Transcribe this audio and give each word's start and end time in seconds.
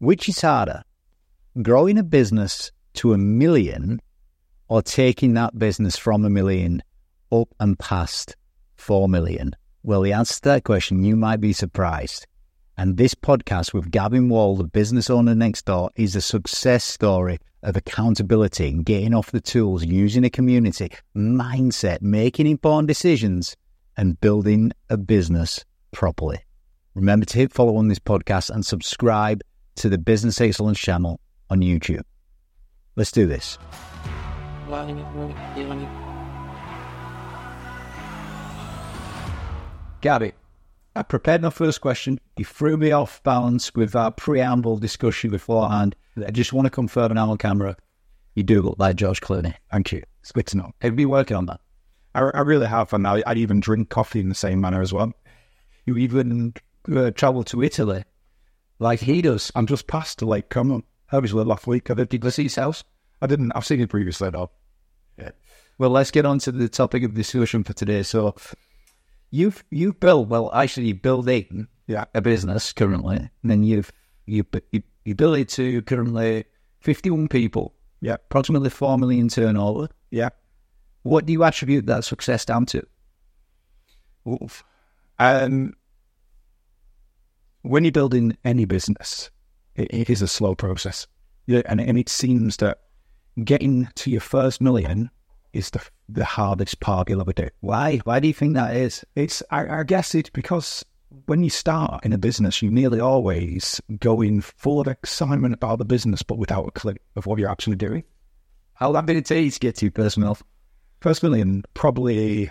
Which 0.00 0.28
is 0.28 0.40
harder, 0.40 0.84
growing 1.60 1.98
a 1.98 2.04
business 2.04 2.70
to 2.94 3.14
a 3.14 3.18
million 3.18 4.00
or 4.68 4.80
taking 4.80 5.34
that 5.34 5.58
business 5.58 5.98
from 5.98 6.24
a 6.24 6.30
million 6.30 6.84
up 7.32 7.48
and 7.58 7.76
past 7.80 8.36
4 8.76 9.08
million? 9.08 9.56
Well, 9.82 10.02
the 10.02 10.12
answer 10.12 10.34
to 10.36 10.42
that 10.50 10.62
question, 10.62 11.02
you 11.02 11.16
might 11.16 11.40
be 11.40 11.52
surprised. 11.52 12.28
And 12.76 12.96
this 12.96 13.12
podcast 13.12 13.74
with 13.74 13.90
Gavin 13.90 14.28
Wall, 14.28 14.54
the 14.54 14.62
business 14.62 15.10
owner 15.10 15.34
next 15.34 15.64
door, 15.64 15.90
is 15.96 16.14
a 16.14 16.20
success 16.20 16.84
story 16.84 17.38
of 17.64 17.76
accountability 17.76 18.68
and 18.68 18.84
getting 18.84 19.14
off 19.14 19.32
the 19.32 19.40
tools, 19.40 19.84
using 19.84 20.24
a 20.24 20.30
community, 20.30 20.90
mindset, 21.16 22.02
making 22.02 22.46
important 22.46 22.86
decisions, 22.86 23.56
and 23.96 24.20
building 24.20 24.70
a 24.90 24.96
business 24.96 25.64
properly. 25.90 26.38
Remember 26.94 27.26
to 27.26 27.38
hit 27.38 27.52
follow 27.52 27.76
on 27.78 27.88
this 27.88 27.98
podcast 27.98 28.50
and 28.50 28.64
subscribe 28.64 29.42
to 29.78 29.88
the 29.88 29.98
Business 29.98 30.40
Excellence 30.40 30.78
channel 30.78 31.20
on 31.50 31.60
YouTube. 31.60 32.02
Let's 32.96 33.12
do 33.12 33.26
this. 33.26 33.58
Gabby, 40.00 40.32
I 40.96 41.02
prepared 41.02 41.42
my 41.42 41.50
first 41.50 41.80
question. 41.80 42.18
You 42.36 42.44
threw 42.44 42.76
me 42.76 42.90
off 42.90 43.22
balance 43.22 43.72
with 43.74 43.94
our 43.94 44.10
preamble 44.10 44.78
discussion 44.78 45.30
beforehand. 45.30 45.94
I 46.24 46.32
just 46.32 46.52
want 46.52 46.66
to 46.66 46.70
confirm 46.70 47.14
now 47.14 47.30
on 47.30 47.38
camera. 47.38 47.76
You 48.34 48.42
do 48.42 48.60
look 48.62 48.76
like 48.78 48.96
George 48.96 49.20
Clooney. 49.20 49.54
Thank 49.70 49.92
you. 49.92 50.02
It's 50.22 50.32
good 50.32 50.46
to 50.48 50.56
know. 50.56 50.72
Have 50.80 50.92
you 50.92 50.96
been 50.96 51.08
working 51.08 51.36
on 51.36 51.46
that? 51.46 51.60
I, 52.14 52.22
I 52.34 52.40
really 52.40 52.66
have, 52.66 52.92
and 52.92 53.06
I, 53.06 53.22
I 53.26 53.34
even 53.34 53.60
drink 53.60 53.90
coffee 53.90 54.20
in 54.20 54.28
the 54.28 54.34
same 54.34 54.60
manner 54.60 54.82
as 54.82 54.92
well. 54.92 55.12
You 55.86 55.96
even 55.96 56.54
uh, 56.94 57.12
travel 57.12 57.44
to 57.44 57.62
Italy 57.62 58.04
like 58.78 59.00
he 59.00 59.22
does. 59.22 59.50
I'm 59.54 59.66
just 59.66 59.86
past 59.86 60.18
to 60.20 60.26
Lake 60.26 60.48
Como. 60.48 60.82
I 61.10 61.18
was 61.18 61.32
there 61.32 61.44
last 61.44 61.66
week. 61.66 61.90
I 61.90 61.94
did, 61.94 62.12
you 62.12 62.20
his 62.20 62.54
house? 62.56 62.84
I 63.20 63.26
didn't. 63.26 63.52
I've 63.54 63.66
seen 63.66 63.80
it 63.80 63.88
previously, 63.90 64.30
though. 64.30 64.50
Yeah. 65.18 65.30
Well, 65.78 65.90
let's 65.90 66.10
get 66.10 66.26
on 66.26 66.38
to 66.40 66.52
the 66.52 66.68
topic 66.68 67.02
of 67.02 67.14
discussion 67.14 67.64
for 67.64 67.72
today. 67.72 68.02
So, 68.02 68.34
you've 69.30 69.64
you've 69.70 69.98
built 70.00 70.28
well, 70.28 70.52
actually, 70.54 70.86
you're 70.88 70.96
building 70.96 71.68
Yeah. 71.86 72.04
a 72.14 72.20
business 72.20 72.72
currently, 72.72 73.16
and 73.16 73.50
then 73.50 73.62
you've 73.64 73.90
you 74.26 74.44
you, 74.72 74.82
you 75.04 75.14
built 75.14 75.38
it 75.38 75.48
to 75.50 75.82
currently 75.82 76.44
51 76.80 77.28
people, 77.28 77.74
Yeah. 78.00 78.14
approximately 78.14 78.70
four 78.70 78.98
million 78.98 79.28
turnover. 79.28 79.88
Yeah. 80.10 80.28
What 81.02 81.26
do 81.26 81.32
you 81.32 81.42
attribute 81.44 81.86
that 81.86 82.04
success 82.04 82.44
down 82.44 82.66
to? 82.66 82.86
Oof. 84.28 84.62
Um, 85.18 85.74
when 87.62 87.84
you're 87.84 87.92
building 87.92 88.36
any 88.44 88.64
business, 88.64 89.30
it, 89.74 89.92
it 89.92 90.10
is 90.10 90.22
a 90.22 90.28
slow 90.28 90.54
process. 90.54 91.06
Yeah, 91.46 91.62
and, 91.66 91.80
and 91.80 91.98
it 91.98 92.08
seems 92.08 92.58
that 92.58 92.78
getting 93.44 93.88
to 93.94 94.10
your 94.10 94.20
first 94.20 94.60
million 94.60 95.10
is 95.52 95.70
the 95.70 95.82
the 96.08 96.24
hardest 96.24 96.80
part 96.80 97.08
you'll 97.08 97.20
ever 97.20 97.32
do. 97.32 97.48
Why? 97.60 97.98
Why 97.98 98.20
do 98.20 98.28
you 98.28 98.34
think 98.34 98.54
that 98.54 98.76
is? 98.76 99.04
It's 99.14 99.42
I, 99.50 99.80
I 99.80 99.82
guess 99.84 100.14
it's 100.14 100.30
because 100.30 100.84
when 101.26 101.42
you 101.42 101.50
start 101.50 102.04
in 102.04 102.12
a 102.12 102.18
business, 102.18 102.62
you 102.62 102.70
nearly 102.70 103.00
always 103.00 103.80
go 103.98 104.20
in 104.20 104.40
full 104.40 104.80
of 104.80 104.88
excitement 104.88 105.54
about 105.54 105.78
the 105.78 105.84
business, 105.84 106.22
but 106.22 106.38
without 106.38 106.68
a 106.68 106.70
clue 106.70 106.96
of 107.16 107.26
what 107.26 107.38
you're 107.38 107.50
actually 107.50 107.76
doing. 107.76 108.04
How 108.74 108.90
long 108.90 109.06
did 109.06 109.16
it 109.16 109.26
take 109.26 109.52
to 109.54 109.58
get 109.58 109.76
to 109.76 109.90
first 109.90 110.18
mil? 110.18 110.38
First 111.00 111.22
million 111.22 111.64
probably 111.74 112.50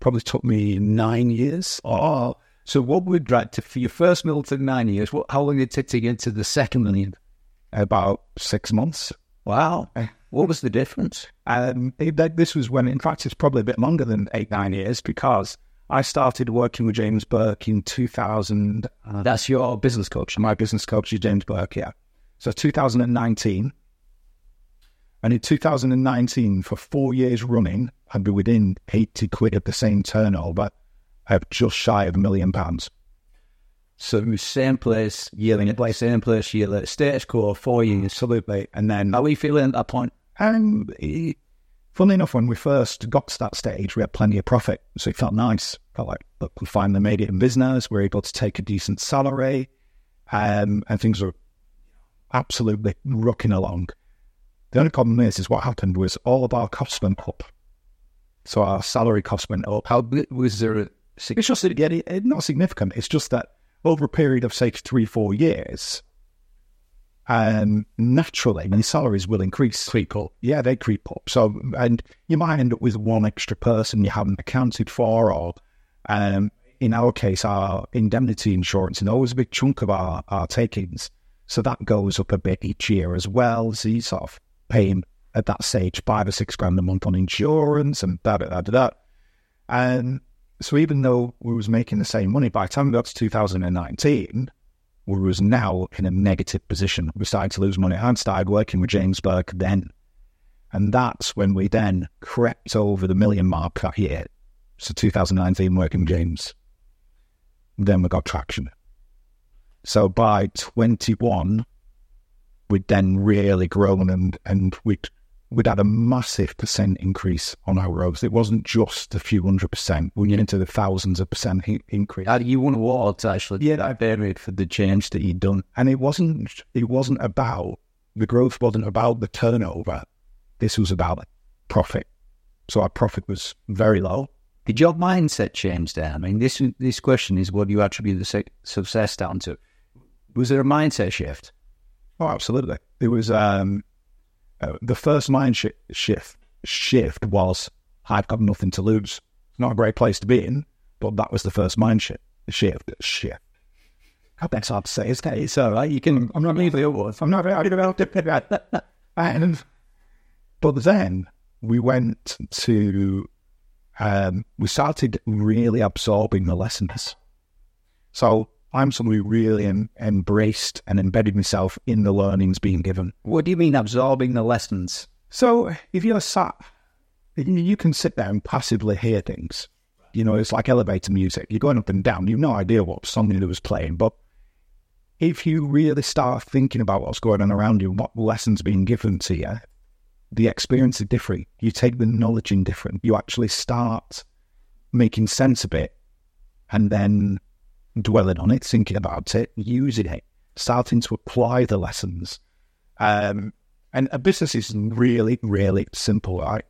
probably 0.00 0.22
took 0.22 0.42
me 0.42 0.78
nine 0.78 1.30
years. 1.30 1.80
Oh, 1.84 2.36
so 2.70 2.80
what 2.80 3.04
would 3.06 3.24
drag 3.24 3.50
to 3.50 3.62
for 3.62 3.80
your 3.80 3.88
first 3.90 4.24
mil 4.24 4.44
to 4.44 4.56
nine 4.56 4.86
years? 4.86 5.12
What? 5.12 5.26
How 5.28 5.42
long 5.42 5.56
did 5.56 5.64
it 5.64 5.70
take 5.72 5.88
to 5.88 5.98
get 5.98 6.20
to 6.20 6.30
the 6.30 6.44
second 6.44 6.84
million? 6.84 7.14
About 7.72 8.22
six 8.38 8.72
months. 8.72 9.12
Wow. 9.44 9.90
What 10.28 10.46
was 10.46 10.60
the 10.60 10.70
difference? 10.70 11.26
Um, 11.48 11.92
it, 11.98 12.36
this 12.36 12.54
was 12.54 12.70
when, 12.70 12.86
in 12.86 13.00
fact, 13.00 13.26
it's 13.26 13.34
probably 13.34 13.62
a 13.62 13.64
bit 13.64 13.80
longer 13.80 14.04
than 14.04 14.28
eight, 14.34 14.52
nine 14.52 14.72
years 14.72 15.00
because 15.00 15.58
I 15.88 16.02
started 16.02 16.50
working 16.50 16.86
with 16.86 16.94
James 16.94 17.24
Burke 17.24 17.66
in 17.66 17.82
2000. 17.82 18.86
Uh, 19.04 19.24
That's 19.24 19.48
your 19.48 19.76
business 19.76 20.08
coach. 20.08 20.38
my 20.38 20.54
business 20.54 20.86
coach 20.86 21.12
is 21.12 21.18
James 21.18 21.42
Burke, 21.42 21.74
yeah. 21.74 21.90
So 22.38 22.52
2019. 22.52 23.72
And 25.24 25.32
in 25.32 25.40
2019, 25.40 26.62
for 26.62 26.76
four 26.76 27.14
years 27.14 27.42
running, 27.42 27.90
I'd 28.14 28.22
be 28.22 28.30
within 28.30 28.76
80 28.92 29.26
quid 29.26 29.56
of 29.56 29.64
the 29.64 29.72
same 29.72 30.04
turnover 30.04 30.70
of 31.30 31.48
just 31.50 31.76
shy 31.76 32.04
of 32.04 32.16
a 32.16 32.18
million 32.18 32.52
pounds. 32.52 32.90
So 33.96 34.34
same 34.36 34.78
place, 34.78 35.28
year 35.34 35.60
in 35.60 35.74
place, 35.76 35.98
same 35.98 36.22
place, 36.22 36.54
year 36.54 36.66
later, 36.66 36.86
status 36.86 37.26
quo, 37.26 37.52
four 37.52 37.84
years. 37.84 38.06
Absolutely. 38.06 38.66
And 38.72 38.90
then 38.90 39.12
How 39.12 39.22
are 39.22 39.28
you 39.28 39.36
feeling 39.36 39.64
at 39.66 39.72
that 39.72 39.88
point? 39.88 40.12
Eh, 40.38 41.34
funnily 41.92 42.14
enough, 42.14 42.32
when 42.32 42.46
we 42.46 42.56
first 42.56 43.10
got 43.10 43.28
to 43.28 43.38
that 43.40 43.54
stage, 43.54 43.96
we 43.96 44.02
had 44.02 44.14
plenty 44.14 44.38
of 44.38 44.46
profit. 44.46 44.82
So 44.96 45.10
it 45.10 45.16
felt 45.16 45.34
nice. 45.34 45.78
Felt 45.94 46.08
like, 46.08 46.24
look, 46.40 46.52
we 46.62 46.66
finally 46.66 47.00
made 47.00 47.20
it 47.20 47.28
in 47.28 47.38
business. 47.38 47.90
We 47.90 47.98
are 47.98 48.02
able 48.02 48.22
to 48.22 48.32
take 48.32 48.58
a 48.58 48.62
decent 48.62 49.00
salary. 49.00 49.68
Um, 50.32 50.82
and 50.88 50.98
things 50.98 51.20
were 51.20 51.34
absolutely 52.32 52.94
rocking 53.04 53.52
along. 53.52 53.90
The 54.70 54.78
only 54.78 54.90
problem 54.90 55.20
is, 55.20 55.38
is 55.38 55.50
what 55.50 55.64
happened 55.64 55.98
was 55.98 56.16
all 56.18 56.46
of 56.46 56.54
our 56.54 56.68
costs 56.68 57.02
went 57.02 57.20
up. 57.28 57.42
So 58.46 58.62
our 58.62 58.82
salary 58.82 59.20
costs 59.20 59.50
went 59.50 59.68
up. 59.68 59.88
How 59.88 60.08
was 60.30 60.58
there? 60.60 60.78
A, 60.78 60.88
It's 61.16 61.46
just 61.46 61.62
that 61.62 61.70
again, 61.72 61.92
it, 61.92 62.04
it- 62.06 62.24
not 62.24 62.44
significant. 62.44 62.94
It's 62.96 63.08
just 63.08 63.30
that 63.30 63.48
over 63.84 64.04
a 64.04 64.08
period 64.08 64.44
of 64.44 64.52
say 64.54 64.70
three, 64.70 65.04
four 65.04 65.34
years, 65.34 66.02
um, 67.28 67.86
naturally, 67.96 68.68
your 68.68 68.82
salaries 68.82 69.28
will 69.28 69.40
increase. 69.40 69.88
creep 69.88 70.16
up. 70.16 70.32
Yeah, 70.40 70.62
they 70.62 70.74
creep 70.76 71.08
up. 71.10 71.28
So, 71.28 71.60
and 71.78 72.02
you 72.28 72.36
might 72.36 72.58
end 72.58 72.72
up 72.72 72.80
with 72.80 72.96
one 72.96 73.24
extra 73.24 73.56
person 73.56 74.04
you 74.04 74.10
haven't 74.10 74.40
accounted 74.40 74.90
for, 74.90 75.32
or 75.32 75.54
um, 76.08 76.50
in 76.80 76.92
our 76.92 77.12
case, 77.12 77.44
our 77.44 77.86
indemnity 77.92 78.52
insurance, 78.52 79.00
and 79.00 79.08
always 79.08 79.32
a 79.32 79.36
big 79.36 79.50
chunk 79.52 79.82
of 79.82 79.90
our, 79.90 80.24
our 80.28 80.46
takings. 80.46 81.10
So 81.46 81.62
that 81.62 81.84
goes 81.84 82.18
up 82.18 82.32
a 82.32 82.38
bit 82.38 82.64
each 82.64 82.90
year 82.90 83.14
as 83.14 83.28
well. 83.28 83.72
So 83.72 83.88
you 83.88 84.00
sort 84.00 84.22
of 84.22 84.40
paying 84.68 85.04
at 85.34 85.46
that 85.46 85.62
stage 85.62 86.02
five 86.04 86.26
or 86.26 86.32
six 86.32 86.56
grand 86.56 86.78
a 86.78 86.82
month 86.82 87.06
on 87.06 87.14
insurance 87.14 88.02
and 88.02 88.20
da 88.24 88.38
da 88.38 88.46
da 88.48 88.60
da. 88.62 88.72
da. 88.72 88.90
And 89.68 90.20
so 90.60 90.76
even 90.76 91.02
though 91.02 91.34
we 91.40 91.54
was 91.54 91.68
making 91.68 91.98
the 91.98 92.04
same 92.04 92.32
money, 92.32 92.48
by 92.48 92.66
the 92.66 92.72
time 92.72 92.86
we 92.86 92.92
got 92.92 93.06
to 93.06 93.14
2019, 93.14 94.50
we 95.06 95.20
was 95.20 95.40
now 95.40 95.88
in 95.96 96.06
a 96.06 96.10
negative 96.10 96.66
position. 96.68 97.10
We 97.16 97.24
started 97.24 97.52
to 97.52 97.62
lose 97.62 97.78
money. 97.78 97.96
I 97.96 98.12
started 98.14 98.48
working 98.48 98.80
with 98.80 98.90
James 98.90 99.20
Burke 99.20 99.52
then. 99.54 99.90
And 100.72 100.92
that's 100.92 101.34
when 101.34 101.54
we 101.54 101.68
then 101.68 102.08
crept 102.20 102.76
over 102.76 103.06
the 103.06 103.14
million 103.14 103.46
mark 103.46 103.80
that 103.80 103.98
year. 103.98 104.26
So 104.78 104.92
2019 104.94 105.74
working 105.74 106.00
with 106.00 106.10
James. 106.10 106.54
Then 107.76 108.02
we 108.02 108.08
got 108.08 108.24
traction. 108.24 108.68
So 109.84 110.08
by 110.08 110.48
21, 110.54 111.64
we'd 112.68 112.86
then 112.88 113.18
really 113.18 113.66
grown 113.66 114.10
and, 114.10 114.38
and 114.44 114.76
we'd, 114.84 115.08
we'd 115.50 115.66
had 115.66 115.80
a 115.80 115.84
massive 115.84 116.56
percent 116.56 116.96
increase 117.00 117.56
on 117.66 117.78
our 117.78 117.90
growth. 117.90 118.22
It 118.22 118.32
wasn't 118.32 118.64
just 118.64 119.14
a 119.14 119.18
few 119.20 119.42
hundred 119.42 119.68
percent. 119.68 120.12
We 120.14 120.28
went 120.28 120.40
into 120.40 120.58
the 120.58 120.66
thousands 120.66 121.20
of 121.20 121.28
percent 121.28 121.64
increase. 121.88 122.28
You 122.40 122.60
won 122.60 122.74
awards 122.74 123.24
actually? 123.24 123.66
Yeah, 123.66 123.76
that 123.76 123.98
period 123.98 124.38
for 124.38 124.52
the 124.52 124.66
change 124.66 125.10
that 125.10 125.22
you'd 125.22 125.40
done. 125.40 125.62
and 125.76 125.88
it 125.88 125.98
wasn't 125.98 126.62
it 126.74 126.88
wasn't 126.88 127.20
about 127.20 127.78
the 128.16 128.26
growth 128.26 128.60
wasn't 128.60 128.86
about 128.86 129.20
the 129.20 129.28
turnover 129.28 130.02
this 130.58 130.76
was 130.78 130.90
about 130.90 131.24
profit 131.68 132.06
so 132.68 132.80
our 132.80 132.88
profit 132.88 133.26
was 133.28 133.54
very 133.68 134.00
low 134.00 134.28
Did 134.66 134.78
your 134.80 134.92
mindset 134.94 135.52
change 135.54 135.94
there? 135.94 136.12
I 136.14 136.18
mean, 136.18 136.38
this 136.38 136.60
this 136.78 137.00
question 137.00 137.38
is 137.38 137.50
what 137.50 137.68
do 137.68 137.72
you 137.72 137.82
attribute 137.82 138.18
the 138.18 138.44
success 138.62 139.16
down 139.16 139.38
to? 139.40 139.56
Was 140.34 140.48
there 140.48 140.60
a 140.60 140.64
mindset 140.64 141.12
shift? 141.12 141.52
oh 142.20 142.28
absolutely 142.28 142.76
it 143.00 143.08
was 143.08 143.30
um 143.30 143.82
uh, 144.60 144.72
the 144.82 144.94
first 144.94 145.30
mind 145.30 145.56
shi 145.56 145.70
shift 145.90 146.36
shift 146.64 147.24
was 147.26 147.70
i've 148.08 148.28
got 148.28 148.40
nothing 148.40 148.70
to 148.70 148.82
lose 148.82 149.20
it's 149.50 149.58
not 149.58 149.72
a 149.72 149.76
great 149.76 149.96
place 149.96 150.20
to 150.20 150.26
be 150.26 150.44
in 150.44 150.64
but 150.98 151.16
that 151.16 151.32
was 151.32 151.42
the 151.42 151.50
first 151.50 151.78
mind 151.78 152.02
shift 152.02 152.22
shift 152.48 152.90
shift 153.00 153.40
God, 154.40 154.50
that's 154.52 154.68
hard 154.70 154.86
to 154.86 154.90
say, 154.90 155.08
isn't 155.10 155.32
it? 155.34 155.38
It's 155.38 155.58
all 155.58 155.72
right. 155.72 155.90
You 155.90 156.00
can. 156.00 156.30
I'm 156.34 156.42
not 156.42 156.56
leaving 156.56 156.80
the 156.80 156.86
awards. 156.86 157.20
I'm 157.20 157.28
not. 157.28 157.46
I 157.46 157.62
don't 157.62 157.76
know. 157.76 158.82
And 159.16 159.62
but 160.60 160.76
then 160.76 161.26
we 161.60 161.78
went 161.78 162.38
to. 162.50 163.28
Um, 163.98 164.46
we 164.58 164.66
started 164.66 165.20
really 165.26 165.80
absorbing 165.80 166.46
the 166.46 166.54
lessons. 166.54 167.16
So 168.12 168.48
I'm 168.72 168.92
someone 168.92 169.16
who 169.16 169.22
really 169.24 169.66
em- 169.66 169.90
embraced 169.98 170.82
and 170.86 171.00
embedded 171.00 171.34
myself 171.34 171.78
in 171.86 172.04
the 172.04 172.12
learnings 172.12 172.58
being 172.58 172.82
given. 172.82 173.12
What 173.22 173.44
do 173.44 173.50
you 173.50 173.56
mean 173.56 173.74
absorbing 173.74 174.34
the 174.34 174.42
lessons? 174.42 175.08
So 175.30 175.74
if 175.92 176.04
you're 176.04 176.20
sat, 176.20 176.54
you- 177.36 177.54
you 177.54 177.76
can 177.76 177.92
sit 177.92 178.16
there 178.16 178.28
and 178.28 178.42
passively 178.44 178.96
hear 178.96 179.20
things. 179.20 179.68
You 180.12 180.24
know, 180.24 180.34
it's 180.34 180.52
like 180.52 180.68
elevator 180.68 181.12
music. 181.12 181.46
You're 181.50 181.60
going 181.60 181.78
up 181.78 181.88
and 181.88 182.02
down. 182.02 182.26
You've 182.26 182.40
no 182.40 182.52
idea 182.52 182.82
what 182.84 183.06
song 183.06 183.30
it 183.32 183.44
was 183.44 183.60
playing, 183.60 183.96
but 183.96 184.12
if 185.20 185.46
you 185.46 185.66
really 185.66 186.02
start 186.02 186.42
thinking 186.44 186.80
about 186.80 187.02
what's 187.02 187.20
going 187.20 187.42
on 187.42 187.52
around 187.52 187.82
you, 187.82 187.92
what 187.92 188.16
lessons 188.16 188.62
being 188.62 188.84
given 188.84 189.18
to 189.20 189.36
you, 189.36 189.58
the 190.32 190.48
experience 190.48 191.00
is 191.00 191.06
different. 191.08 191.46
You 191.60 191.70
take 191.70 191.98
the 191.98 192.06
knowledge 192.06 192.50
in 192.52 192.64
different. 192.64 193.00
You 193.04 193.16
actually 193.16 193.48
start 193.48 194.24
making 194.92 195.26
sense 195.26 195.64
of 195.64 195.74
it 195.74 195.94
and 196.70 196.90
then 196.90 197.38
dwelling 198.00 198.38
on 198.38 198.50
it, 198.50 198.64
thinking 198.64 198.96
about 198.96 199.34
it, 199.34 199.52
using 199.56 200.06
it, 200.06 200.24
starting 200.56 201.00
to 201.02 201.14
apply 201.14 201.64
the 201.64 201.78
lessons. 201.78 202.40
Um, 202.98 203.52
and 203.92 204.08
a 204.12 204.18
business 204.18 204.54
is 204.54 204.72
really, 204.74 205.38
really 205.42 205.86
simple, 205.92 206.40
right? 206.40 206.64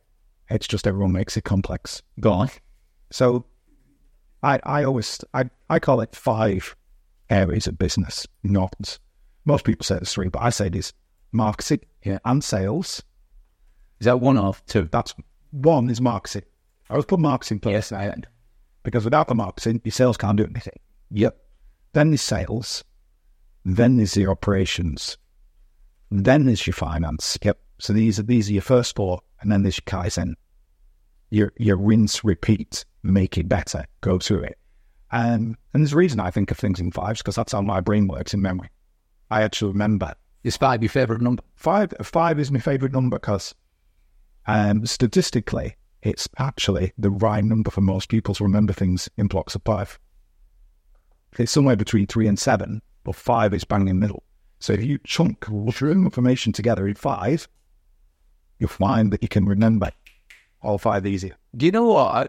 It's 0.49 0.67
just 0.67 0.87
everyone 0.87 1.11
makes 1.11 1.37
it 1.37 1.43
complex. 1.43 2.01
Go 2.19 2.31
on. 2.31 2.49
So 3.11 3.45
I, 4.43 4.59
I 4.63 4.83
always, 4.83 5.19
I, 5.33 5.49
I 5.69 5.79
call 5.79 6.01
it 6.01 6.15
five 6.15 6.75
areas 7.29 7.67
of 7.67 7.77
business, 7.77 8.27
not, 8.43 8.97
most 9.45 9.63
people 9.65 9.83
say 9.83 9.97
it's 9.97 10.13
three, 10.13 10.29
but 10.29 10.41
I 10.41 10.49
say 10.49 10.67
it 10.67 10.75
is 10.75 10.93
marketing 11.31 11.81
Yeah. 12.03 12.19
and 12.25 12.43
sales. 12.43 13.03
Is 13.99 14.05
that 14.05 14.19
one 14.19 14.37
or 14.37 14.55
two? 14.67 14.89
That's 14.91 15.13
one 15.51 15.89
is 15.89 16.01
marketing. 16.01 16.43
I 16.89 16.93
always 16.93 17.05
put 17.05 17.19
marketing 17.19 17.59
first 17.59 17.91
Yes, 17.91 17.91
I 17.91 18.13
because 18.83 19.05
without 19.05 19.27
the 19.27 19.35
marketing, 19.35 19.79
your 19.83 19.91
sales 19.91 20.17
can't 20.17 20.37
do 20.37 20.43
anything. 20.45 20.79
Yep. 21.11 21.37
Then 21.93 22.11
there's 22.11 22.21
sales. 22.21 22.83
Then 23.65 23.97
there's 23.97 24.13
the 24.13 24.27
operations. 24.27 25.17
Then 26.09 26.45
there's 26.45 26.65
your 26.65 26.73
finance. 26.73 27.37
Yep. 27.43 27.59
So 27.79 27.93
these 27.93 28.19
are 28.19 28.23
these 28.23 28.49
are 28.49 28.53
your 28.53 28.61
first 28.61 28.95
four, 28.95 29.21
and 29.41 29.51
then 29.51 29.63
there's 29.63 29.77
your 29.77 30.01
kaizen. 30.01 30.33
Your 31.29 31.53
your 31.57 31.77
rinse, 31.77 32.23
repeat, 32.23 32.85
make 33.03 33.37
it 33.37 33.47
better, 33.47 33.85
go 34.01 34.19
through 34.19 34.43
it. 34.43 34.57
Um, 35.11 35.57
and 35.73 35.83
there's 35.83 35.93
a 35.93 35.97
reason 35.97 36.19
I 36.19 36.31
think 36.31 36.51
of 36.51 36.57
things 36.57 36.79
in 36.79 36.91
fives 36.91 37.21
because 37.21 37.35
that's 37.35 37.51
how 37.51 37.61
my 37.61 37.81
brain 37.81 38.07
works 38.07 38.33
in 38.33 38.41
memory. 38.41 38.69
I 39.29 39.43
actually 39.43 39.71
remember 39.71 40.13
Is 40.43 40.57
five 40.57 40.81
your 40.81 40.89
favourite 40.89 41.21
number? 41.21 41.43
five. 41.55 41.93
Five 42.01 42.39
is 42.39 42.51
my 42.51 42.59
favorite 42.59 42.93
number 42.93 43.17
because 43.17 43.53
um, 44.47 44.85
statistically, 44.85 45.75
it's 46.01 46.27
actually 46.37 46.93
the 46.97 47.11
right 47.11 47.43
number 47.43 47.71
for 47.71 47.81
most 47.81 48.09
people 48.09 48.33
to 48.35 48.43
remember 48.43 48.73
things 48.73 49.09
in 49.17 49.27
blocks 49.27 49.55
of 49.55 49.61
five. 49.63 49.99
It's 51.37 51.51
somewhere 51.51 51.75
between 51.75 52.07
three 52.07 52.27
and 52.27 52.37
seven, 52.37 52.81
but 53.03 53.15
five 53.15 53.53
is 53.53 53.63
bang 53.63 53.81
in 53.81 53.87
the 53.87 53.93
middle. 53.93 54.23
So 54.59 54.73
if 54.73 54.83
you 54.83 54.99
chunk 55.03 55.45
true 55.71 55.91
information 55.91 56.53
together 56.53 56.87
in 56.87 56.95
five, 56.95 57.47
you'll 58.59 58.69
find 58.69 59.11
that 59.11 59.23
you 59.23 59.27
can 59.27 59.45
remember 59.45 59.91
all 60.61 60.77
five 60.77 61.05
easier. 61.05 61.35
Do 61.55 61.65
you 61.65 61.71
know 61.71 61.85
what? 61.85 62.15
I, 62.15 62.27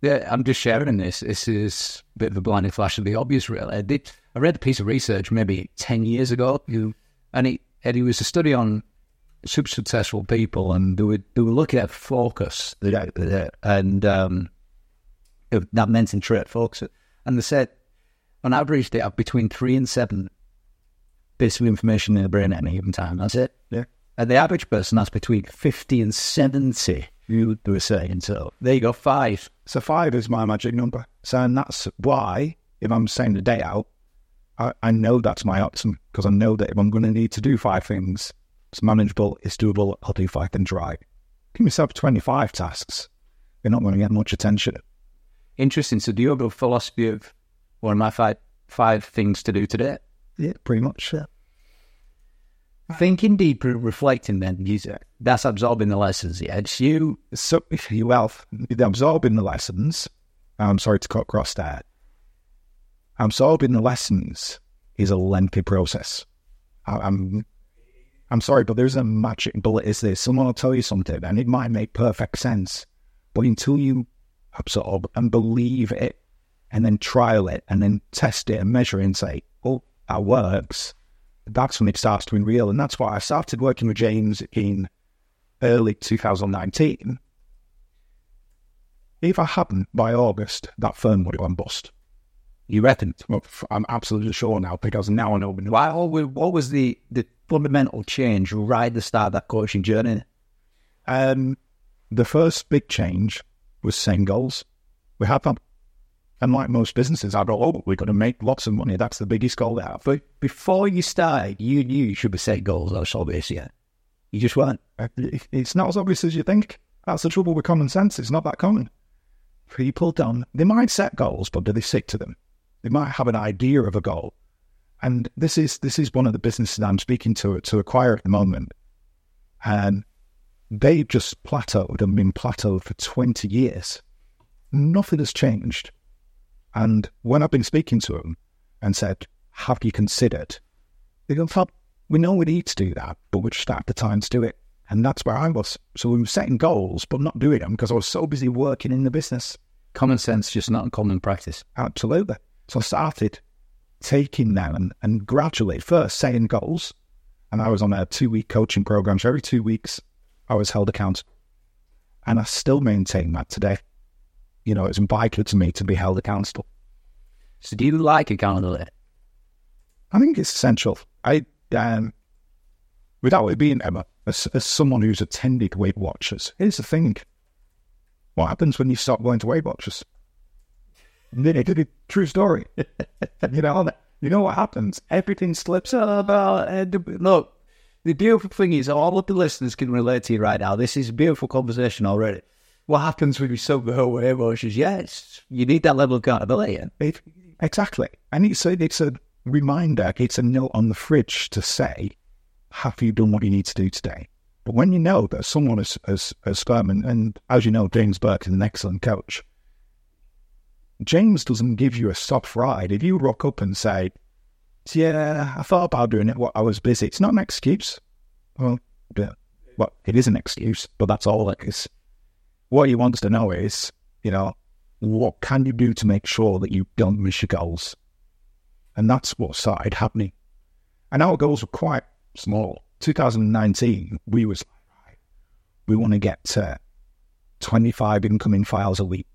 yeah, 0.00 0.28
I'm 0.30 0.44
just 0.44 0.60
sharing 0.60 0.96
this. 0.96 1.20
This 1.20 1.48
is 1.48 2.02
a 2.16 2.18
bit 2.20 2.30
of 2.30 2.36
a 2.36 2.40
blinding 2.40 2.70
flash 2.70 2.98
of 2.98 3.04
the 3.04 3.16
obvious, 3.16 3.50
really. 3.50 3.76
I, 3.76 3.82
did, 3.82 4.10
I 4.34 4.38
read 4.38 4.56
a 4.56 4.60
piece 4.60 4.80
of 4.80 4.86
research 4.86 5.30
maybe 5.30 5.70
10 5.76 6.04
years 6.04 6.30
ago, 6.30 6.62
and 7.32 7.46
it, 7.46 7.60
and 7.84 7.96
it 7.96 8.02
was 8.02 8.20
a 8.20 8.24
study 8.24 8.54
on 8.54 8.82
super 9.44 9.68
successful 9.68 10.24
people, 10.24 10.72
and 10.72 10.96
they 10.96 11.02
were, 11.02 11.18
they 11.34 11.42
were 11.42 11.50
looking 11.50 11.80
at 11.80 11.90
focus, 11.90 12.74
and 12.80 14.04
um, 14.04 14.50
that 15.50 15.88
mental 15.88 16.20
trait, 16.20 16.48
focus. 16.48 16.84
And 17.26 17.36
they 17.36 17.42
said, 17.42 17.68
on 18.44 18.52
average, 18.52 18.90
they 18.90 19.00
have 19.00 19.16
between 19.16 19.48
three 19.48 19.76
and 19.76 19.88
seven 19.88 20.28
bits 21.38 21.60
of 21.60 21.66
information 21.66 22.16
in 22.16 22.22
the 22.22 22.28
brain 22.28 22.52
at 22.52 22.58
any 22.58 22.72
given 22.72 22.92
time. 22.92 23.18
That's 23.18 23.34
it. 23.34 23.54
Yeah. 23.70 23.84
And 24.16 24.30
the 24.30 24.36
average 24.36 24.68
person 24.68 24.98
has 24.98 25.08
between 25.08 25.44
50 25.44 26.00
and 26.00 26.14
70, 26.14 27.06
you 27.28 27.58
were 27.66 27.80
saying. 27.80 28.20
So 28.20 28.52
there 28.60 28.74
you 28.74 28.80
go, 28.80 28.92
five. 28.92 29.48
So 29.66 29.80
five 29.80 30.14
is 30.14 30.28
my 30.28 30.44
magic 30.44 30.74
number. 30.74 31.06
So 31.22 31.38
and 31.40 31.56
that's 31.56 31.86
why 31.98 32.56
if 32.80 32.90
I'm 32.90 33.08
saying 33.08 33.34
the 33.34 33.42
day 33.42 33.62
out, 33.62 33.86
I, 34.58 34.72
I 34.82 34.90
know 34.90 35.20
that's 35.20 35.44
my 35.44 35.60
optimum 35.60 36.00
because 36.10 36.26
I 36.26 36.30
know 36.30 36.56
that 36.56 36.70
if 36.70 36.78
I'm 36.78 36.90
going 36.90 37.04
to 37.04 37.12
need 37.12 37.32
to 37.32 37.40
do 37.40 37.56
five 37.56 37.84
things, 37.84 38.32
it's 38.72 38.82
manageable, 38.82 39.38
it's 39.42 39.56
doable, 39.56 39.96
I'll 40.02 40.12
do 40.12 40.28
five 40.28 40.50
things 40.50 40.72
right. 40.72 40.98
Give 41.54 41.64
myself 41.64 41.94
25 41.94 42.52
tasks. 42.52 43.08
You're 43.62 43.70
not 43.70 43.82
going 43.82 43.94
to 43.94 44.00
get 44.00 44.10
much 44.10 44.32
attention. 44.32 44.74
Interesting. 45.56 46.00
So 46.00 46.12
do 46.12 46.22
you 46.22 46.30
have 46.30 46.40
a 46.40 46.50
philosophy 46.50 47.08
of 47.08 47.32
one 47.80 47.92
of 47.92 47.98
my 47.98 48.10
five, 48.10 48.36
five 48.66 49.04
things 49.04 49.42
to 49.44 49.52
do 49.52 49.66
today? 49.66 49.98
Yeah, 50.36 50.52
pretty 50.64 50.82
much. 50.82 51.12
Yeah. 51.12 51.26
Thinking 52.96 53.36
deeper, 53.36 53.76
reflecting 53.76 54.38
then, 54.38 54.64
you, 54.64 54.78
that's 55.20 55.44
absorbing 55.44 55.88
the 55.88 55.96
lessons. 55.96 56.40
Yeah, 56.40 56.56
it's 56.56 56.80
you. 56.80 57.18
So 57.34 57.62
if 57.70 57.90
you 57.90 58.06
well, 58.06 58.32
absorbing 58.78 59.36
the 59.36 59.42
lessons, 59.42 60.08
I'm 60.58 60.78
sorry 60.78 60.98
to 61.00 61.08
cut 61.08 61.22
across 61.22 61.54
that. 61.54 61.84
Absorbing 63.18 63.72
the 63.72 63.82
lessons 63.82 64.58
is 64.96 65.10
a 65.10 65.16
lengthy 65.16 65.60
process. 65.60 66.24
I, 66.86 66.98
I'm 66.98 67.44
I'm 68.30 68.40
sorry, 68.40 68.64
but 68.64 68.76
there's 68.76 68.96
a 68.96 69.04
magic 69.04 69.54
bullet. 69.62 69.86
Is 69.86 70.00
there? 70.00 70.14
Someone 70.14 70.46
will 70.46 70.54
tell 70.54 70.74
you 70.74 70.82
something, 70.82 71.22
and 71.24 71.38
it 71.38 71.46
might 71.46 71.70
make 71.70 71.92
perfect 71.92 72.38
sense, 72.38 72.86
but 73.34 73.44
until 73.44 73.78
you 73.78 74.06
absorb 74.58 75.08
and 75.14 75.30
believe 75.30 75.92
it, 75.92 76.20
and 76.70 76.84
then 76.84 76.98
trial 76.98 77.48
it, 77.48 77.64
and 77.68 77.82
then 77.82 78.00
test 78.12 78.50
it 78.50 78.60
and 78.60 78.70
measure 78.70 79.00
it, 79.00 79.04
and 79.04 79.16
say, 79.16 79.42
"Oh, 79.64 79.82
that 80.08 80.24
works," 80.24 80.94
that's 81.46 81.80
when 81.80 81.88
it 81.88 81.96
starts 81.96 82.24
to 82.26 82.34
be 82.34 82.42
real. 82.42 82.70
And 82.70 82.78
that's 82.78 82.98
why 82.98 83.14
I 83.14 83.18
started 83.18 83.60
working 83.60 83.88
with 83.88 83.96
James 83.96 84.42
in 84.52 84.88
early 85.62 85.94
2019. 85.94 87.18
If 89.20 89.38
I 89.38 89.44
hadn't 89.44 89.88
by 89.92 90.14
August, 90.14 90.68
that 90.78 90.96
firm 90.96 91.24
would 91.24 91.34
have 91.34 91.40
gone 91.40 91.54
bust. 91.54 91.90
You 92.68 92.82
reckon? 92.82 93.14
Well, 93.28 93.42
I'm 93.70 93.86
absolutely 93.88 94.32
sure 94.32 94.60
now 94.60 94.76
because 94.76 95.08
now 95.08 95.34
I 95.34 95.38
know. 95.38 95.52
Why, 95.52 95.90
what 95.90 96.52
was- 96.52 96.70
the, 96.70 96.98
the 97.10 97.26
fundamental 97.48 98.04
change 98.04 98.52
right 98.52 98.86
at 98.86 98.94
the 98.94 99.00
start 99.00 99.28
of 99.28 99.32
that 99.32 99.48
coaching 99.48 99.82
journey? 99.82 100.22
Um, 101.06 101.56
the 102.10 102.26
first 102.26 102.68
big 102.68 102.88
change 102.88 103.42
was 103.82 103.96
setting 103.96 104.24
goals. 104.26 104.64
We 105.18 105.26
had 105.26 105.42
them. 105.42 105.56
And 106.40 106.52
like 106.52 106.68
most 106.68 106.94
businesses, 106.94 107.34
I 107.34 107.42
thought, 107.42 107.60
oh, 107.60 107.82
we're 107.84 107.96
going 107.96 108.06
to 108.06 108.12
make 108.12 108.42
lots 108.42 108.66
of 108.66 108.74
money. 108.74 108.96
That's 108.96 109.18
the 109.18 109.26
biggest 109.26 109.56
goal 109.56 109.74
they 109.74 109.82
have. 109.82 110.02
But 110.04 110.22
before 110.40 110.86
you 110.86 111.02
started, 111.02 111.60
you 111.60 111.82
knew 111.82 112.06
you 112.06 112.14
should 112.14 112.30
be 112.30 112.38
setting 112.38 112.64
goals. 112.64 112.92
That's 112.92 113.14
obvious, 113.14 113.50
yeah. 113.50 113.68
You 114.30 114.40
just 114.40 114.56
weren't. 114.56 114.80
It's 115.16 115.74
not 115.74 115.88
as 115.88 115.96
obvious 115.96 116.22
as 116.22 116.36
you 116.36 116.42
think. 116.42 116.78
That's 117.06 117.22
the 117.22 117.28
trouble 117.28 117.54
with 117.54 117.64
common 117.64 117.88
sense. 117.88 118.18
It's 118.18 118.30
not 118.30 118.44
that 118.44 118.58
common. 118.58 118.90
People 119.74 120.12
don't. 120.12 120.44
They 120.54 120.64
might 120.64 120.90
set 120.90 121.16
goals, 121.16 121.48
but 121.48 121.64
do 121.64 121.72
they 121.72 121.80
stick 121.80 122.06
to 122.08 122.18
them? 122.18 122.36
They 122.82 122.88
might 122.88 123.08
have 123.08 123.28
an 123.28 123.36
idea 123.36 123.82
of 123.82 123.96
a 123.96 124.00
goal, 124.00 124.34
and 125.02 125.28
this 125.36 125.58
is 125.58 125.78
this 125.78 125.98
is 125.98 126.14
one 126.14 126.26
of 126.26 126.32
the 126.32 126.38
businesses 126.38 126.82
I'm 126.82 126.98
speaking 126.98 127.34
to 127.34 127.60
to 127.60 127.78
acquire 127.78 128.14
at 128.16 128.22
the 128.22 128.28
moment, 128.28 128.72
and 129.64 130.04
they've 130.70 131.08
just 131.08 131.42
plateaued 131.42 132.00
and 132.00 132.14
been 132.14 132.32
plateaued 132.32 132.84
for 132.84 132.94
20 132.94 133.48
years. 133.48 134.00
Nothing 134.70 135.18
has 135.18 135.32
changed. 135.32 135.90
And 136.74 137.08
when 137.22 137.42
I've 137.42 137.50
been 137.50 137.64
speaking 137.64 138.00
to 138.00 138.12
them 138.12 138.36
and 138.82 138.94
said, 138.94 139.26
"Have 139.50 139.78
you 139.82 139.92
considered?" 139.92 140.58
They 141.26 141.34
go, 141.34 141.46
"Fab, 141.46 141.70
we 142.08 142.18
know 142.18 142.34
we 142.34 142.44
need 142.44 142.66
to 142.66 142.74
do 142.74 142.94
that, 142.94 143.16
but 143.30 143.40
we're 143.40 143.50
just 143.50 143.70
at 143.70 143.86
the 143.86 143.94
time 143.94 144.20
to 144.20 144.28
do 144.28 144.42
it." 144.42 144.58
And 144.90 145.04
that's 145.04 145.24
where 145.24 145.36
I 145.36 145.48
was. 145.48 145.78
So 145.96 146.08
we 146.08 146.20
were 146.20 146.26
setting 146.26 146.56
goals, 146.56 147.04
but 147.04 147.20
not 147.20 147.38
doing 147.38 147.58
them 147.60 147.72
because 147.72 147.90
I 147.90 147.94
was 147.94 148.06
so 148.06 148.26
busy 148.26 148.48
working 148.48 148.92
in 148.92 149.04
the 149.04 149.10
business. 149.10 149.58
Common 149.92 150.18
sense, 150.18 150.50
just 150.50 150.70
not 150.70 150.92
common 150.92 151.20
practice. 151.20 151.64
Absolutely. 151.76 152.36
So 152.68 152.80
I 152.80 152.82
started 152.82 153.40
taking 154.00 154.54
them 154.54 154.74
and, 154.74 154.92
and 155.02 155.26
gradually 155.26 155.78
first 155.78 156.18
setting 156.18 156.46
goals. 156.46 156.94
And 157.50 157.60
I 157.60 157.68
was 157.68 157.82
on 157.82 157.92
a 157.92 158.06
two 158.06 158.30
week 158.30 158.48
coaching 158.48 158.84
program. 158.84 159.18
So 159.18 159.28
every 159.28 159.42
two 159.42 159.62
weeks, 159.62 160.00
I 160.48 160.54
was 160.54 160.70
held 160.70 160.88
accountable. 160.88 161.32
And 162.26 162.38
I 162.38 162.44
still 162.44 162.80
maintain 162.80 163.32
that 163.32 163.48
today. 163.48 163.78
You 164.68 164.74
know, 164.74 164.84
it's 164.84 164.98
vital 164.98 165.44
to 165.44 165.56
me 165.56 165.72
to 165.72 165.82
be 165.82 165.94
held 165.94 166.18
accountable. 166.18 166.66
So 167.60 167.74
do 167.74 167.86
you 167.86 167.96
like 167.96 168.30
accountability? 168.30 168.90
I 170.12 170.18
think 170.18 170.36
it's 170.36 170.54
essential. 170.54 170.98
I, 171.24 171.46
um, 171.74 172.12
without 173.22 173.48
it 173.48 173.56
being 173.56 173.80
Emma, 173.80 174.04
as, 174.26 174.46
as 174.52 174.66
someone 174.66 175.00
who's 175.00 175.22
attended 175.22 175.74
Weight 175.74 175.96
Watchers, 175.96 176.52
here's 176.58 176.76
the 176.76 176.82
thing. 176.82 177.16
What 178.34 178.48
happens 178.48 178.78
when 178.78 178.90
you 178.90 178.96
stop 178.96 179.22
going 179.22 179.38
to 179.38 179.46
Weight 179.46 179.64
Watchers? 179.64 180.04
True 182.08 182.26
story. 182.26 182.66
you 182.76 183.62
know, 183.62 183.88
you 184.20 184.28
know 184.28 184.42
what 184.42 184.54
happens? 184.54 185.00
Everything 185.08 185.54
slips 185.54 185.94
up. 185.94 186.26
About, 186.26 186.68
uh, 186.68 186.84
look, 187.06 187.54
the 188.04 188.12
beautiful 188.12 188.50
thing 188.50 188.74
is 188.74 188.90
all 188.90 189.18
of 189.18 189.24
the 189.24 189.32
listeners 189.32 189.74
can 189.74 189.90
relate 189.90 190.24
to 190.24 190.34
you 190.34 190.40
right 190.40 190.60
now. 190.60 190.76
This 190.76 190.94
is 190.94 191.08
a 191.08 191.14
beautiful 191.14 191.48
conversation 191.48 192.04
already. 192.04 192.42
What 192.88 193.00
happens 193.00 193.38
when 193.38 193.50
you 193.50 193.58
sober 193.58 193.92
away 193.92 194.30
emotions? 194.30 194.74
Yes, 194.74 195.42
you 195.50 195.66
need 195.66 195.82
that 195.82 195.96
level 195.96 196.16
of 196.16 196.20
accountability. 196.20 196.78
It, 197.00 197.20
exactly. 197.60 198.08
And 198.32 198.46
it's 198.46 198.64
a, 198.64 198.82
it's 198.82 199.02
a 199.02 199.12
reminder, 199.44 200.14
it's 200.16 200.38
a 200.38 200.42
note 200.42 200.70
on 200.72 200.88
the 200.88 200.94
fridge 200.94 201.50
to 201.50 201.60
say, 201.60 202.12
have 202.70 203.02
you 203.02 203.12
done 203.12 203.30
what 203.30 203.42
you 203.42 203.50
need 203.50 203.66
to 203.66 203.74
do 203.74 203.90
today? 203.90 204.26
But 204.64 204.74
when 204.74 204.90
you 204.90 204.98
know 204.98 205.26
that 205.26 205.44
someone 205.44 205.78
is 205.78 205.98
as 206.06 206.62
firm, 206.66 206.88
and, 206.88 207.04
and 207.04 207.38
as 207.50 207.66
you 207.66 207.70
know, 207.70 207.88
James 207.88 208.18
Burke 208.18 208.46
is 208.46 208.54
an 208.54 208.62
excellent 208.62 209.02
coach, 209.02 209.44
James 211.04 211.44
doesn't 211.44 211.76
give 211.76 211.94
you 211.94 212.08
a 212.08 212.14
soft 212.14 212.56
ride. 212.56 212.90
If 212.90 213.02
you 213.02 213.18
rock 213.18 213.44
up 213.44 213.60
and 213.60 213.76
say, 213.76 214.12
Yeah, 214.94 215.52
I 215.58 215.62
thought 215.62 215.84
about 215.84 216.08
doing 216.08 216.30
it. 216.30 216.38
What 216.38 216.52
I 216.54 216.62
was 216.62 216.80
busy. 216.80 217.06
It's 217.06 217.20
not 217.20 217.32
an 217.32 217.38
excuse. 217.38 218.00
Well, 218.56 218.78
well, 219.76 219.92
it 220.06 220.16
is 220.16 220.26
an 220.26 220.36
excuse, 220.36 220.88
but 220.96 221.04
that's 221.04 221.26
all 221.26 221.50
it 221.50 221.58
is. 221.62 221.86
What 222.70 222.88
he 222.88 222.94
wants 222.94 223.20
to 223.20 223.30
know 223.30 223.50
is, 223.50 223.92
you 224.22 224.30
know, 224.30 224.54
what 225.00 225.40
can 225.40 225.64
you 225.64 225.72
do 225.72 225.94
to 225.94 226.06
make 226.06 226.26
sure 226.26 226.58
that 226.58 226.72
you 226.72 226.86
don't 226.96 227.22
miss 227.22 227.42
your 227.42 227.46
goals? 227.48 227.96
And 228.96 229.08
that's 229.08 229.32
what 229.38 229.56
started 229.56 229.94
happening. 229.94 230.32
And 231.12 231.22
our 231.22 231.36
goals 231.36 231.62
were 231.62 231.68
quite 231.68 232.02
small. 232.34 232.82
2019, 233.00 234.18
we 234.26 234.44
was 234.44 234.64
we 235.86 235.96
want 235.96 236.12
to 236.12 236.18
get 236.18 236.42
to 236.44 236.78
25 237.60 238.24
incoming 238.24 238.64
files 238.64 239.00
a 239.00 239.04
week. 239.04 239.26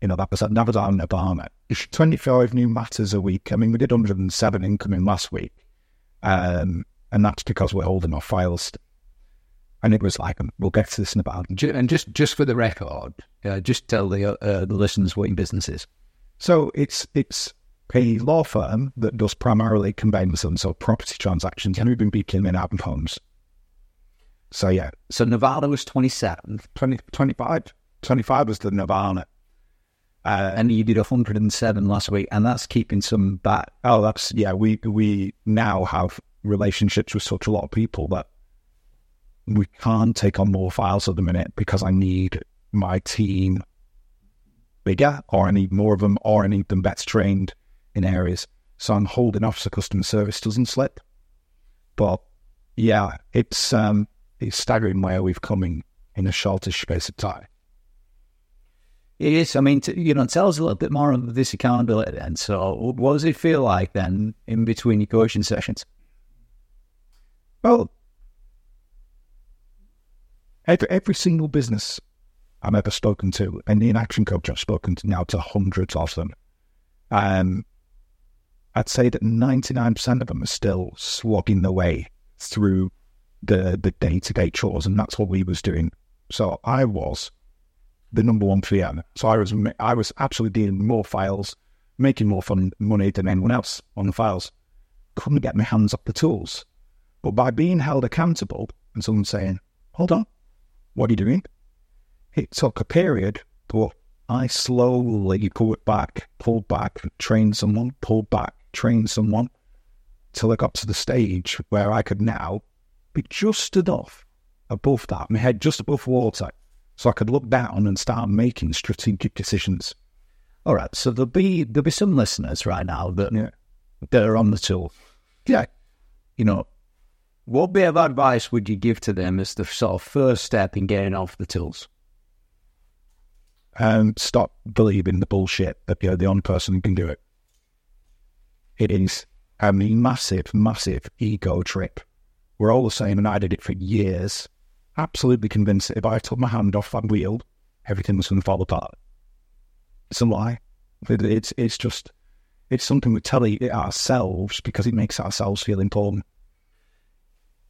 You 0.00 0.08
know, 0.08 0.16
that 0.16 0.30
was, 0.30 0.40
that 0.40 0.66
was 0.66 0.76
our 0.76 0.92
Nirvana. 0.92 1.48
25 1.90 2.54
new 2.54 2.68
matters 2.68 3.12
a 3.12 3.20
week. 3.20 3.52
I 3.52 3.56
mean, 3.56 3.72
we 3.72 3.78
did 3.78 3.90
107 3.90 4.64
incoming 4.64 5.04
last 5.04 5.30
week. 5.32 5.52
Um, 6.22 6.84
and 7.12 7.24
that's 7.24 7.42
because 7.42 7.74
we're 7.74 7.84
holding 7.84 8.14
our 8.14 8.20
files. 8.20 8.70
And 9.82 9.94
it 9.94 10.02
was 10.02 10.18
like, 10.18 10.38
we'll 10.58 10.70
get 10.70 10.90
to 10.90 11.00
this 11.00 11.14
in 11.14 11.20
about. 11.20 11.46
And 11.48 11.88
just, 11.88 12.12
just 12.12 12.34
for 12.34 12.44
the 12.44 12.56
record, 12.56 13.14
uh, 13.44 13.60
just 13.60 13.88
tell 13.88 14.08
the, 14.08 14.38
uh, 14.42 14.64
the 14.66 14.74
listeners 14.74 15.16
what 15.16 15.28
your 15.28 15.36
business 15.36 15.68
is. 15.68 15.86
So 16.38 16.70
it's, 16.74 17.06
it's 17.14 17.54
a 17.94 18.18
law 18.18 18.44
firm 18.44 18.92
that 18.96 19.16
does 19.16 19.34
primarily 19.34 19.92
conveyancing, 19.92 20.58
so 20.58 20.74
property 20.74 21.16
transactions, 21.18 21.78
yep. 21.78 21.86
moving 21.86 22.10
people 22.10 22.38
in 22.38 22.46
and 22.46 22.56
out 22.56 22.72
of 22.72 22.80
homes. 22.80 23.18
So 24.50 24.68
yeah. 24.68 24.90
So 25.10 25.24
Nirvana 25.24 25.68
was 25.68 25.84
27. 25.84 26.60
20, 26.74 26.98
25. 27.12 27.74
25 28.02 28.48
was 28.48 28.58
the 28.58 28.70
Nirvana. 28.70 29.26
Uh, 30.24 30.52
and 30.54 30.70
you 30.70 30.84
did 30.84 30.98
107 30.98 31.88
last 31.88 32.10
week, 32.10 32.28
and 32.30 32.44
that's 32.44 32.66
keeping 32.66 33.00
some 33.00 33.36
back. 33.36 33.72
Oh, 33.84 34.02
that's, 34.02 34.32
yeah, 34.34 34.52
we, 34.52 34.78
we 34.84 35.34
now 35.46 35.84
have 35.84 36.20
relationships 36.42 37.14
with 37.14 37.22
such 37.22 37.46
a 37.46 37.50
lot 37.50 37.64
of 37.64 37.70
people 37.70 38.06
that 38.08 38.26
we 39.58 39.66
can't 39.78 40.16
take 40.16 40.38
on 40.38 40.52
more 40.52 40.70
files 40.70 41.08
at 41.08 41.16
the 41.16 41.22
minute 41.22 41.52
because 41.56 41.82
I 41.82 41.90
need 41.90 42.42
my 42.72 43.00
team 43.00 43.62
bigger, 44.84 45.20
or 45.28 45.46
I 45.46 45.50
need 45.50 45.72
more 45.72 45.94
of 45.94 46.00
them, 46.00 46.18
or 46.22 46.44
I 46.44 46.46
need 46.46 46.68
them 46.68 46.82
better 46.82 47.04
trained 47.04 47.54
in 47.94 48.04
areas. 48.04 48.46
So 48.78 48.94
I'm 48.94 49.04
holding 49.04 49.44
off 49.44 49.58
so 49.58 49.70
customer 49.70 50.02
service 50.02 50.40
doesn't 50.40 50.66
slip. 50.66 51.00
But 51.96 52.20
yeah, 52.76 53.16
it's 53.32 53.72
um, 53.72 54.08
it's 54.38 54.56
staggering 54.56 55.02
where 55.02 55.22
we've 55.22 55.40
come 55.40 55.62
in, 55.62 55.82
in 56.16 56.26
a 56.26 56.32
shortish 56.32 56.80
space 56.80 57.08
of 57.08 57.16
time. 57.16 57.46
It 59.18 59.34
is. 59.34 59.54
I 59.54 59.60
mean, 59.60 59.82
to, 59.82 60.00
you 60.00 60.14
know, 60.14 60.24
tell 60.24 60.48
us 60.48 60.58
a 60.58 60.62
little 60.62 60.76
bit 60.76 60.90
more 60.90 61.12
of 61.12 61.34
this 61.34 61.52
accountability 61.52 62.12
then. 62.12 62.36
So, 62.36 62.74
what 62.96 63.12
does 63.12 63.24
it 63.24 63.36
feel 63.36 63.62
like 63.62 63.92
then 63.92 64.34
in 64.46 64.64
between 64.64 65.00
your 65.00 65.08
coaching 65.08 65.42
sessions? 65.42 65.84
Well, 67.62 67.90
every, 70.70 70.90
every 70.90 71.14
single 71.14 71.48
business 71.48 72.00
I've 72.62 72.74
ever 72.74 72.90
spoken 72.90 73.30
to, 73.32 73.60
and 73.66 73.82
in 73.82 73.96
ActionCOACH, 73.96 74.50
I've 74.50 74.58
spoken 74.58 74.94
to 74.96 75.06
now 75.06 75.24
to 75.24 75.38
hundreds 75.38 75.96
of 75.96 76.14
them. 76.14 76.30
Um, 77.10 77.64
I'd 78.74 78.88
say 78.88 79.08
that 79.08 79.22
99% 79.22 80.20
of 80.20 80.26
them 80.28 80.42
are 80.42 80.46
still 80.46 80.92
slogging 80.96 81.62
their 81.62 81.72
way 81.72 82.08
through 82.38 82.90
the 83.42 83.78
the 83.82 83.90
day 83.92 84.20
to 84.20 84.32
day 84.32 84.50
chores, 84.50 84.86
and 84.86 84.98
that's 84.98 85.18
what 85.18 85.28
we 85.28 85.42
was 85.42 85.62
doing. 85.62 85.90
So 86.30 86.60
I 86.64 86.84
was 86.84 87.30
the 88.12 88.22
number 88.22 88.46
one 88.46 88.60
PM. 88.60 89.02
So 89.16 89.28
I 89.28 89.38
was 89.38 89.54
I 89.78 89.94
was 89.94 90.12
absolutely 90.18 90.60
dealing 90.60 90.86
more 90.86 91.04
files, 91.04 91.56
making 91.98 92.28
more 92.28 92.42
fun 92.42 92.72
money 92.78 93.10
than 93.10 93.28
anyone 93.28 93.50
else 93.50 93.82
on 93.96 94.06
the 94.06 94.12
files. 94.12 94.52
Couldn't 95.16 95.40
get 95.40 95.56
my 95.56 95.64
hands 95.64 95.94
up 95.94 96.04
the 96.04 96.12
tools, 96.12 96.64
but 97.22 97.32
by 97.32 97.50
being 97.50 97.80
held 97.80 98.04
accountable 98.04 98.68
and 98.94 99.02
someone 99.02 99.24
saying, 99.24 99.58
"Hold 99.92 100.12
on, 100.12 100.26
what 101.00 101.10
are 101.10 101.12
you 101.14 101.16
doing?" 101.16 101.42
It 102.34 102.50
took 102.50 102.78
a 102.78 102.84
period, 102.84 103.40
but 103.68 103.92
I 104.28 104.46
slowly 104.46 105.48
pulled 105.48 105.84
back, 105.84 106.28
pulled 106.38 106.68
back, 106.68 107.00
trained 107.18 107.56
someone, 107.56 107.92
pulled 108.00 108.30
back, 108.30 108.54
trained 108.72 109.10
someone 109.10 109.48
till 110.32 110.52
I 110.52 110.56
got 110.56 110.74
to 110.74 110.86
the 110.86 110.94
stage 110.94 111.60
where 111.70 111.90
I 111.90 112.02
could 112.02 112.22
now 112.22 112.62
be 113.12 113.24
just 113.28 113.76
enough 113.76 114.24
above 114.68 115.06
that, 115.08 115.30
my 115.30 115.38
head 115.38 115.60
just 115.60 115.80
above 115.80 116.06
water, 116.06 116.50
so 116.96 117.10
I 117.10 117.12
could 117.12 117.30
look 117.30 117.48
down 117.48 117.86
and 117.86 117.98
start 117.98 118.28
making 118.28 118.72
strategic 118.74 119.34
decisions. 119.34 119.94
All 120.64 120.74
right, 120.74 120.94
so 120.94 121.10
there'll 121.10 121.26
be 121.26 121.64
there'll 121.64 121.82
be 121.82 121.90
some 121.90 122.14
listeners 122.14 122.66
right 122.66 122.86
now 122.86 123.10
that 123.10 123.32
yeah. 123.32 123.50
that 124.10 124.22
are 124.22 124.36
on 124.36 124.50
the 124.50 124.58
tool. 124.58 124.92
Yeah, 125.46 125.64
you 126.36 126.44
know, 126.44 126.66
what 127.50 127.72
bit 127.72 127.88
of 127.88 127.96
advice 127.96 128.52
would 128.52 128.68
you 128.68 128.76
give 128.76 129.00
to 129.00 129.12
them 129.12 129.40
as 129.40 129.54
the 129.54 129.64
sort 129.64 129.94
of 129.94 130.02
first 130.02 130.44
step 130.44 130.76
in 130.76 130.86
getting 130.86 131.14
off 131.14 131.36
the 131.36 131.44
tools? 131.44 131.88
Um, 133.76 134.14
stop 134.16 134.52
believing 134.72 135.18
the 135.18 135.26
bullshit 135.26 135.76
that 135.86 136.00
you're 136.00 136.16
the 136.16 136.26
only 136.26 136.42
person 136.42 136.74
who 136.74 136.80
can 136.80 136.94
do 136.94 137.08
it. 137.08 137.20
It 138.78 138.92
is 138.92 139.26
a 139.58 139.72
massive, 139.72 140.54
massive 140.54 141.10
ego 141.18 141.62
trip. 141.62 141.98
We're 142.58 142.72
all 142.72 142.84
the 142.84 142.90
same, 142.92 143.18
and 143.18 143.26
I 143.26 143.40
did 143.40 143.52
it 143.52 143.62
for 143.62 143.72
years. 143.72 144.48
Absolutely 144.96 145.48
convinced 145.48 145.88
that 145.88 145.98
if 145.98 146.06
I 146.06 146.20
took 146.20 146.38
my 146.38 146.46
hand 146.46 146.76
off 146.76 146.92
that 146.92 147.10
wheel, 147.10 147.40
everything 147.88 148.16
was 148.16 148.28
going 148.28 148.40
to 148.40 148.44
fall 148.44 148.62
apart. 148.62 148.94
It's 150.12 150.20
a 150.20 150.24
lie. 150.24 150.60
it's 151.08 151.52
it's 151.56 151.78
just 151.78 152.12
it's 152.70 152.84
something 152.84 153.12
we 153.12 153.20
tell 153.20 153.44
ourselves 153.44 154.60
because 154.60 154.86
it 154.86 154.94
makes 154.94 155.18
ourselves 155.18 155.64
feel 155.64 155.80
important. 155.80 156.24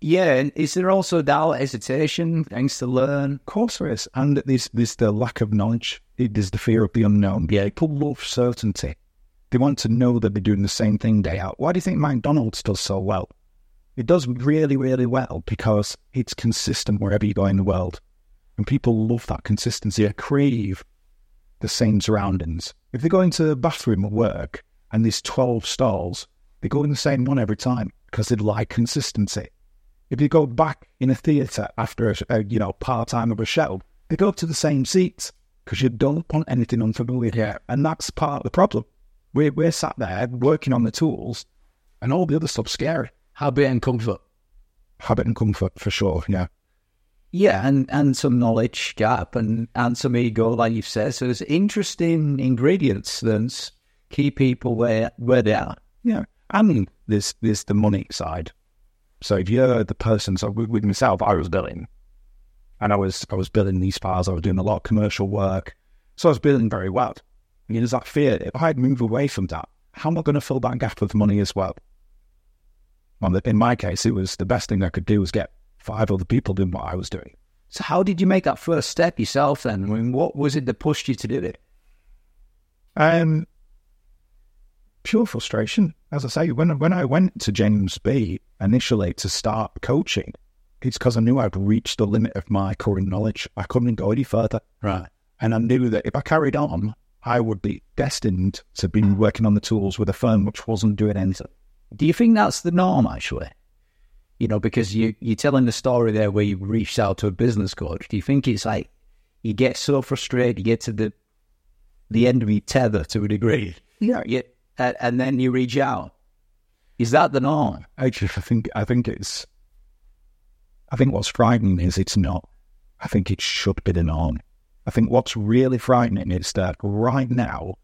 Yeah, 0.03 0.35
and 0.35 0.53
is 0.55 0.75
there 0.75 0.91
also 0.91 1.21
doubt, 1.21 1.59
hesitation, 1.59 2.45
things 2.45 2.79
to 2.79 2.87
learn? 2.87 3.35
Of 3.35 3.47
course 3.47 3.79
there 3.79 3.93
is, 3.93 4.09
and 4.15 4.39
there's 4.47 4.71
there's 4.73 4.97
the 4.97 5.13
lack 5.13 5.43
of 5.43 5.53
knowledge. 5.53 6.03
There's 6.17 6.51
the 6.51 6.59
fear 6.59 6.85
of 6.85 6.93
the 6.95 7.03
unknown. 7.03 7.49
Yeah, 7.51 7.65
people 7.65 7.89
love 7.89 8.25
certainty. 8.25 8.95
They 9.51 9.59
want 9.59 9.79
to 9.81 9.89
know 9.89 10.19
that 10.19 10.33
they're 10.33 10.41
doing 10.41 10.63
the 10.63 10.69
same 10.69 10.97
thing 10.97 11.23
day 11.23 11.39
out. 11.39 11.57
Why 11.59 11.73
do 11.73 11.79
you 11.79 11.83
think 11.83 11.99
McDonald's 11.99 12.63
does 12.63 12.81
so 12.81 12.99
well? 12.99 13.29
It 13.97 14.07
does 14.07 14.27
really, 14.27 14.77
really 14.77 15.07
well 15.07 15.43
because 15.45 15.99
it's 16.15 16.33
consistent 16.33 17.01
wherever 17.01 17.27
you 17.27 17.35
go 17.35 17.47
in 17.47 17.57
the 17.57 17.65
world. 17.65 18.01
And 18.57 18.67
people 18.67 19.07
love 19.07 19.27
that 19.27 19.45
consistency. 19.45 20.07
They 20.07 20.13
crave 20.13 20.85
the 21.59 21.69
same 21.69 22.01
surroundings. 22.01 22.73
If 22.93 23.03
they 23.03 23.09
go 23.09 23.21
into 23.21 23.45
the 23.45 23.57
bathroom 23.57 24.05
at 24.05 24.13
work 24.13 24.65
and 24.93 25.05
there's 25.05 25.21
12 25.21 25.67
stalls, 25.67 26.27
they 26.61 26.69
go 26.69 26.85
in 26.85 26.91
the 26.91 26.97
same 26.97 27.25
one 27.25 27.39
every 27.39 27.57
time 27.57 27.91
because 28.11 28.29
they 28.29 28.37
like 28.37 28.69
consistency. 28.69 29.49
If 30.11 30.21
you 30.21 30.29
go 30.29 30.45
back 30.45 30.89
in 30.99 31.09
a 31.09 31.15
theatre 31.15 31.69
after 31.79 32.11
a, 32.11 32.15
a 32.29 32.45
you 32.45 32.59
know 32.59 32.73
part 32.75 33.09
time 33.09 33.33
of 33.33 33.41
a 33.41 33.45
show, 33.45 33.81
they 34.09 34.17
go 34.17 34.33
to 34.33 34.47
the 34.47 34.55
same 34.55 34.85
seats 34.85 35.33
because 35.65 35.83
you 35.83 35.89
don't 35.89 36.27
want 36.33 36.49
anything 36.49 36.83
unfamiliar. 36.83 37.31
Yeah. 37.33 37.59
And 37.69 37.87
that's 37.87 38.11
part 38.11 38.41
of 38.41 38.43
the 38.43 38.51
problem. 38.51 38.85
We're, 39.33 39.53
we're 39.53 39.71
sat 39.71 39.95
there 39.99 40.27
working 40.27 40.73
on 40.73 40.83
the 40.83 40.91
tools 40.91 41.47
and 42.03 42.13
all 42.13 42.27
the 42.27 42.37
other 42.37 42.49
stuff's 42.49 42.73
scary. 42.73 43.11
Habit 43.35 43.67
and 43.67 43.81
comfort. 43.81 44.21
Habit 44.99 45.27
and 45.27 45.37
comfort, 45.37 45.79
for 45.79 45.91
sure, 45.91 46.25
yeah. 46.29 46.49
Yeah, 47.31 47.65
and, 47.65 47.89
and 47.93 48.17
some 48.17 48.41
knowledge 48.41 48.97
gap 48.97 49.37
and, 49.37 49.69
and 49.77 49.97
some 49.97 50.17
ego, 50.17 50.51
like 50.51 50.73
you've 50.73 50.89
said. 50.89 51.15
So 51.15 51.27
there's 51.27 51.43
interesting 51.43 52.41
ingredients 52.41 53.21
that 53.21 53.71
keep 54.09 54.37
people 54.37 54.75
where, 54.75 55.13
where 55.19 55.43
they 55.43 55.55
are. 55.55 55.77
Yeah, 56.03 56.25
and 56.51 56.89
there's, 57.07 57.35
there's 57.41 57.65
the 57.65 57.75
money 57.75 58.09
side. 58.11 58.51
So 59.23 59.37
if 59.37 59.51
you're 59.51 59.85
the 59.85 59.95
person, 59.95 60.37
so 60.37 60.51
with 60.51 60.85
myself, 60.85 61.23
I 61.23 61.35
was 61.35 61.49
billing, 61.49 61.87
and 62.81 62.93
I 62.93 62.97
was 62.97 63.27
I 63.31 63.35
was 63.35 63.49
billing 63.49 63.81
these 63.81 63.99
files. 63.99 64.29
I 64.29 64.33
was 64.33 64.43
doing 64.43 64.59
a 64.59 64.63
lot 64.63 64.77
of 64.77 64.83
commercial 64.83 65.29
work, 65.29 65.77
so 66.17 66.29
I 66.29 66.31
was 66.31 66.39
billing 66.39 66.71
very 66.71 66.89
well. 66.89 67.15
And 67.69 67.77
there's 67.77 67.93
that 67.93 68.07
fear 68.07 68.39
if 68.41 68.61
I'd 68.61 68.79
move 68.79 69.01
away 69.01 69.29
from 69.29 69.47
that, 69.49 69.69
how 69.93 70.11
am 70.11 70.19
I 70.19 70.23
going 70.23 70.35
to 70.35 70.41
fill 70.41 70.61
that 70.61 70.79
gap 70.79 71.01
with 71.01 71.15
money 71.15 71.39
as 71.41 71.55
well? 71.55 71.77
Well, 73.21 73.37
in 73.45 73.57
my 73.57 73.77
case, 73.77 74.07
it 74.07 74.15
was 74.15 74.37
the 74.37 74.47
best 74.47 74.69
thing 74.69 74.83
I 74.83 74.89
could 74.89 75.05
do 75.05 75.21
was 75.21 75.31
get 75.31 75.51
five 75.79 76.11
other 76.11 76.25
people 76.25 76.55
doing 76.55 76.71
what 76.71 76.85
I 76.85 76.95
was 76.95 77.11
doing. 77.11 77.37
So, 77.69 77.85
how 77.85 78.03
did 78.03 78.21
you 78.21 78.27
make 78.27 78.45
that 78.45 78.59
first 78.59 78.91
step 78.91 79.21
yourself 79.21 79.63
then? 79.63 79.85
I 79.85 79.87
mean, 79.87 80.13
what 80.13 80.35
was 80.35 80.57
it 80.57 80.67
that 80.67 80.79
pushed 80.79 81.07
you 81.07 81.15
to 81.15 81.29
do 81.29 81.39
it? 81.39 81.59
Um, 82.97 83.47
pure 85.03 85.27
frustration. 85.27 85.95
As 86.13 86.25
I 86.25 86.29
say, 86.29 86.51
when 86.51 86.79
when 86.79 86.93
I 86.93 87.05
went 87.05 87.41
to 87.43 87.53
James 87.53 87.99
B 87.99 88.41
initially 88.61 89.15
to 89.15 89.29
start 89.29 89.73
coaching, 89.83 90.33
it's 90.83 90.99
because 90.99 91.17
I 91.17 91.21
knew 91.21 91.39
I'd 91.39 91.57
reached 91.57 91.99
the 91.99 92.07
limit 92.07 92.33
of 92.35 92.51
my 92.51 92.75
current 92.75 93.09
knowledge. 93.09 93.49
I 93.57 93.65
couldn't 93.65 93.95
go 93.97 94.13
any 94.13 94.25
further. 94.25 94.61
Right. 94.83 95.09
And 95.41 95.55
I 95.55 95.59
knew 95.59 95.89
that 95.89 96.07
if 96.07 96.15
I 96.17 96.21
carried 96.21 96.57
on, 96.57 96.95
I 97.23 97.41
would 97.41 97.61
be 97.61 97.83
destined 97.97 98.63
to 98.75 98.89
be 98.89 99.03
working 99.03 99.47
on 99.47 99.55
the 99.55 99.61
tools 99.61 99.99
with 99.99 100.09
a 100.09 100.15
firm 100.15 100.45
which 100.45 100.67
wasn't 100.67 100.97
doing 100.97 101.17
anything. 101.17 101.49
Do 101.95 102.07
you 102.07 102.13
think 102.13 102.35
that's 102.35 102.63
the 102.63 102.71
norm, 102.71 103.07
actually? 103.07 103.51
You 104.39 104.49
know, 104.49 104.61
because 104.61 104.95
you, 104.95 105.15
you're 105.21 105.37
telling 105.37 105.67
the 105.67 105.73
story 105.73 106.13
there 106.13 106.31
where 106.31 106.45
you 106.45 106.57
reached 106.57 106.99
out 106.99 107.19
to 107.19 107.27
a 107.27 107.31
business 107.31 107.75
coach. 107.75 108.09
Do 108.09 108.17
you 108.17 108.23
think 108.23 108.49
it's 108.49 108.65
like 108.65 108.91
you 109.43 109.53
get 109.53 109.77
so 109.77 110.01
frustrated, 110.01 110.59
you 110.59 110.65
get 110.65 110.81
to 110.83 110.93
the 110.93 111.13
the 112.11 112.27
end 112.27 112.43
of 112.43 112.51
your 112.51 112.61
tether 112.61 113.05
to 113.05 113.25
a 113.25 113.29
degree? 113.29 113.77
Yeah. 114.01 114.23
You, 114.25 114.43
and 114.81 115.21
then 115.21 115.39
you 115.39 115.51
reach 115.51 115.77
out? 115.77 116.13
Is 116.99 117.13
that 117.13 117.33
the 117.33 117.41
norm? 117.41 117.87
Actually, 117.99 118.31
I 118.37 118.41
think 118.41 118.69
I 118.75 118.85
think 118.85 119.09
it's. 119.09 119.47
I 120.93 120.97
think 120.97 121.13
what's 121.13 121.29
frightening 121.29 121.81
is 121.81 121.99
it's 121.99 122.17
not. 122.17 122.49
I 123.01 123.09
think 123.09 123.31
it 123.31 123.41
should 123.41 123.83
be 123.85 123.93
the 123.93 124.03
norm. 124.03 124.41
I 124.87 124.91
think 124.91 125.11
what's 125.11 125.37
really 125.37 125.79
frightening 125.79 126.31
is 126.31 126.53
that 126.53 126.77
right 126.83 127.31
now 127.31 127.75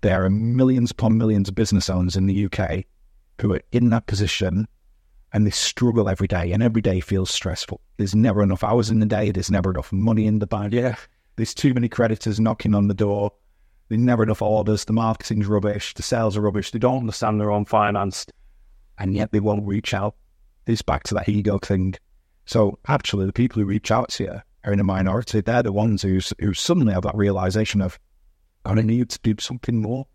there 0.00 0.24
are 0.24 0.30
millions 0.30 0.90
upon 0.90 1.18
millions 1.18 1.48
of 1.48 1.54
business 1.54 1.90
owners 1.90 2.16
in 2.16 2.26
the 2.26 2.46
UK 2.46 2.84
who 3.40 3.52
are 3.52 3.60
in 3.72 3.90
that 3.90 4.06
position 4.06 4.66
and 5.34 5.44
they 5.44 5.50
struggle 5.50 6.08
every 6.08 6.28
day, 6.28 6.52
and 6.52 6.62
every 6.62 6.80
day 6.80 7.00
feels 7.00 7.28
stressful. 7.28 7.80
There's 7.96 8.14
never 8.14 8.40
enough 8.40 8.62
hours 8.62 8.88
in 8.88 9.00
the 9.00 9.06
day. 9.06 9.32
There's 9.32 9.50
never 9.50 9.72
enough 9.72 9.92
money 9.92 10.28
in 10.28 10.38
the 10.38 10.46
bank. 10.46 10.72
Yeah. 10.72 10.94
There's 11.34 11.52
too 11.52 11.74
many 11.74 11.88
creditors 11.88 12.38
knocking 12.38 12.72
on 12.72 12.86
the 12.86 12.94
door. 12.94 13.32
There's 13.88 14.00
never 14.00 14.22
enough 14.22 14.42
orders. 14.42 14.84
The 14.84 14.92
marketing's 14.92 15.46
rubbish. 15.46 15.94
The 15.94 16.02
sales 16.02 16.36
are 16.36 16.40
rubbish. 16.40 16.70
They 16.70 16.78
don't 16.78 17.00
understand 17.00 17.40
their 17.40 17.50
own 17.50 17.64
finance, 17.64 18.26
and 18.98 19.14
yet 19.14 19.32
they 19.32 19.40
won't 19.40 19.66
reach 19.66 19.92
out. 19.92 20.14
It's 20.66 20.82
back 20.82 21.02
to 21.04 21.14
that 21.14 21.28
ego 21.28 21.58
thing. 21.58 21.94
So 22.46 22.78
actually, 22.88 23.26
the 23.26 23.32
people 23.32 23.60
who 23.60 23.66
reach 23.66 23.90
out 23.90 24.08
to 24.10 24.24
you 24.24 24.40
are 24.64 24.72
in 24.72 24.80
a 24.80 24.84
minority. 24.84 25.40
They're 25.40 25.62
the 25.62 25.72
ones 25.72 26.02
who 26.02 26.20
who 26.40 26.54
suddenly 26.54 26.94
have 26.94 27.02
that 27.02 27.14
realization 27.14 27.82
of, 27.82 27.98
I 28.64 28.74
need 28.74 29.10
to 29.10 29.18
do 29.22 29.34
something 29.38 29.82
more. 29.82 30.06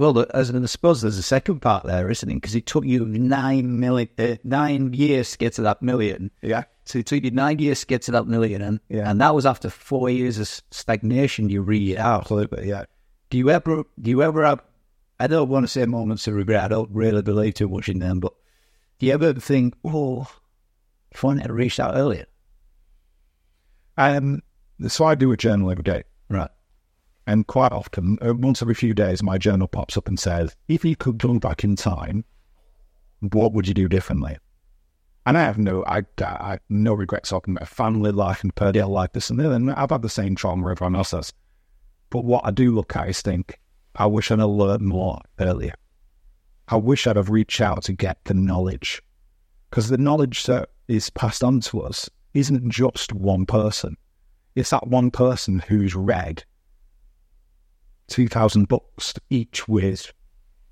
Well, 0.00 0.24
as 0.32 0.50
I 0.50 0.64
suppose 0.64 1.02
there's 1.02 1.18
a 1.18 1.22
second 1.22 1.60
part 1.60 1.84
there, 1.84 2.10
isn't 2.10 2.30
it? 2.30 2.36
Because 2.36 2.54
it 2.54 2.64
took 2.64 2.86
you 2.86 3.04
nine 3.04 3.78
million, 3.78 4.08
uh, 4.18 4.36
nine 4.44 4.94
years 4.94 5.32
to 5.32 5.36
get 5.38 5.52
to 5.56 5.62
that 5.62 5.82
million. 5.82 6.30
Yeah. 6.40 6.64
So 6.86 7.00
it 7.00 7.04
took 7.04 7.22
you 7.22 7.30
nine 7.30 7.58
years 7.58 7.80
to 7.80 7.86
get 7.86 8.00
to 8.02 8.12
that 8.12 8.26
million, 8.26 8.62
and 8.62 8.80
Yeah. 8.88 9.10
and 9.10 9.20
that 9.20 9.34
was 9.34 9.44
after 9.44 9.68
four 9.68 10.08
years 10.08 10.38
of 10.38 10.48
stagnation. 10.70 11.50
You 11.50 11.60
read 11.60 11.98
out. 11.98 12.22
Absolutely. 12.22 12.66
Yeah. 12.70 12.86
Do 13.28 13.36
you 13.36 13.50
ever? 13.50 13.84
Do 14.00 14.10
you 14.10 14.22
ever 14.22 14.42
have? 14.42 14.62
I 15.18 15.26
don't 15.26 15.50
want 15.50 15.64
to 15.64 15.68
say 15.68 15.84
moments 15.84 16.26
of 16.26 16.32
regret. 16.32 16.64
I 16.64 16.68
don't 16.68 16.90
really 16.90 17.20
believe 17.20 17.52
too 17.52 17.68
much 17.68 17.90
in 17.90 17.98
them, 17.98 18.20
but 18.20 18.32
do 19.00 19.04
you 19.04 19.12
ever 19.12 19.34
think, 19.34 19.74
oh, 19.84 20.26
if 21.10 21.22
I 21.22 21.36
had 21.42 21.50
reached 21.50 21.78
out 21.78 21.94
earlier? 21.94 22.24
Um. 23.98 24.40
So 24.88 25.04
I 25.04 25.14
do 25.14 25.30
a 25.30 25.36
journal 25.36 25.70
every 25.70 25.84
day. 25.84 26.04
Right. 26.30 26.48
And 27.30 27.46
quite 27.46 27.70
often, 27.70 28.18
uh, 28.22 28.34
once 28.34 28.60
every 28.60 28.74
few 28.74 28.92
days, 28.92 29.22
my 29.22 29.38
journal 29.38 29.68
pops 29.68 29.96
up 29.96 30.08
and 30.08 30.18
says, 30.18 30.56
if 30.66 30.84
you 30.84 30.96
could 30.96 31.16
go 31.16 31.38
back 31.38 31.62
in 31.62 31.76
time, 31.76 32.24
what 33.20 33.52
would 33.52 33.68
you 33.68 33.74
do 33.74 33.88
differently? 33.88 34.36
And 35.26 35.38
I 35.38 35.42
have 35.42 35.56
no, 35.56 35.84
I, 35.86 36.02
I 36.18 36.58
no 36.68 36.92
regrets 36.92 37.28
talking 37.28 37.54
about 37.54 37.68
family 37.68 38.10
life 38.10 38.42
and 38.42 38.52
personal 38.56 38.88
life, 38.88 39.12
this 39.12 39.30
and 39.30 39.38
that. 39.38 39.52
And 39.52 39.70
I've 39.70 39.90
had 39.90 40.02
the 40.02 40.08
same 40.08 40.34
trauma 40.34 40.68
everyone 40.72 40.96
else 40.96 41.12
has. 41.12 41.32
But 42.10 42.24
what 42.24 42.44
I 42.44 42.50
do 42.50 42.74
look 42.74 42.96
at 42.96 43.08
is 43.08 43.22
think, 43.22 43.60
I 43.94 44.06
wish 44.06 44.32
I'd 44.32 44.40
learned 44.40 44.82
more 44.82 45.20
earlier. 45.38 45.74
I 46.66 46.78
wish 46.78 47.06
I'd 47.06 47.14
have 47.14 47.30
reached 47.30 47.60
out 47.60 47.84
to 47.84 47.92
get 47.92 48.24
the 48.24 48.34
knowledge. 48.34 49.00
Because 49.70 49.88
the 49.88 49.98
knowledge 49.98 50.46
that 50.46 50.70
is 50.88 51.10
passed 51.10 51.44
on 51.44 51.60
to 51.60 51.82
us 51.82 52.10
isn't 52.34 52.68
just 52.70 53.12
one 53.12 53.46
person. 53.46 53.96
It's 54.56 54.70
that 54.70 54.88
one 54.88 55.12
person 55.12 55.60
who's 55.60 55.94
read 55.94 56.42
2,000 58.10 58.68
books, 58.68 59.14
each 59.30 59.66
with 59.66 60.12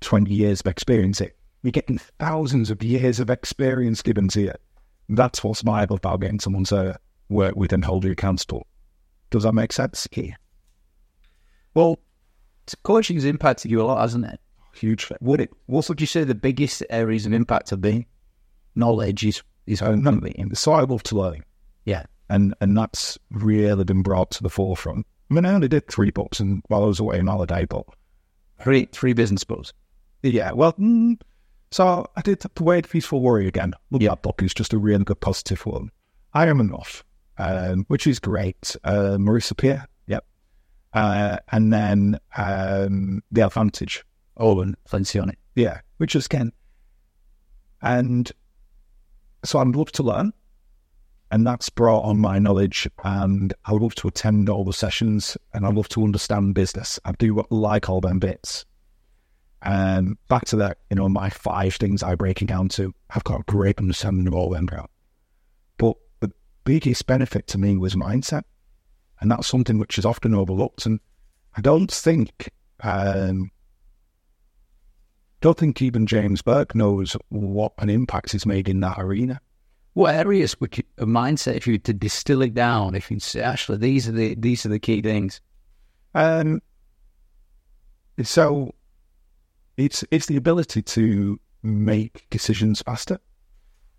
20 0.01 0.31
years 0.33 0.59
of 0.59 0.67
experience. 0.67 1.19
It 1.21 1.35
You're 1.63 1.71
getting 1.71 1.97
thousands 2.19 2.69
of 2.69 2.83
years 2.83 3.19
of 3.19 3.29
experience 3.29 4.01
given 4.01 4.27
to 4.29 4.41
you. 4.41 4.53
That's 5.09 5.43
what's 5.43 5.61
viable 5.61 5.95
about 5.95 6.21
getting 6.21 6.39
someone 6.39 6.65
to 6.65 6.99
work 7.29 7.55
with 7.55 7.73
and 7.73 7.83
hold 7.83 8.05
you 8.05 8.11
accountable. 8.11 8.67
Does 9.31 9.43
that 9.43 9.53
make 9.53 9.73
sense? 9.73 10.07
Yeah. 10.11 10.35
Well, 11.73 11.99
coaching 12.67 12.79
coaching's 12.83 13.25
impacted 13.25 13.71
you 13.71 13.81
a 13.81 13.83
lot, 13.83 14.01
hasn't 14.01 14.25
it? 14.25 14.39
Huge. 14.73 15.11
Would 15.21 15.41
it? 15.41 15.51
What 15.65 15.89
would 15.89 16.01
you 16.01 16.07
say 16.07 16.23
the 16.23 16.35
biggest 16.35 16.83
areas 16.89 17.25
of 17.25 17.33
impact 17.33 17.69
have 17.71 17.81
been? 17.81 18.05
Knowledge 18.75 19.25
is 19.25 19.41
is 19.65 19.81
no, 19.81 20.11
of 20.11 20.25
it. 20.25 20.57
so 20.57 20.73
I 20.73 20.81
love 20.81 21.03
to 21.03 21.17
learn. 21.17 21.43
Yeah. 21.85 22.05
and 22.29 22.55
and 22.61 22.77
that's 22.77 23.17
really 23.31 23.83
been 23.83 24.01
brought 24.01 24.31
to 24.31 24.43
the 24.43 24.49
forefront. 24.49 25.05
I 25.29 25.33
mean, 25.33 25.45
I 25.45 25.53
only 25.53 25.67
did 25.67 25.87
three 25.87 26.11
books 26.11 26.39
and 26.39 26.63
while 26.67 26.83
I 26.83 26.87
was 26.87 26.99
away 26.99 27.19
on 27.19 27.27
holiday, 27.27 27.65
but 27.65 27.85
Three 28.61 28.89
three 28.91 29.13
business 29.13 29.43
books. 29.43 29.71
yeah, 30.21 30.51
well, 30.51 30.73
mm, 30.73 31.19
so 31.71 32.05
I 32.17 32.21
did 32.21 32.39
the 32.39 32.63
Way 32.63 32.79
of 32.79 32.89
Peaceful 32.89 33.21
Warrior 33.21 33.47
again. 33.47 33.73
Love 33.91 34.01
Yeah. 34.01 34.09
that 34.09 34.21
book; 34.23 34.41
it's 34.43 34.53
just 34.53 34.73
a 34.73 34.77
really 34.77 35.03
good, 35.05 35.21
positive 35.21 35.65
one. 35.65 35.91
I 36.33 36.47
am 36.47 36.59
enough, 36.59 37.03
um, 37.37 37.85
which 37.87 38.05
is 38.05 38.19
great. 38.19 38.75
Uh, 38.83 39.17
Marissa 39.17 39.55
Peer, 39.55 39.85
yep, 40.07 40.25
uh, 40.93 41.37
and 41.53 41.71
then 41.71 42.19
um, 42.35 43.23
the 43.31 43.45
Advantage, 43.45 44.03
Owen 44.37 44.75
Lencioni. 44.91 45.35
yeah, 45.55 45.79
which 45.97 46.15
is 46.15 46.25
again, 46.25 46.51
and 47.81 48.31
so 49.45 49.59
I'd 49.59 49.67
love 49.75 49.91
to 49.93 50.03
learn, 50.03 50.33
and 51.31 51.45
that's 51.45 51.69
brought 51.69 52.01
on 52.01 52.19
my 52.19 52.39
knowledge. 52.39 52.87
And 53.03 53.53
I 53.65 53.73
love 53.73 53.95
to 53.95 54.07
attend 54.07 54.49
all 54.49 54.63
the 54.63 54.73
sessions, 54.73 55.37
and 55.53 55.65
I 55.65 55.69
love 55.69 55.89
to 55.89 56.03
understand 56.03 56.55
business. 56.55 56.99
I 57.05 57.11
do 57.13 57.45
like 57.49 57.89
all 57.89 58.01
them 58.01 58.19
bits. 58.19 58.65
And 59.61 60.17
back 60.29 60.45
to 60.45 60.55
that, 60.57 60.77
you 60.89 60.95
know, 60.95 61.09
my 61.09 61.29
five 61.29 61.75
things 61.75 62.01
I 62.01 62.15
break 62.15 62.41
it 62.41 62.47
down 62.47 62.69
to. 62.69 62.93
I've 63.09 63.25
got 63.25 63.41
a 63.41 63.51
great 63.51 63.77
understanding 63.77 64.27
of 64.27 64.33
all 64.33 64.49
them. 64.49 64.67
But 65.77 65.95
the 66.21 66.31
biggest 66.63 67.05
benefit 67.05 67.47
to 67.47 67.57
me 67.57 67.77
was 67.77 67.95
mindset, 67.95 68.43
and 69.19 69.29
that's 69.29 69.47
something 69.47 69.77
which 69.77 69.97
is 69.97 70.05
often 70.05 70.33
overlooked. 70.33 70.85
And 70.85 70.99
I 71.55 71.61
don't 71.61 71.91
think, 71.91 72.49
um, 72.81 73.51
don't 75.41 75.57
think 75.57 75.81
even 75.81 76.07
James 76.07 76.41
Burke 76.41 76.73
knows 76.73 77.17
what 77.27 77.73
an 77.79 77.89
impact 77.89 78.31
he's 78.31 78.45
made 78.45 78.69
in 78.69 78.79
that 78.79 78.97
arena. 78.97 79.41
What 79.93 80.15
areas 80.15 80.59
would 80.59 80.77
you, 80.77 80.83
mindset, 80.99 81.55
if 81.55 81.67
you 81.67 81.77
to 81.79 81.93
distill 81.93 82.41
it 82.41 82.53
down, 82.53 82.95
if 82.95 83.09
you 83.09 83.19
say, 83.19 83.41
actually, 83.41 83.79
these 83.79 84.07
are 84.07 84.11
the 84.11 84.35
these 84.35 84.65
are 84.65 84.69
the 84.69 84.79
key 84.79 85.01
things. 85.01 85.41
Um, 86.13 86.61
so 88.23 88.73
it's 89.77 90.03
it's 90.11 90.27
the 90.27 90.37
ability 90.37 90.81
to 90.83 91.39
make 91.63 92.27
decisions 92.29 92.81
faster. 92.81 93.19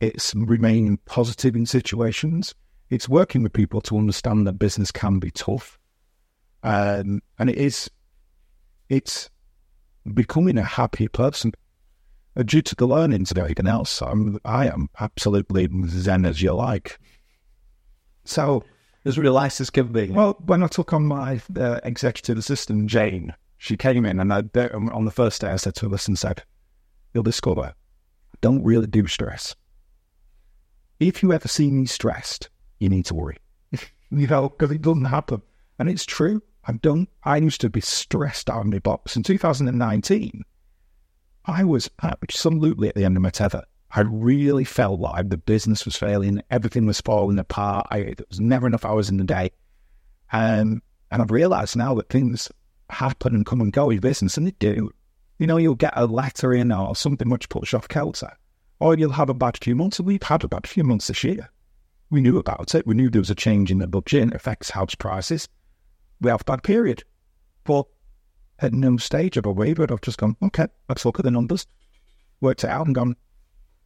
It's 0.01 0.35
remaining 0.35 0.99
positive 1.05 1.57
in 1.57 1.67
situations. 1.67 2.55
It's 2.89 3.09
working 3.09 3.43
with 3.43 3.53
people 3.53 3.81
to 3.83 3.99
understand 3.99 4.47
that 4.47 4.55
business 4.55 4.91
can 4.91 5.19
be 5.19 5.31
tough, 5.31 5.79
um, 6.63 7.21
and 7.39 7.51
it 7.51 7.57
is. 7.57 7.91
It's 8.89 9.31
becoming 10.15 10.59
a 10.59 10.65
happier 10.65 11.09
person. 11.09 11.53
Uh, 12.37 12.43
due 12.43 12.63
to 12.63 12.75
the 12.77 12.87
learnings 12.87 13.31
of 13.31 13.39
everything 13.39 13.67
else, 13.67 14.01
I'm, 14.03 14.39
I 14.45 14.69
am 14.69 14.89
absolutely 15.01 15.69
zen 15.87 16.25
as 16.25 16.41
you 16.41 16.53
like. 16.53 16.99
So 18.25 18.65
As 19.05 19.19
relaxed 19.19 19.61
as 19.61 19.71
can 19.71 19.89
be. 19.89 20.11
well, 20.11 20.37
when 20.45 20.63
I 20.63 20.69
took 20.69 20.93
on 20.93 21.07
my 21.07 21.41
uh, 21.59 21.81
executive 21.83 22.39
assistant, 22.39 22.87
Jane, 22.87 23.35
she 23.59 23.77
came 23.77 24.07
in 24.07 24.21
and 24.21 24.33
I, 24.33 24.43
on 24.73 25.05
the 25.05 25.11
first 25.11 25.41
day 25.41 25.49
I 25.49 25.57
said 25.57 25.75
to 25.77 25.87
her, 25.87 25.91
listen, 25.91 26.17
said, 26.17 26.45
you'll 27.13 27.25
discover, 27.25 27.63
I 27.63 28.39
don't 28.41 28.63
really 28.63 28.87
do 28.87 29.07
stress. 29.07 29.57
If 31.01 31.23
you 31.23 31.33
ever 31.33 31.49
see 31.49 31.71
me 31.71 31.87
stressed, 31.87 32.49
you 32.79 32.89
need 32.89 33.07
to 33.07 33.15
worry. 33.15 33.39
you 33.73 34.27
know, 34.27 34.51
because 34.51 34.71
it 34.71 34.83
doesn't 34.83 35.05
happen. 35.05 35.43
And 35.79 35.89
it's 35.89 36.05
true. 36.05 36.43
I 36.65 36.73
don't, 36.73 37.09
I 37.25 37.39
used 37.39 37.63
to 37.63 37.71
be 37.71 37.81
stressed 37.81 38.51
out 38.51 38.61
of 38.61 38.67
my 38.67 38.79
box. 38.79 39.17
In 39.17 39.23
2019, 39.23 40.43
I 41.51 41.65
was 41.65 41.91
absolutely 42.03 42.89
at 42.89 42.95
the 42.95 43.05
end 43.05 43.17
of 43.17 43.23
my 43.23 43.31
tether. 43.31 43.65
I 43.93 44.03
really 44.03 44.65
felt 44.65 45.01
like 45.01 45.29
the 45.29 45.37
business 45.37 45.85
was 45.85 45.97
failing, 45.97 46.43
everything 46.51 46.87
was 46.87 47.01
falling 47.01 47.39
apart. 47.39 47.89
I, 47.91 48.03
there 48.03 48.27
was 48.29 48.41
never 48.41 48.67
enough 48.67 48.85
hours 48.85 49.11
in 49.11 49.17
the 49.17 49.25
day. 49.25 49.51
Um, 50.33 50.81
and 51.11 51.21
I've 51.21 51.33
realised 51.33 51.77
now 51.77 51.95
that 51.95 52.09
things 52.09 52.51
happen 52.89 53.35
and 53.35 53.45
come 53.45 53.61
and 53.61 53.73
go 53.73 53.91
in 53.91 53.99
business, 53.99 54.37
and 54.37 54.47
they 54.47 54.53
do. 54.53 54.91
You 55.39 55.47
know, 55.47 55.57
you'll 55.57 55.75
get 55.75 55.95
a 55.97 56.07
letter 56.07 56.53
in 56.53 56.71
or 56.71 56.95
something 56.95 57.29
which 57.29 57.49
puts 57.49 57.73
you 57.73 57.79
off 57.79 57.89
kilter, 57.89 58.31
or 58.79 58.97
you'll 58.97 59.11
have 59.11 59.31
a 59.31 59.35
bad 59.35 59.59
few 59.61 59.75
months. 59.75 59.99
And 59.99 60.07
we've 60.07 60.23
had 60.23 60.45
a 60.45 60.49
bad 60.49 60.67
few 60.67 60.85
months 60.85 61.09
this 61.09 61.25
year. 61.25 61.51
We 62.11 62.21
knew 62.21 62.39
about 62.39 62.75
it. 62.75 62.87
We 62.87 62.95
knew 62.95 63.11
there 63.11 63.21
was 63.21 63.31
a 63.31 63.35
change 63.35 63.71
in 63.71 63.79
the 63.79 63.87
budget 63.87 64.23
and 64.23 64.33
it 64.33 64.37
affects 64.37 64.71
house 64.71 64.95
prices. 64.95 65.49
We 66.21 66.31
have 66.31 66.43
a 66.43 66.45
bad 66.45 66.63
period. 66.63 67.05
But 67.65 67.87
at 68.61 68.73
no 68.73 68.97
stage 68.97 69.35
have 69.35 69.47
I 69.47 69.51
wavered. 69.51 69.91
I've 69.91 70.01
just 70.01 70.19
gone, 70.19 70.37
okay, 70.43 70.67
let's 70.89 71.05
look 71.05 71.19
at 71.19 71.25
the 71.25 71.31
numbers, 71.31 71.67
worked 72.41 72.65
it 72.65 72.71
out 72.71 72.87
and 72.87 72.95
gone, 72.95 73.17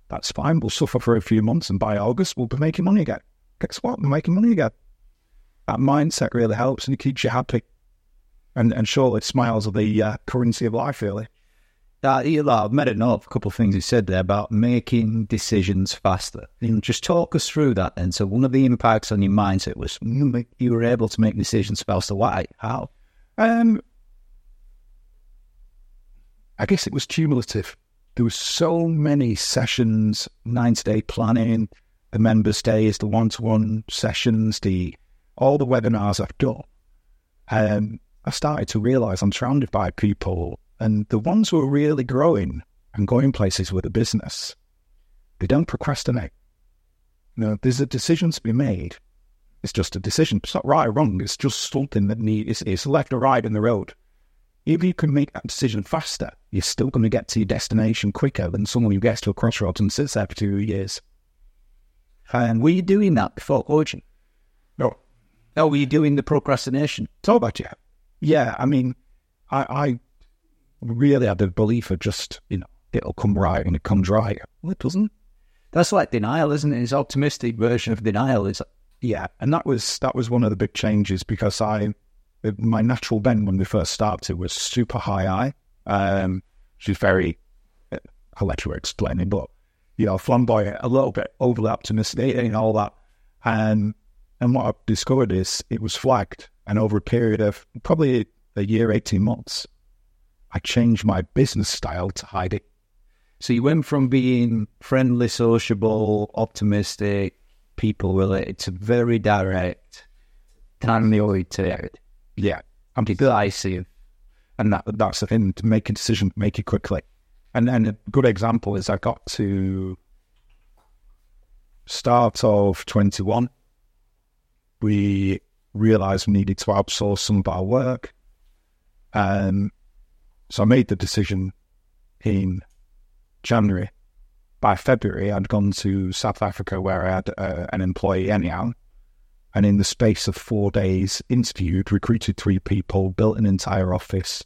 that's 0.09 0.33
fine. 0.33 0.61
We'll 0.61 0.71
suffer 0.71 1.01
for 1.01 1.17
a 1.17 1.23
few 1.23 1.43
months 1.43 1.71
and 1.71 1.79
by 1.79 1.97
August 1.97 2.37
we'll 2.37 2.47
be 2.47 2.57
making 2.57 2.85
money 2.85 3.03
again. 3.03 3.21
Guess 3.61 3.79
what? 3.79 4.01
We're 4.01 4.09
making 4.09 4.35
money 4.35 4.53
again. 4.53 4.71
That 5.67 5.79
mindset 5.79 6.35
really 6.35 6.57
helps 6.57 6.87
and 6.87 6.95
it 6.95 6.99
keeps 6.99 7.25
you 7.25 7.31
happy. 7.31 7.63
And 8.57 8.73
and 8.73 8.87
surely 8.87 9.21
smiles 9.21 9.67
are 9.67 9.73
the 9.73 10.03
uh, 10.03 10.17
currency 10.27 10.67
of 10.67 10.75
life, 10.75 11.03
really. 11.03 11.27
Uh, 12.05 12.23
you 12.25 12.43
know, 12.43 12.53
I've 12.53 12.73
made 12.73 12.89
a 12.89 12.95
note 12.95 13.15
of 13.15 13.27
a 13.27 13.31
couple 13.31 13.49
of 13.49 13.55
things 13.55 13.75
you 13.75 13.81
said 13.81 14.07
there 14.07 14.21
about 14.21 14.53
making 14.53 15.25
decisions 15.25 15.95
faster. 15.95 16.47
And 16.61 16.83
just 16.83 17.03
talk 17.03 17.35
us 17.35 17.49
through 17.49 17.75
that 17.75 17.97
then. 17.97 18.13
So 18.13 18.27
one 18.27 18.45
of 18.45 18.53
the 18.53 18.67
impacts 18.67 19.11
on 19.11 19.23
your 19.23 19.33
mindset 19.33 19.77
was 19.77 19.99
you 20.03 20.45
you 20.59 20.73
were 20.73 20.85
able 20.85 21.09
to 21.09 21.21
make 21.21 21.37
decisions 21.37 21.83
faster. 21.83 22.15
Why? 22.15 22.45
How? 22.59 22.91
Um, 23.39 23.81
I 26.59 26.67
guess 26.67 26.87
it 26.87 26.93
was 26.93 27.07
cumulative. 27.07 27.77
there 28.15 28.25
were 28.25 28.31
so 28.31 28.87
many 28.87 29.35
sessions, 29.35 30.29
90 30.45 30.83
day 30.85 31.03
planning, 31.03 31.69
the 32.13 32.21
members' 32.21 32.63
days, 32.63 32.99
the 32.99 33.09
one 33.09 33.29
to 33.31 33.43
one 33.43 33.83
sessions, 33.91 34.61
the 34.61 34.95
all 35.37 35.59
the 35.59 35.67
webinars 35.67 36.21
I've 36.21 36.39
done. 36.39 36.63
Um, 37.49 37.99
I 38.25 38.31
started 38.31 38.69
to 38.69 38.79
realize 38.79 39.21
I'm 39.21 39.33
surrounded 39.33 39.73
by 39.73 39.91
people, 39.91 40.61
and 40.79 41.07
the 41.09 41.19
ones 41.19 41.49
who 41.49 41.61
are 41.61 41.69
really 41.69 42.05
growing 42.05 42.63
and 42.95 43.09
going 43.09 43.33
places 43.33 43.73
with 43.73 43.85
a 43.85 43.91
business, 43.91 44.55
they 45.41 45.49
don't 45.49 45.67
procrastinate. 45.67 46.31
Know, 47.37 47.59
there's 47.63 47.81
a 47.81 47.87
decision 47.87 48.31
to 48.31 48.41
be 48.41 48.53
made. 48.53 48.97
It's 49.65 49.73
just 49.73 49.97
a 49.97 50.01
decision. 50.01 50.41
It's 50.45 50.55
not 50.55 50.65
right 50.65 50.87
or 50.87 50.93
wrong. 50.93 51.21
It's 51.21 51.37
just 51.37 51.73
something 51.73 52.07
that 52.07 52.21
needs, 52.21 52.49
it's, 52.49 52.63
it's 52.63 52.87
left 52.87 53.13
or 53.13 53.19
right 53.19 53.45
in 53.45 53.55
the 53.55 53.61
road. 53.61 53.93
If 54.67 54.83
you 54.83 54.95
can 54.95 55.13
make 55.13 55.33
that 55.33 55.47
decision 55.47 55.83
faster, 55.83 56.31
you're 56.51 56.63
still 56.63 56.89
going 56.89 57.03
to 57.03 57.11
get 57.11 57.29
to 57.29 57.41
your 57.41 57.47
destination 57.47 58.13
quicker 58.13 58.49
than 58.49 58.65
someone 58.65 58.93
who 58.93 59.01
gets 59.01 59.21
to 59.23 59.31
a 59.31 59.35
crossroads 59.35 59.81
and 59.81 59.93
sits 59.93 60.15
there 60.15 60.27
for 60.27 60.35
two 60.35 60.57
years. 60.59 61.03
And 62.33 62.63
were 62.63 62.71
you 62.71 62.81
doing 62.81 63.15
that 63.15 63.35
before 63.35 63.63
coaching? 63.63 64.03
No. 64.79 64.97
Oh, 65.57 65.69
were 65.69 65.77
you 65.77 65.87
doing 65.87 66.17
the 66.17 66.23
procrastination? 66.23 67.09
Talk 67.23 67.37
about 67.37 67.61
you. 67.61 67.67
Yeah, 68.21 68.55
I 68.59 68.65
mean, 68.65 68.95
I, 69.51 69.67
I 69.69 70.01
really 70.81 71.27
had 71.27 71.39
the 71.39 71.49
belief 71.49 71.91
of 71.91 71.99
just, 71.99 72.41
you 72.49 72.59
know, 72.59 72.67
it'll 72.95 73.13
come 73.13 73.37
right 73.37 73.65
and 73.65 73.77
it 73.77 73.83
comes 73.83 74.09
right. 74.09 74.39
Well, 74.63 74.73
it 74.73 74.79
doesn't. 74.79 75.13
That's 75.73 75.93
like 75.93 76.11
denial, 76.11 76.53
isn't 76.53 76.73
it? 76.73 76.83
It's 76.83 76.93
optimistic 76.93 77.57
version 77.57 77.93
of 77.93 78.03
denial. 78.03 78.47
Is 78.47 78.63
yeah, 79.01 79.27
and 79.41 79.53
that 79.53 79.67
was 79.67 79.99
that 79.99 80.15
was 80.15 80.31
one 80.31 80.45
of 80.45 80.51
the 80.51 80.57
big 80.57 80.73
changes 80.73 81.25
because 81.25 81.61
I 81.61 81.93
my 82.59 82.83
natural 82.83 83.21
bend 83.21 83.47
when 83.47 83.57
we 83.57 83.65
first 83.65 83.93
started 83.93 84.39
was 84.39 84.53
super 84.53 84.99
high 84.99 85.27
I. 85.27 85.55
Um, 85.87 86.43
she's 86.79 86.99
very, 86.99 87.39
I'll 88.37 88.47
let 88.47 88.65
you 88.65 88.73
explain 88.73 89.21
it, 89.21 89.29
but 89.29 89.49
you 89.97 90.07
know, 90.07 90.19
flamboyant, 90.19 90.79
a 90.81 90.89
little 90.89 91.13
bit 91.13 91.35
overly 91.41 91.71
optimistic 91.71 92.37
and 92.37 92.57
all 92.57 92.73
that. 92.75 92.93
And 93.45 93.95
and 94.41 94.55
what 94.55 94.67
I've 94.67 94.87
discovered 94.87 95.33
is 95.33 95.63
it 95.71 95.81
was 95.81 95.95
flagged, 95.95 96.49
and 96.67 96.79
over 96.79 96.97
a 96.97 97.01
period 97.03 97.41
of 97.41 97.67
probably 97.83 98.27
a 98.57 98.65
year, 98.65 98.91
eighteen 98.91 99.23
months, 99.23 99.67
I 100.53 100.59
changed 100.59 101.05
my 101.05 101.23
business 101.23 101.69
style 101.69 102.11
to 102.11 102.27
hide 102.27 102.55
it. 102.55 102.67
So 103.41 103.53
you 103.53 103.63
went 103.63 103.85
from 103.85 104.09
being 104.09 104.67
friendly, 104.81 105.29
sociable, 105.29 106.31
optimistic, 106.35 107.39
people 107.77 108.15
related 108.15 108.59
to 108.59 108.71
very 108.71 109.19
direct, 109.19 110.07
timely 110.81 111.21
oriented. 111.21 111.99
Yeah, 112.37 112.61
I'm 112.97 113.05
decisive. 113.05 113.87
And 114.59 114.73
that 114.73 114.85
that's 114.87 115.21
the 115.21 115.27
thing 115.27 115.53
to 115.55 115.67
make 115.67 115.91
a 115.91 115.93
decision, 115.93 116.31
make 116.37 116.59
it 116.59 116.67
quickly. 116.67 117.03
And 117.55 117.69
then 117.69 117.87
a 117.87 117.97
good 118.11 118.27
example 118.27 118.77
is 118.77 118.89
I 118.89 118.97
got 118.97 119.25
to 119.27 119.97
start 121.87 122.43
of 122.45 122.85
21. 122.87 123.49
We 124.81 125.41
realized 125.73 126.27
we 126.27 126.33
needed 126.33 126.59
to 126.59 126.67
outsource 126.67 127.19
some 127.19 127.39
of 127.39 127.49
our 127.49 127.63
work. 127.63 128.15
Um, 129.13 129.71
so 130.51 130.63
I 130.63 130.67
made 130.67 130.89
the 130.89 130.97
decision 130.97 131.53
in 132.25 132.61
January. 133.43 133.91
By 134.61 134.77
February, 134.77 135.31
I'd 135.31 135.49
gone 135.49 135.73
to 135.73 136.11
South 136.13 136.43
Africa 136.43 136.81
where 136.81 137.07
I 137.07 137.15
had 137.17 137.31
uh, 137.37 137.67
an 137.73 137.83
employee 137.83 138.31
anyhow. 138.31 138.73
And 139.55 139.65
in 139.65 139.77
the 139.77 139.85
space 139.85 140.27
of 140.27 140.35
four 140.35 140.71
days, 140.71 141.23
interviewed, 141.29 141.93
recruited 141.93 142.37
three 142.37 142.59
people, 142.59 143.11
built 143.11 143.39
an 143.39 143.47
entire 143.47 143.95
office, 143.95 144.45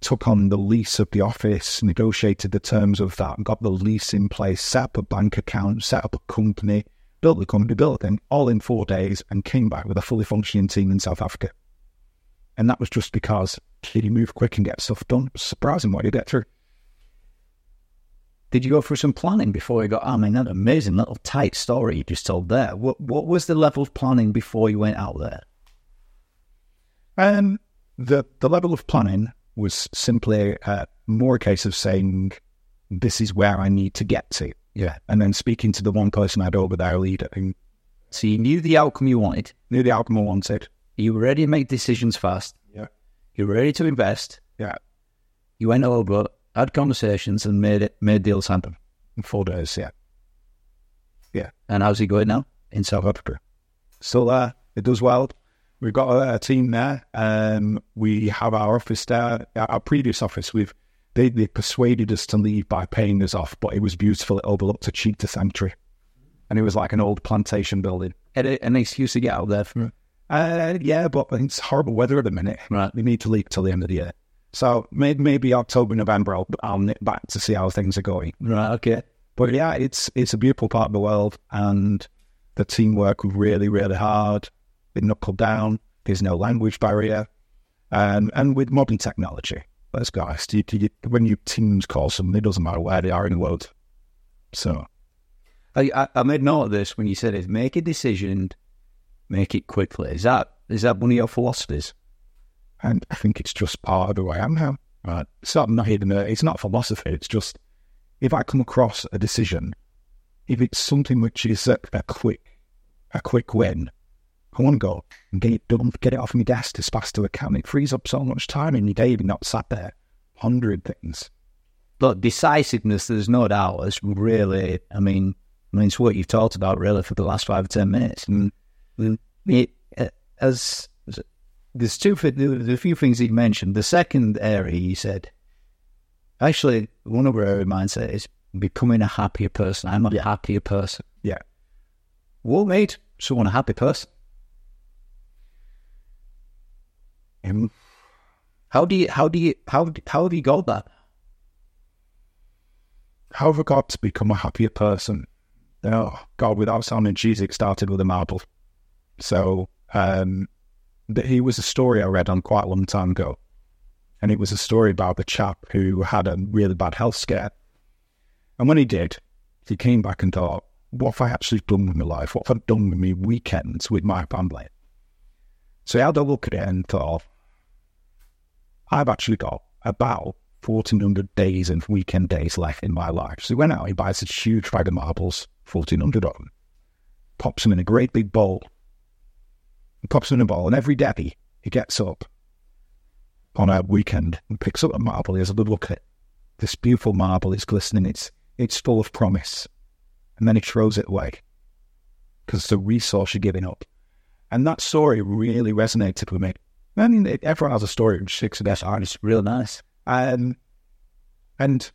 took 0.00 0.28
on 0.28 0.48
the 0.48 0.56
lease 0.56 1.00
of 1.00 1.10
the 1.10 1.20
office, 1.20 1.82
negotiated 1.82 2.52
the 2.52 2.60
terms 2.60 3.00
of 3.00 3.16
that, 3.16 3.42
got 3.42 3.60
the 3.62 3.70
lease 3.70 4.14
in 4.14 4.28
place, 4.28 4.60
set 4.62 4.84
up 4.84 4.96
a 4.96 5.02
bank 5.02 5.38
account, 5.38 5.82
set 5.82 6.04
up 6.04 6.14
a 6.14 6.32
company, 6.32 6.84
built 7.20 7.40
the 7.40 7.46
company, 7.46 7.74
built 7.74 8.04
it 8.04 8.18
all 8.30 8.48
in 8.48 8.60
four 8.60 8.84
days, 8.84 9.22
and 9.30 9.44
came 9.44 9.68
back 9.68 9.86
with 9.86 9.98
a 9.98 10.02
fully 10.02 10.24
functioning 10.24 10.68
team 10.68 10.92
in 10.92 11.00
South 11.00 11.20
Africa. 11.20 11.50
And 12.56 12.68
that 12.70 12.80
was 12.80 12.90
just 12.90 13.12
because 13.12 13.58
you 13.92 14.10
move 14.10 14.34
quick 14.34 14.56
and 14.56 14.64
get 14.64 14.80
stuff 14.80 15.06
done. 15.08 15.30
surprising 15.36 15.92
what 15.92 16.04
you 16.04 16.10
get 16.10 16.28
through. 16.28 16.44
Did 18.50 18.64
you 18.64 18.70
go 18.70 18.80
through 18.80 18.96
some 18.96 19.12
planning 19.12 19.52
before 19.52 19.82
you 19.82 19.88
got? 19.88 20.06
I 20.06 20.16
mean, 20.16 20.32
that 20.32 20.46
amazing 20.46 20.96
little 20.96 21.16
tight 21.22 21.54
story 21.54 21.98
you 21.98 22.04
just 22.04 22.26
told 22.26 22.48
there. 22.48 22.74
What 22.74 23.00
what 23.00 23.26
was 23.26 23.46
the 23.46 23.54
level 23.54 23.82
of 23.82 23.92
planning 23.92 24.32
before 24.32 24.70
you 24.70 24.78
went 24.78 24.96
out 24.96 25.18
there? 25.18 25.42
Um, 27.18 27.60
the 27.98 28.24
the 28.40 28.48
level 28.48 28.72
of 28.72 28.86
planning 28.86 29.32
was 29.56 29.88
simply 29.92 30.56
uh, 30.62 30.86
more 31.06 31.34
a 31.34 31.38
case 31.38 31.66
of 31.66 31.74
saying, 31.74 32.32
this 32.90 33.20
is 33.20 33.34
where 33.34 33.58
I 33.58 33.68
need 33.68 33.94
to 33.94 34.04
get 34.04 34.30
to. 34.30 34.52
Yeah. 34.74 34.98
And 35.08 35.20
then 35.20 35.32
speaking 35.32 35.72
to 35.72 35.82
the 35.82 35.92
one 35.92 36.10
person 36.10 36.40
I 36.40 36.46
had 36.46 36.56
over 36.56 36.76
there, 36.76 36.98
leader. 36.98 37.28
And 37.32 37.54
so 38.10 38.28
you 38.28 38.38
knew 38.38 38.60
the 38.60 38.76
outcome 38.76 39.08
you 39.08 39.18
wanted. 39.18 39.52
Knew 39.70 39.82
the 39.82 39.92
outcome 39.92 40.18
I 40.18 40.22
wanted. 40.22 40.68
You 40.96 41.12
were 41.12 41.20
ready 41.20 41.42
to 41.42 41.48
make 41.48 41.68
decisions 41.68 42.16
fast. 42.16 42.54
Yeah. 42.72 42.86
You 43.34 43.46
were 43.46 43.54
ready 43.54 43.72
to 43.72 43.86
invest. 43.86 44.40
Yeah. 44.58 44.76
You 45.58 45.68
went 45.68 45.84
over, 45.84 46.26
had 46.58 46.74
conversations, 46.74 47.46
and 47.46 47.60
made 47.60 47.82
it 47.82 47.96
made 48.00 48.22
deals 48.22 48.48
happen. 48.48 48.76
In 49.16 49.22
four 49.22 49.44
days, 49.44 49.76
yeah. 49.76 49.90
Yeah. 51.32 51.50
And 51.68 51.82
how's 51.82 51.98
he 51.98 52.06
going 52.06 52.28
now 52.28 52.46
in 52.70 52.84
South 52.84 53.04
Africa? 53.04 53.38
Still 54.00 54.26
there. 54.26 54.54
It 54.76 54.84
does 54.84 55.02
well. 55.02 55.30
We've 55.80 55.92
got 55.92 56.10
a, 56.10 56.34
a 56.34 56.38
team 56.38 56.70
there. 56.70 57.04
Um, 57.14 57.80
we 57.94 58.28
have 58.28 58.54
our 58.54 58.76
office 58.76 59.04
there. 59.04 59.46
Our 59.56 59.80
previous 59.80 60.22
office, 60.22 60.54
we've 60.54 60.74
they, 61.14 61.30
they 61.30 61.48
persuaded 61.48 62.12
us 62.12 62.26
to 62.28 62.36
leave 62.36 62.68
by 62.68 62.86
paying 62.86 63.22
us 63.22 63.34
off, 63.34 63.58
but 63.60 63.74
it 63.74 63.82
was 63.82 63.96
beautiful. 63.96 64.38
It 64.38 64.44
overlooked 64.44 64.86
a 64.86 64.92
cheetah 64.92 65.26
sanctuary, 65.26 65.74
and 66.48 66.58
it 66.58 66.62
was 66.62 66.76
like 66.76 66.92
an 66.92 67.00
old 67.00 67.22
plantation 67.24 67.82
building. 67.82 68.14
Had 68.34 68.46
an 68.46 68.76
excuse 68.76 69.14
to 69.14 69.20
get 69.20 69.34
out 69.34 69.48
there 69.48 69.64
for 69.64 69.92
Uh, 70.30 70.78
yeah, 70.80 71.08
but 71.08 71.26
it's 71.32 71.58
horrible 71.58 71.94
weather 71.94 72.18
at 72.18 72.24
the 72.24 72.30
minute. 72.30 72.60
Right. 72.70 72.94
We 72.94 73.02
need 73.02 73.20
to 73.22 73.30
leave 73.30 73.48
till 73.48 73.64
the 73.64 73.72
end 73.72 73.82
of 73.82 73.88
the 73.88 73.94
year. 73.94 74.12
So 74.58 74.88
maybe, 74.90 75.22
maybe 75.22 75.54
October, 75.54 75.94
November, 75.94 76.34
I'll, 76.34 76.48
I'll 76.64 76.80
nip 76.80 76.98
back 77.00 77.24
to 77.28 77.38
see 77.38 77.54
how 77.54 77.70
things 77.70 77.96
are 77.96 78.02
going. 78.02 78.32
Right. 78.40 78.72
Okay. 78.72 79.02
But 79.36 79.52
yeah, 79.52 79.74
it's 79.74 80.10
it's 80.16 80.34
a 80.34 80.36
beautiful 80.36 80.68
part 80.68 80.88
of 80.88 80.92
the 80.92 80.98
world, 80.98 81.38
and 81.52 82.04
the 82.56 82.64
teamwork 82.64 83.22
was 83.22 83.34
really, 83.34 83.68
really 83.68 83.94
hard. 83.94 84.48
They 84.94 85.00
knuckle 85.00 85.34
down. 85.34 85.78
There's 86.06 86.24
no 86.24 86.34
language 86.34 86.80
barrier, 86.80 87.28
um, 87.92 88.32
and 88.34 88.56
with 88.56 88.72
modern 88.72 88.98
technology, 88.98 89.62
let's 89.92 90.10
go. 90.10 90.28
You, 90.50 90.64
you, 90.72 90.88
when 91.06 91.24
your 91.24 91.38
teams 91.44 91.86
call 91.86 92.10
someone, 92.10 92.34
it 92.34 92.42
doesn't 92.42 92.60
matter 92.60 92.80
where 92.80 93.00
they 93.00 93.12
are 93.12 93.28
in 93.28 93.34
the 93.34 93.38
world. 93.38 93.70
So, 94.54 94.86
I, 95.76 96.08
I 96.16 96.24
made 96.24 96.42
note 96.42 96.62
of 96.62 96.70
this 96.72 96.98
when 96.98 97.06
you 97.06 97.14
said 97.14 97.36
it. 97.36 97.48
Make 97.48 97.76
a 97.76 97.80
decision, 97.80 98.50
make 99.28 99.54
it 99.54 99.68
quickly. 99.68 100.10
Is 100.16 100.24
that 100.24 100.50
is 100.68 100.82
that 100.82 100.96
one 100.96 101.12
of 101.12 101.16
your 101.16 101.28
philosophies? 101.28 101.94
And 102.82 103.04
I 103.10 103.14
think 103.14 103.40
it's 103.40 103.52
just 103.52 103.82
part 103.82 104.10
of 104.10 104.16
who 104.16 104.30
I 104.30 104.38
am 104.38 104.54
now. 104.54 104.76
Right. 105.04 105.26
It's 105.42 105.54
not, 105.54 105.70
not 105.70 105.88
even 105.88 106.12
a, 106.12 106.18
uh, 106.18 106.22
it's 106.22 106.42
not 106.42 106.60
philosophy. 106.60 107.10
It's 107.10 107.28
just 107.28 107.58
if 108.20 108.34
I 108.34 108.42
come 108.42 108.60
across 108.60 109.06
a 109.12 109.18
decision, 109.18 109.74
if 110.48 110.60
it's 110.60 110.78
something 110.78 111.20
which 111.20 111.46
is 111.46 111.66
a, 111.66 111.78
a 111.92 112.02
quick, 112.02 112.58
a 113.12 113.20
quick 113.20 113.54
win, 113.54 113.90
I 114.58 114.62
want 114.62 114.74
to 114.74 114.78
go 114.78 115.04
and 115.30 115.40
get 115.40 115.52
it 115.52 115.68
done, 115.68 115.92
get 116.00 116.14
it 116.14 116.18
off 116.18 116.34
my 116.34 116.42
desk 116.42 116.78
as 116.78 116.88
fast 116.88 117.18
as 117.18 117.24
I 117.24 117.28
can. 117.28 117.54
It 117.56 117.66
frees 117.66 117.92
up 117.92 118.08
so 118.08 118.20
much 118.24 118.48
time 118.48 118.74
in 118.74 118.86
your 118.86 118.94
day 118.94 119.12
if 119.12 119.20
you're 119.20 119.26
not 119.26 119.44
sat 119.44 119.68
there, 119.70 119.92
hundred 120.34 120.84
things. 120.84 121.30
But 121.98 122.20
decisiveness, 122.20 123.06
there's 123.06 123.28
no 123.28 123.46
doubt, 123.48 123.86
is 123.86 124.00
really, 124.02 124.78
I 124.94 125.00
mean, 125.00 125.34
I 125.72 125.76
mean, 125.76 125.86
it's 125.86 125.98
what 125.98 126.16
you've 126.16 126.26
talked 126.26 126.54
about 126.54 126.78
really 126.78 127.02
for 127.02 127.14
the 127.14 127.24
last 127.24 127.46
five 127.46 127.64
or 127.64 127.68
ten 127.68 127.90
minutes. 127.90 128.26
And 128.26 128.50
it, 129.46 129.70
uh, 129.96 130.08
as 130.40 130.88
there's 131.74 131.98
two, 131.98 132.14
there's 132.14 132.68
a 132.68 132.76
few 132.76 132.94
things 132.94 133.18
he 133.18 133.28
mentioned. 133.28 133.74
The 133.74 133.82
second 133.82 134.38
area 134.40 134.74
he 134.74 134.94
said, 134.94 135.30
actually, 136.40 136.88
one 137.04 137.26
of 137.26 137.36
our 137.36 137.44
area 137.44 137.64
mindset 137.64 138.10
is 138.10 138.28
becoming 138.58 139.02
a 139.02 139.06
happier 139.06 139.48
person. 139.48 139.90
I'm 139.90 140.06
a 140.06 140.10
yeah. 140.10 140.24
happier 140.24 140.60
person. 140.60 141.04
Yeah. 141.22 141.38
What 142.42 142.66
made 142.66 142.96
someone 143.18 143.46
a 143.46 143.50
happy 143.50 143.74
person? 143.74 144.10
Um, 147.44 147.70
how 148.70 148.84
do 148.84 148.94
you, 148.94 149.10
how 149.10 149.28
do 149.28 149.38
you, 149.38 149.54
how, 149.66 149.92
how 150.06 150.24
have 150.24 150.32
you 150.32 150.42
got 150.42 150.66
that? 150.66 150.88
How 153.32 153.52
have 153.52 153.60
I 153.60 153.62
got 153.62 153.88
to 153.90 153.98
become 153.98 154.30
a 154.30 154.34
happier 154.34 154.70
person? 154.70 155.26
Oh, 155.84 156.18
God, 156.38 156.58
without 156.58 156.84
sounding 156.84 157.14
cheesy, 157.14 157.44
it 157.44 157.54
started 157.54 157.88
with 157.90 158.00
a 158.00 158.04
marble. 158.04 158.42
So, 159.20 159.68
um, 159.94 160.48
he 161.24 161.40
was 161.40 161.58
a 161.58 161.62
story 161.62 162.02
I 162.02 162.06
read 162.06 162.28
on 162.28 162.42
quite 162.42 162.64
a 162.64 162.68
long 162.68 162.84
time 162.84 163.12
ago. 163.12 163.38
And 164.20 164.30
it 164.30 164.38
was 164.38 164.52
a 164.52 164.56
story 164.56 164.90
about 164.90 165.16
the 165.16 165.24
chap 165.24 165.58
who 165.70 166.02
had 166.02 166.26
a 166.26 166.36
really 166.50 166.74
bad 166.74 166.94
health 166.94 167.16
scare. 167.16 167.50
And 168.58 168.68
when 168.68 168.76
he 168.76 168.84
did, 168.84 169.16
he 169.66 169.76
came 169.76 170.02
back 170.02 170.22
and 170.22 170.32
thought, 170.32 170.64
what 170.90 171.14
have 171.14 171.28
I 171.28 171.32
actually 171.32 171.60
done 171.66 171.86
with 171.86 171.96
my 171.96 172.04
life? 172.04 172.34
What 172.34 172.48
have 172.48 172.56
I 172.56 172.60
done 172.66 172.90
with 172.90 172.98
my 172.98 173.12
weekends 173.12 173.90
with 173.90 174.04
my 174.04 174.24
family? 174.26 174.66
So 175.84 176.00
I 176.00 176.06
had 176.06 176.16
a 176.16 176.22
look 176.22 176.46
at 176.46 176.54
it 176.54 176.68
and 176.68 176.86
thought, 176.86 177.22
I've 178.90 179.08
actually 179.08 179.36
got 179.36 179.62
about 179.82 180.36
1400 180.64 181.34
days 181.34 181.70
and 181.70 181.84
weekend 181.88 182.28
days 182.28 182.58
left 182.58 182.82
in 182.82 182.92
my 182.92 183.10
life. 183.10 183.40
So 183.40 183.48
he 183.48 183.54
went 183.54 183.72
out, 183.72 183.86
he 183.86 183.92
buys 183.92 184.20
this 184.20 184.46
huge 184.46 184.70
bag 184.70 184.88
of 184.88 184.94
marbles, 184.94 185.46
1400 185.70 186.24
of 186.24 186.32
them, 186.32 186.50
pops 187.38 187.62
them 187.62 187.72
in 187.72 187.78
a 187.78 187.84
great 187.84 188.12
big 188.12 188.32
bowl, 188.32 188.62
he 190.00 190.08
pops 190.08 190.30
in 190.30 190.40
a 190.40 190.44
bowl, 190.44 190.66
and 190.66 190.76
every 190.76 190.94
day 190.94 191.34
he 191.62 191.70
gets 191.70 192.00
up 192.00 192.24
on 193.56 193.68
a 193.68 193.82
weekend 193.82 194.40
and 194.48 194.60
picks 194.60 194.84
up 194.84 194.94
a 194.94 194.98
marble. 194.98 195.34
He 195.34 195.40
has 195.40 195.50
a 195.50 195.54
good 195.54 195.68
look 195.68 195.86
at 195.86 195.98
it. 195.98 196.02
This 196.58 196.74
beautiful 196.74 197.12
marble 197.12 197.52
is 197.52 197.64
glistening, 197.64 198.06
it's, 198.06 198.30
it's 198.56 198.80
full 198.80 199.00
of 199.00 199.12
promise. 199.12 199.66
And 200.38 200.46
then 200.46 200.56
he 200.56 200.60
throws 200.60 200.98
it 200.98 201.08
away 201.08 201.32
because 202.46 202.64
it's 202.64 202.72
a 202.72 202.78
resource 202.78 203.34
you're 203.34 203.40
giving 203.40 203.66
up. 203.66 203.84
And 204.50 204.66
that 204.66 204.80
story 204.80 205.20
really 205.20 205.72
resonated 205.72 206.30
with 206.32 206.40
me. 206.40 206.54
I 206.96 207.06
mean, 207.06 207.38
everyone 207.42 207.72
has 207.72 207.82
a 207.82 207.88
story 207.88 208.18
their 208.64 208.74
heart. 208.74 209.02
It's 209.02 209.18
real 209.22 209.42
nice. 209.42 209.82
Um, 210.06 210.56
and 211.58 211.90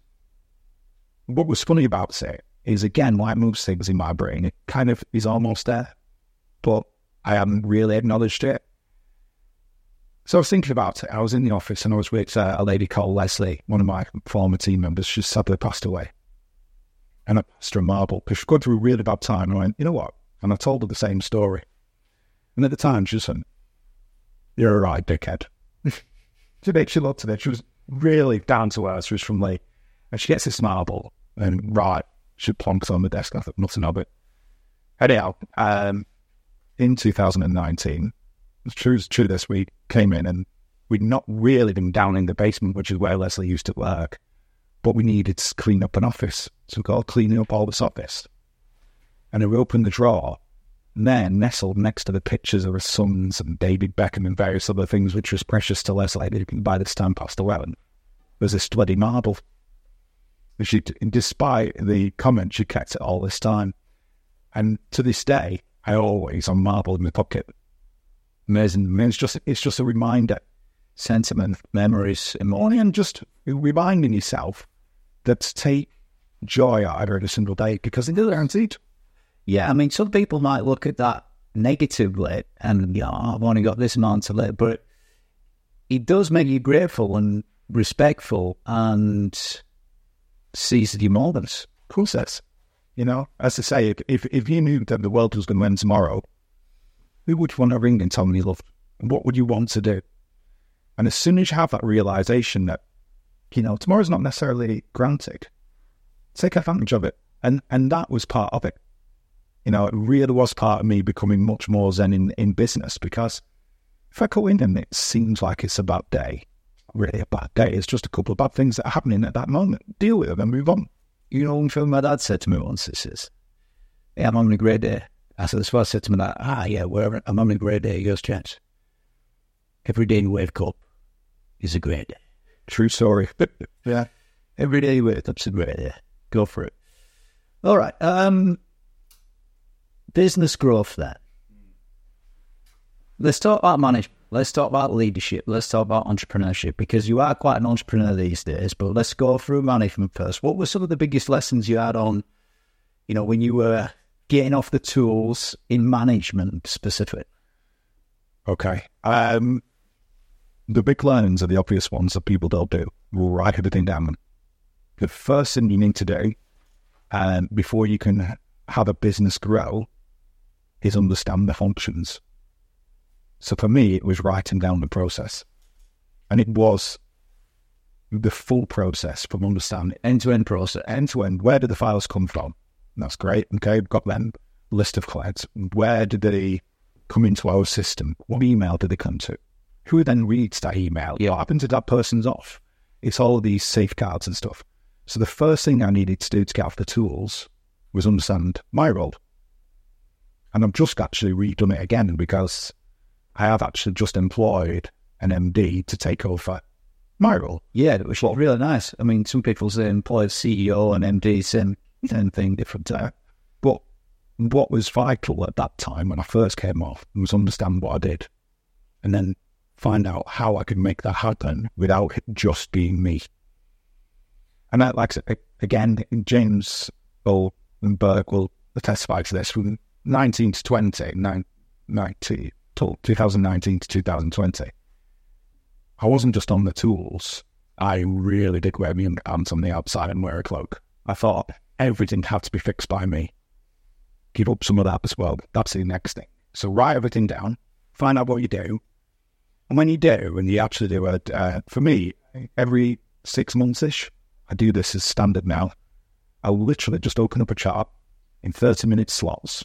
what 1.26 1.48
was 1.48 1.64
funny 1.64 1.84
about 1.84 2.22
it 2.22 2.44
is, 2.66 2.84
again, 2.84 3.18
like 3.18 3.38
most 3.38 3.66
things 3.66 3.90
in 3.90 3.98
my 3.98 4.14
brain, 4.14 4.46
it 4.46 4.56
kind 4.68 4.90
of 4.90 5.04
is 5.12 5.26
almost 5.26 5.66
there, 5.66 5.94
but 6.62 6.84
I 7.26 7.36
haven't 7.36 7.66
really 7.66 7.96
acknowledged 7.96 8.44
it. 8.44 8.64
So 10.26 10.38
I 10.38 10.40
was 10.40 10.50
thinking 10.50 10.72
about 10.72 11.04
it. 11.04 11.10
I 11.12 11.20
was 11.20 11.34
in 11.34 11.44
the 11.44 11.52
office 11.52 11.84
and 11.84 11.94
I 11.94 11.98
was 11.98 12.12
with 12.12 12.38
uh, 12.38 12.56
a 12.58 12.64
lady 12.64 12.88
called 12.88 13.14
Leslie, 13.14 13.62
one 13.68 13.82
of 13.82 13.86
my 13.86 14.06
former 14.26 14.58
team 14.58 14.82
members. 14.82 15.06
She 15.06 15.22
sadly 15.22 15.58
passed 15.58 15.86
away. 15.86 16.12
And 17.28 17.40
I 17.40 17.42
passed 17.42 17.74
her 17.74 17.82
a 17.82 17.84
marble 17.84 18.22
because 18.22 18.38
she's 18.38 18.46
going 18.46 18.62
through 18.62 18.78
a 18.78 18.82
really 18.82 19.04
bad 19.04 19.22
time. 19.22 19.50
And 19.50 19.54
I 19.54 19.60
went, 19.60 19.76
you 19.78 19.86
know 19.86 19.92
what? 19.92 20.14
And 20.42 20.54
I 20.54 20.56
told 20.56 20.82
her 20.82 20.88
the 20.88 20.96
same 20.96 21.22
story. 21.22 21.64
And 22.56 22.64
at 22.64 22.72
the 22.72 22.78
time, 22.78 23.06
she 23.06 23.20
said, 23.20 23.42
You're 24.56 24.78
a 24.78 24.82
right, 24.82 25.06
dickhead. 25.06 25.46
she, 26.64 26.72
made, 26.72 26.90
she 26.90 27.00
looked 27.00 27.24
at 27.24 27.30
it. 27.30 27.42
She 27.42 27.50
was 27.50 27.64
really 27.90 28.40
down 28.40 28.70
to 28.72 28.88
earth. 28.88 29.06
She 29.06 29.14
was 29.14 29.22
from 29.22 29.42
Lee. 29.42 29.60
And 30.12 30.22
she 30.22 30.28
gets 30.28 30.46
this 30.46 30.62
marble 30.62 31.12
and 31.38 31.76
right, 31.76 32.06
she 32.36 32.54
plonks 32.54 32.92
on 32.92 33.02
the 33.02 33.10
desk. 33.10 33.36
I 33.36 33.40
thought 33.40 33.58
nothing 33.58 33.84
of 33.84 33.98
it. 33.98 34.10
Anyhow, 35.00 35.36
um, 35.58 36.06
in 36.78 36.96
2019, 36.96 38.12
it's 38.66 38.76
true, 38.76 38.96
it's 38.96 39.08
true 39.08 39.28
this, 39.28 39.50
we 39.50 39.68
came 39.90 40.14
in 40.14 40.26
and 40.26 40.46
we'd 40.90 41.02
not 41.02 41.24
really 41.28 41.74
been 41.74 41.92
down 41.92 42.16
in 42.16 42.26
the 42.26 42.36
basement, 42.36 42.76
which 42.76 42.92
is 42.92 42.98
where 42.98 43.18
Leslie 43.18 43.48
used 43.48 43.66
to 43.66 43.74
work, 43.76 44.20
but 44.82 44.96
we 44.96 45.04
needed 45.04 45.38
to 45.38 45.56
clean 45.56 45.84
up 45.84 45.98
an 45.98 46.04
office. 46.04 46.50
So 46.68 46.80
we 46.80 46.84
got 46.84 47.08
cleaning 47.08 47.40
up 47.40 47.52
all 47.52 47.66
this 47.66 47.82
office. 47.82 48.28
And 49.32 49.50
we 49.50 49.58
opened 49.58 49.86
the 49.86 49.90
drawer 49.90 50.38
and 50.96 51.08
then 51.08 51.40
nestled 51.40 51.78
next 51.78 52.04
to 52.06 52.12
the 52.12 52.22
pictures 52.22 52.66
of 52.66 52.74
her 52.74 52.80
sons 52.80 53.40
and 53.40 53.58
David 53.58 53.96
Beckham 53.96 54.28
and 54.28 54.38
various 54.38 54.70
other 54.70 54.86
things, 54.86 55.16
which 55.16 55.32
was 55.32 55.42
precious 55.42 55.82
to 55.84 55.94
Leslie 55.94 56.46
by 56.54 56.78
the 56.78 56.86
time 56.86 57.16
passed 57.16 57.40
away, 57.40 57.58
was 58.40 58.52
this 58.52 58.70
bloody 58.70 58.96
marble. 58.96 59.38
She, 60.62 60.82
despite 60.82 61.76
the 61.84 62.12
comment, 62.12 62.54
she 62.54 62.64
kept 62.64 62.96
it 62.96 63.02
all 63.02 63.20
this 63.20 63.40
time. 63.40 63.74
And 64.54 64.78
to 64.92 65.02
this 65.02 65.26
day, 65.26 65.62
I 65.86 65.96
always 65.96 66.48
on 66.48 66.64
marble 66.64 66.96
in 66.96 67.04
my 67.04 67.10
pocket. 67.10 67.48
Amazing. 68.48 68.86
I 68.86 68.90
mean, 68.90 69.08
it's 69.10 69.18
just 69.18 69.40
it's 69.46 69.62
just 69.62 69.80
a 69.80 69.84
reminder, 69.84 70.40
sentiment, 70.96 71.58
memories, 71.74 72.36
and 72.40 72.94
just 72.94 73.24
reminding 73.46 74.14
yourself 74.14 74.68
that 75.24 75.40
to 75.42 75.54
take 75.54 75.90
joy 76.46 76.86
out 76.88 77.04
of 77.04 77.16
every 77.16 77.30
single 77.30 77.56
day 77.56 77.80
because 77.82 78.10
it 78.10 78.18
is 78.18 78.28
guaranteed. 78.28 78.78
Yeah, 79.46 79.70
I 79.70 79.74
mean, 79.74 79.90
some 79.90 80.12
people 80.12 80.40
might 80.40 80.66
look 80.66 80.86
at 80.86 80.98
that 80.98 81.26
negatively 81.56 82.44
and, 82.62 82.96
yeah, 82.96 83.10
oh, 83.10 83.36
I've 83.36 83.44
only 83.44 83.62
got 83.62 83.78
this 83.78 83.96
amount 83.96 84.24
to 84.24 84.34
live, 84.34 84.58
but 84.58 84.86
it 85.90 86.06
does 86.06 86.32
make 86.32 86.48
you 86.48 86.60
grateful 86.60 87.18
and 87.18 87.44
respectful 87.70 88.58
and 88.66 89.38
seize 90.54 90.94
the 90.94 91.10
moments. 91.10 91.68
Of 91.90 91.96
course, 91.96 92.14
that's, 92.14 92.42
you 92.96 93.06
know, 93.06 93.28
as 93.40 93.58
I 93.58 93.62
say, 93.64 93.90
if, 93.90 93.98
if, 94.08 94.26
if 94.28 94.50
you 94.50 94.62
knew 94.62 94.84
that 94.86 95.02
the 95.02 95.10
world 95.10 95.36
was 95.36 95.46
going 95.46 95.60
to 95.60 95.66
end 95.66 95.78
tomorrow, 95.80 96.22
who 97.26 97.38
would 97.38 97.52
you 97.52 97.58
want 97.58 97.72
to 97.72 97.80
ring 97.80 98.02
and 98.02 98.12
tell 98.12 98.26
me 98.26 98.40
you 98.40 98.44
love? 98.44 98.62
What 99.00 99.26
would 99.26 99.38
you 99.38 99.46
want 99.46 99.70
to 99.70 99.82
do? 99.82 100.02
And 100.98 101.08
as 101.08 101.16
soon 101.16 101.40
as 101.40 101.50
you 101.50 101.56
have 101.56 101.72
that 101.72 101.84
realization 101.84 102.66
that, 102.68 102.82
you 103.54 103.64
know, 103.64 103.78
tomorrow's 103.78 104.10
not 104.10 104.22
necessarily 104.22 104.84
granted, 104.94 105.48
take 106.34 106.56
advantage 106.56 106.94
of 106.94 107.04
it. 107.04 107.18
And 107.42 107.62
and 107.70 107.92
that 107.92 108.10
was 108.10 108.26
part 108.26 108.54
of 108.54 108.64
it. 108.64 108.78
You 109.66 109.72
know, 109.72 109.88
it 109.88 109.94
really 109.94 110.34
was 110.34 110.54
part 110.54 110.80
of 110.80 110.86
me 110.86 111.02
becoming 111.02 111.42
much 111.42 111.68
more 111.68 111.92
zen 111.92 112.14
in, 112.14 112.32
in 112.38 112.54
business 112.54 112.98
because 112.98 113.42
if 114.12 114.22
I 114.22 114.28
go 114.28 114.48
in 114.48 114.62
and 114.62 114.78
it 114.78 114.94
seems 114.94 115.42
like 115.42 115.64
it's 115.64 115.80
a 115.80 115.84
bad 115.84 116.04
day, 116.12 116.44
really 116.94 117.20
a 117.20 117.26
bad 117.26 117.50
day, 117.56 117.72
it's 117.72 117.88
just 117.88 118.06
a 118.06 118.10
couple 118.10 118.34
of 118.34 118.38
bad 118.38 118.54
things 118.54 118.76
that 118.76 118.86
are 118.86 118.92
happening 118.92 119.24
at 119.24 119.34
that 119.34 119.50
moment. 119.50 119.98
Deal 120.00 120.18
with 120.18 120.30
them 120.30 120.40
and 120.40 120.52
move 120.52 120.70
on. 120.70 120.88
You 121.34 121.46
know, 121.46 121.68
thing 121.68 121.90
my 121.90 122.00
dad 122.00 122.22
said 122.22 122.42
to 122.42 122.50
me 122.52 122.60
once, 122.60 122.86
he 122.86 122.94
says, 122.94 123.32
Yeah, 124.16 124.28
I'm 124.28 124.36
having 124.36 124.54
a 124.54 124.58
great 124.58 124.82
day. 124.82 125.02
I 125.36 125.48
said, 125.48 125.62
that's 125.62 125.74
what 125.74 125.80
I 125.80 125.84
said 125.84 126.04
to 126.04 126.12
him 126.12 126.20
that, 126.20 126.38
ah, 126.40 126.66
yeah, 126.66 126.84
whatever, 126.84 127.24
I'm 127.26 127.40
having 127.40 127.56
a 127.56 127.60
great 127.60 127.82
day. 127.82 127.98
He 127.98 128.04
goes, 128.04 128.22
Chance, 128.22 128.60
every 129.88 130.06
day 130.06 130.20
you 130.20 130.30
wake 130.30 130.62
up 130.62 130.76
is 131.60 131.74
a 131.74 131.80
great 131.80 132.08
day. 132.08 132.18
True 132.68 132.88
story. 132.88 133.30
yeah. 133.84 134.06
Every 134.60 134.80
day 134.80 134.98
you 134.98 135.06
wake 135.06 135.28
up's 135.28 135.48
a 135.48 135.50
great 135.50 135.76
day. 135.76 135.94
Go 136.30 136.46
for 136.46 136.66
it. 136.66 136.74
All 137.64 137.80
right. 137.80 137.96
Um, 138.00 138.60
business 140.14 140.56
growth 140.56 140.96
then. 140.98 141.16
Let's 143.18 143.40
talk 143.40 143.58
about 143.58 143.80
management. 143.80 144.20
Let's 144.34 144.52
talk 144.52 144.68
about 144.68 144.96
leadership. 144.96 145.44
Let's 145.46 145.70
talk 145.70 145.84
about 145.84 146.08
entrepreneurship 146.08 146.76
because 146.76 147.08
you 147.08 147.20
are 147.20 147.36
quite 147.36 147.58
an 147.58 147.68
entrepreneur 147.68 148.16
these 148.16 148.44
days. 148.44 148.74
But 148.74 148.96
let's 148.96 149.14
go 149.14 149.38
through 149.38 149.62
management 149.62 150.16
first. 150.16 150.42
What 150.42 150.58
were 150.58 150.66
some 150.66 150.82
of 150.82 150.90
the 150.90 150.98
biggest 150.98 151.30
lessons 151.30 151.70
you 151.70 151.78
had 151.78 151.96
on, 151.96 152.24
you 153.08 153.14
know, 153.14 153.24
when 153.24 153.42
you 153.42 153.54
were 153.54 153.92
getting 154.30 154.56
off 154.56 154.72
the 154.72 154.80
tools 154.80 155.56
in 155.70 155.88
management 155.88 156.66
specific? 156.66 157.28
Okay. 158.48 158.82
Um, 159.04 159.62
the 160.68 160.82
big 160.82 161.04
learnings 161.04 161.44
are 161.44 161.48
the 161.48 161.58
obvious 161.58 161.92
ones 161.92 162.14
that 162.14 162.22
people 162.22 162.50
don't 162.50 162.72
do. 162.72 162.88
We'll 163.12 163.30
write 163.30 163.60
everything 163.60 163.86
down. 163.86 164.16
The 164.98 165.08
first 165.08 165.54
thing 165.54 165.70
you 165.70 165.78
need 165.78 165.96
to 165.98 166.06
do 166.06 166.34
um, 167.12 167.50
before 167.54 167.86
you 167.86 168.00
can 168.00 168.36
have 168.68 168.88
a 168.88 168.96
business 168.96 169.38
grow 169.38 169.86
is 170.82 170.98
understand 170.98 171.48
the 171.48 171.54
functions. 171.54 172.20
So 173.44 173.58
for 173.58 173.68
me, 173.68 173.96
it 173.96 174.06
was 174.06 174.24
writing 174.24 174.58
down 174.58 174.80
the 174.80 174.88
process. 174.88 175.44
And 176.32 176.40
it 176.40 176.48
was 176.48 176.98
the 178.10 178.32
full 178.32 178.66
process 178.66 179.26
from 179.26 179.44
understanding 179.44 179.98
end 180.06 180.22
to 180.22 180.32
end 180.32 180.46
process, 180.46 180.82
end 180.88 181.10
to 181.10 181.24
end. 181.24 181.42
Where 181.42 181.60
did 181.60 181.70
the 181.70 181.76
files 181.76 182.08
come 182.08 182.26
from? 182.26 182.56
That's 182.96 183.18
great. 183.18 183.48
Okay, 183.56 183.74
we've 183.74 183.90
got 183.90 184.06
them 184.06 184.32
list 184.72 184.98
of 184.98 185.08
clients. 185.08 185.46
Where 185.74 186.06
did 186.06 186.22
they 186.22 186.62
come 187.10 187.26
into 187.26 187.50
our 187.50 187.66
system? 187.66 188.16
What 188.28 188.44
email 188.44 188.78
did 188.78 188.92
they 188.92 188.96
come 188.96 189.18
to? 189.20 189.38
Who 189.88 190.06
then 190.06 190.26
reads 190.26 190.62
that 190.62 190.78
email? 190.78 191.18
Yeah. 191.20 191.32
What 191.32 191.40
happened 191.40 191.60
to 191.62 191.68
that 191.68 191.86
person's 191.86 192.26
off? 192.26 192.62
It's 193.02 193.20
all 193.20 193.42
these 193.42 193.66
safeguards 193.66 194.26
and 194.26 194.38
stuff. 194.38 194.64
So 195.06 195.20
the 195.20 195.26
first 195.26 195.66
thing 195.66 195.84
I 195.84 195.90
needed 195.90 196.22
to 196.22 196.30
do 196.30 196.46
to 196.46 196.54
get 196.54 196.66
off 196.66 196.78
the 196.78 196.86
tools 196.86 197.50
was 197.92 198.08
understand 198.08 198.62
my 198.72 198.90
role. 198.90 199.14
And 200.54 200.64
I've 200.64 200.72
just 200.72 201.02
actually 201.02 201.34
redone 201.34 201.76
it 201.76 201.82
again 201.82 202.16
because 202.16 202.72
I 203.36 203.46
have 203.46 203.62
actually 203.62 203.94
just 203.94 204.18
employed 204.18 204.90
an 205.22 205.32
MD 205.32 205.86
to 205.88 205.98
take 205.98 206.26
over 206.26 206.62
my 207.20 207.38
role. 207.38 207.62
Yeah, 207.72 207.98
which 207.98 208.24
is 208.24 208.36
really 208.36 208.58
nice. 208.58 208.94
I 209.00 209.04
mean, 209.04 209.26
some 209.26 209.42
people 209.42 209.70
say 209.70 209.88
a 209.88 209.94
CEO 209.94 210.96
and 210.96 211.22
MD, 211.22 211.44
same, 211.44 211.78
same 212.06 212.32
thing, 212.32 212.56
different 212.56 212.86
time. 212.86 213.12
But 213.62 213.82
what 214.38 214.72
was 214.72 214.90
vital 214.90 215.46
at 215.46 215.56
that 215.56 215.78
time 215.78 216.10
when 216.10 216.20
I 216.20 216.24
first 216.24 216.58
came 216.58 216.82
off 216.82 217.06
was 217.16 217.34
understand 217.34 217.82
what 217.82 217.96
I 217.96 217.98
did 218.00 218.28
and 219.04 219.14
then 219.14 219.36
find 219.78 220.06
out 220.08 220.28
how 220.28 220.58
I 220.58 220.64
could 220.64 220.78
make 220.78 221.02
that 221.04 221.14
happen 221.14 221.70
without 221.78 222.18
it 222.18 222.24
just 222.34 222.72
being 222.72 223.02
me. 223.02 223.22
And 224.72 224.82
that, 224.82 224.96
like 224.96 225.14
again, 225.62 226.04
James 226.26 226.90
Burke 227.24 228.32
will 228.32 228.52
testify 228.82 229.22
to 229.22 229.34
this 229.34 229.52
from 229.52 229.78
19 230.06 230.52
to 230.52 230.64
20, 230.64 231.14
19, 232.80 232.98
2019 233.04 233.80
to 233.80 233.88
2020. 233.88 234.72
I 236.00 236.06
wasn't 236.06 236.36
just 236.36 236.52
on 236.52 236.66
the 236.66 236.74
tools. 236.74 237.44
I 237.78 238.04
really 238.06 238.60
did 238.60 238.78
wear 238.78 238.94
my 238.94 239.10
hands 239.26 239.52
on 239.52 239.62
the 239.62 239.72
outside 239.72 240.10
and 240.10 240.24
wear 240.24 240.40
a 240.40 240.44
cloak. 240.44 240.82
I 241.06 241.14
thought 241.14 241.50
everything 241.80 242.24
had 242.24 242.44
to 242.44 242.52
be 242.52 242.60
fixed 242.60 242.90
by 242.90 243.06
me. 243.06 243.32
Give 244.34 244.50
up 244.50 244.64
some 244.64 244.80
of 244.80 244.86
that 244.86 245.02
as 245.04 245.18
well. 245.18 245.38
That's 245.54 245.74
the 245.74 245.84
next 245.84 246.14
thing. 246.14 246.28
So 246.54 246.70
write 246.70 246.96
everything 246.96 247.28
down, 247.28 247.58
find 247.94 248.18
out 248.18 248.28
what 248.28 248.42
you 248.42 248.48
do. 248.48 248.80
And 249.70 249.78
when 249.78 249.90
you 249.90 249.98
do, 249.98 250.38
and 250.38 250.50
you 250.50 250.60
actually 250.60 250.90
do 250.90 251.06
it, 251.06 251.32
uh, 251.32 251.62
for 251.68 251.82
me, 251.82 252.14
every 252.58 253.00
six 253.24 253.56
months 253.56 253.82
ish, 253.82 254.12
I 254.50 254.56
do 254.56 254.72
this 254.72 254.94
as 254.96 255.04
standard 255.04 255.48
now. 255.48 255.72
I'll 256.44 256.60
literally 256.60 257.00
just 257.00 257.20
open 257.20 257.42
up 257.42 257.52
a 257.52 257.56
chart 257.56 257.88
in 258.44 258.52
30 258.52 258.88
minute 258.88 259.10
slots. 259.10 259.64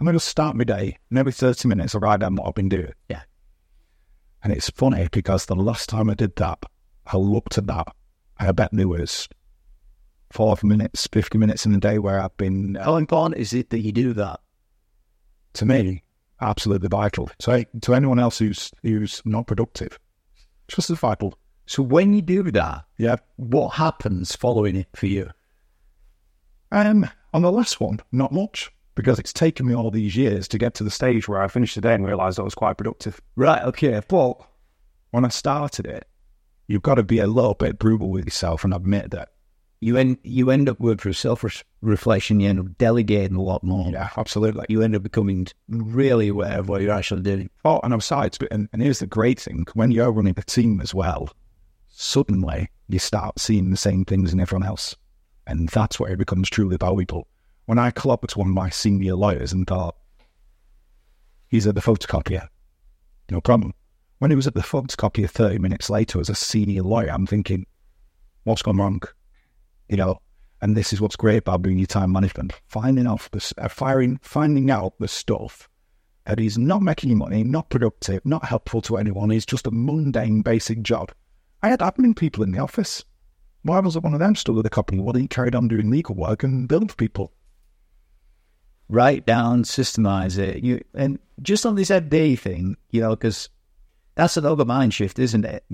I'm 0.00 0.06
going 0.06 0.14
to 0.14 0.20
start 0.20 0.56
my 0.56 0.64
day, 0.64 0.98
and 1.10 1.18
every 1.18 1.30
30 1.32 1.68
minutes 1.68 1.94
I 1.94 1.98
write 1.98 2.20
down 2.20 2.34
what 2.36 2.48
I've 2.48 2.54
been 2.54 2.70
doing. 2.70 2.94
Yeah. 3.10 3.20
And 4.42 4.50
it's 4.50 4.70
funny 4.70 5.06
because 5.12 5.44
the 5.44 5.54
last 5.54 5.90
time 5.90 6.08
I 6.08 6.14
did 6.14 6.34
that, 6.36 6.58
I 7.06 7.18
looked 7.18 7.58
at 7.58 7.66
that 7.66 7.88
and 8.38 8.48
I 8.48 8.52
bet 8.52 8.70
there 8.72 8.88
was 8.88 9.28
five 10.32 10.64
minutes, 10.64 11.06
50 11.12 11.36
minutes 11.36 11.66
in 11.66 11.74
a 11.74 11.78
day 11.78 11.98
where 11.98 12.18
I've 12.18 12.34
been, 12.38 12.78
uh, 12.78 12.84
How 12.84 12.96
important 12.96 13.38
is 13.38 13.52
it 13.52 13.68
that 13.70 13.80
you 13.80 13.92
do 13.92 14.14
that? 14.14 14.40
to 15.52 15.66
me, 15.66 16.02
absolutely 16.40 16.88
vital. 16.88 17.28
So 17.40 17.64
to 17.82 17.94
anyone 17.94 18.20
else 18.20 18.38
who's 18.38 18.70
who's 18.82 19.20
not 19.26 19.48
productive, 19.48 19.98
just 20.68 20.88
as 20.88 20.98
vital. 20.98 21.36
So 21.66 21.82
when 21.82 22.14
you 22.14 22.22
do 22.22 22.44
that, 22.52 22.84
Yeah. 22.96 23.16
what 23.36 23.70
happens 23.74 24.34
following 24.36 24.76
it 24.76 24.88
for 24.94 25.06
you? 25.06 25.28
Um, 26.72 27.06
on 27.34 27.42
the 27.42 27.50
last 27.52 27.80
one, 27.80 27.98
not 28.12 28.30
much, 28.32 28.70
because 28.94 29.18
it's 29.18 29.32
taken 29.32 29.66
me 29.66 29.74
all 29.74 29.90
these 29.90 30.16
years 30.16 30.48
to 30.48 30.58
get 30.58 30.74
to 30.74 30.84
the 30.84 30.90
stage 30.90 31.28
where 31.28 31.42
I 31.42 31.48
finished 31.48 31.74
today 31.74 31.94
and 31.94 32.06
realised 32.06 32.38
I 32.38 32.42
was 32.42 32.54
quite 32.54 32.76
productive. 32.76 33.20
Right, 33.36 33.62
okay. 33.62 34.00
But 34.06 34.40
when 35.10 35.24
I 35.24 35.28
started 35.28 35.86
it, 35.86 36.06
you've 36.66 36.82
got 36.82 36.96
to 36.96 37.02
be 37.02 37.18
a 37.18 37.26
little 37.26 37.54
bit 37.54 37.78
brutal 37.78 38.10
with 38.10 38.24
yourself 38.24 38.64
and 38.64 38.74
admit 38.74 39.10
that. 39.10 39.30
You 39.82 39.96
end 39.96 40.18
you 40.22 40.50
end 40.50 40.68
up 40.68 40.78
with 40.78 41.00
for 41.00 41.12
self 41.14 41.42
reflection, 41.80 42.38
you 42.38 42.50
end 42.50 42.60
up 42.60 42.76
delegating 42.76 43.36
a 43.36 43.42
lot 43.42 43.64
more. 43.64 43.90
Yeah, 43.90 44.10
absolutely. 44.14 44.66
You 44.68 44.82
end 44.82 44.94
up 44.94 45.02
becoming 45.02 45.46
really 45.68 46.28
aware 46.28 46.58
of 46.58 46.68
what 46.68 46.82
you're 46.82 46.92
actually 46.92 47.22
doing. 47.22 47.48
Oh, 47.64 47.80
and 47.82 47.96
besides, 47.96 48.38
and, 48.50 48.68
and 48.74 48.82
here's 48.82 48.98
the 48.98 49.06
great 49.06 49.40
thing: 49.40 49.66
when 49.72 49.90
you're 49.90 50.12
running 50.12 50.34
a 50.36 50.42
team 50.42 50.82
as 50.82 50.94
well, 50.94 51.30
suddenly 51.88 52.68
you 52.88 52.98
start 52.98 53.38
seeing 53.40 53.70
the 53.70 53.76
same 53.78 54.04
things 54.04 54.34
in 54.34 54.40
everyone 54.40 54.68
else, 54.68 54.94
and 55.46 55.70
that's 55.70 55.98
where 55.98 56.12
it 56.12 56.18
becomes 56.18 56.50
truly 56.50 56.76
valuable. 56.76 57.26
When 57.66 57.78
I 57.78 57.90
clocked 57.90 58.36
one 58.36 58.48
of 58.48 58.54
my 58.54 58.70
senior 58.70 59.14
lawyers 59.14 59.52
and 59.52 59.66
thought, 59.66 59.96
"He's 61.48 61.66
at 61.66 61.74
the 61.74 61.80
photocopier," 61.80 62.48
no 63.30 63.40
problem. 63.40 63.74
When 64.18 64.30
he 64.30 64.36
was 64.36 64.46
at 64.46 64.54
the 64.54 64.60
photocopier 64.60 65.30
thirty 65.30 65.58
minutes 65.58 65.88
later 65.88 66.20
as 66.20 66.28
a 66.28 66.34
senior 66.34 66.82
lawyer, 66.82 67.10
I'm 67.10 67.26
thinking, 67.26 67.66
"What's 68.44 68.62
gone 68.62 68.78
wrong?" 68.78 69.02
You 69.88 69.96
know. 69.96 70.20
And 70.62 70.76
this 70.76 70.92
is 70.92 71.00
what's 71.00 71.16
great 71.16 71.38
about 71.38 71.62
doing 71.62 71.78
your 71.78 71.86
time 71.86 72.12
management: 72.12 72.52
finding 72.66 73.06
out 73.06 73.26
the 73.32 73.54
uh, 73.56 73.68
firing, 73.68 74.18
finding 74.22 74.70
out 74.70 74.92
the 74.98 75.08
stuff 75.08 75.70
that 76.26 76.38
he's 76.38 76.58
not 76.58 76.82
making 76.82 77.16
money, 77.16 77.42
not 77.42 77.70
productive, 77.70 78.20
not 78.26 78.44
helpful 78.44 78.82
to 78.82 78.98
anyone. 78.98 79.30
He's 79.30 79.46
just 79.46 79.66
a 79.66 79.70
mundane, 79.70 80.42
basic 80.42 80.82
job. 80.82 81.12
I 81.62 81.70
had 81.70 81.80
admin 81.80 82.14
people 82.14 82.44
in 82.44 82.50
the 82.50 82.58
office. 82.58 83.04
Why 83.62 83.80
was 83.80 83.96
it 83.96 84.02
one 84.02 84.12
of 84.12 84.20
them 84.20 84.34
still 84.34 84.54
with 84.54 84.64
the 84.64 84.70
company? 84.70 85.00
Well, 85.00 85.14
he 85.14 85.26
carried 85.28 85.54
on 85.54 85.68
doing 85.68 85.90
legal 85.90 86.14
work 86.14 86.42
and 86.42 86.68
for 86.68 86.96
people. 86.96 87.32
Write 88.90 89.24
down, 89.24 89.62
systemize 89.62 90.36
it. 90.36 90.64
You 90.64 90.82
and 90.94 91.20
just 91.40 91.64
on 91.64 91.76
this 91.76 91.90
MD 91.90 92.36
thing, 92.36 92.76
you 92.90 93.00
know, 93.00 93.10
because 93.10 93.48
that's 94.16 94.36
another 94.36 94.64
mind 94.64 94.92
shift, 94.92 95.20
isn't 95.20 95.44
it? 95.44 95.64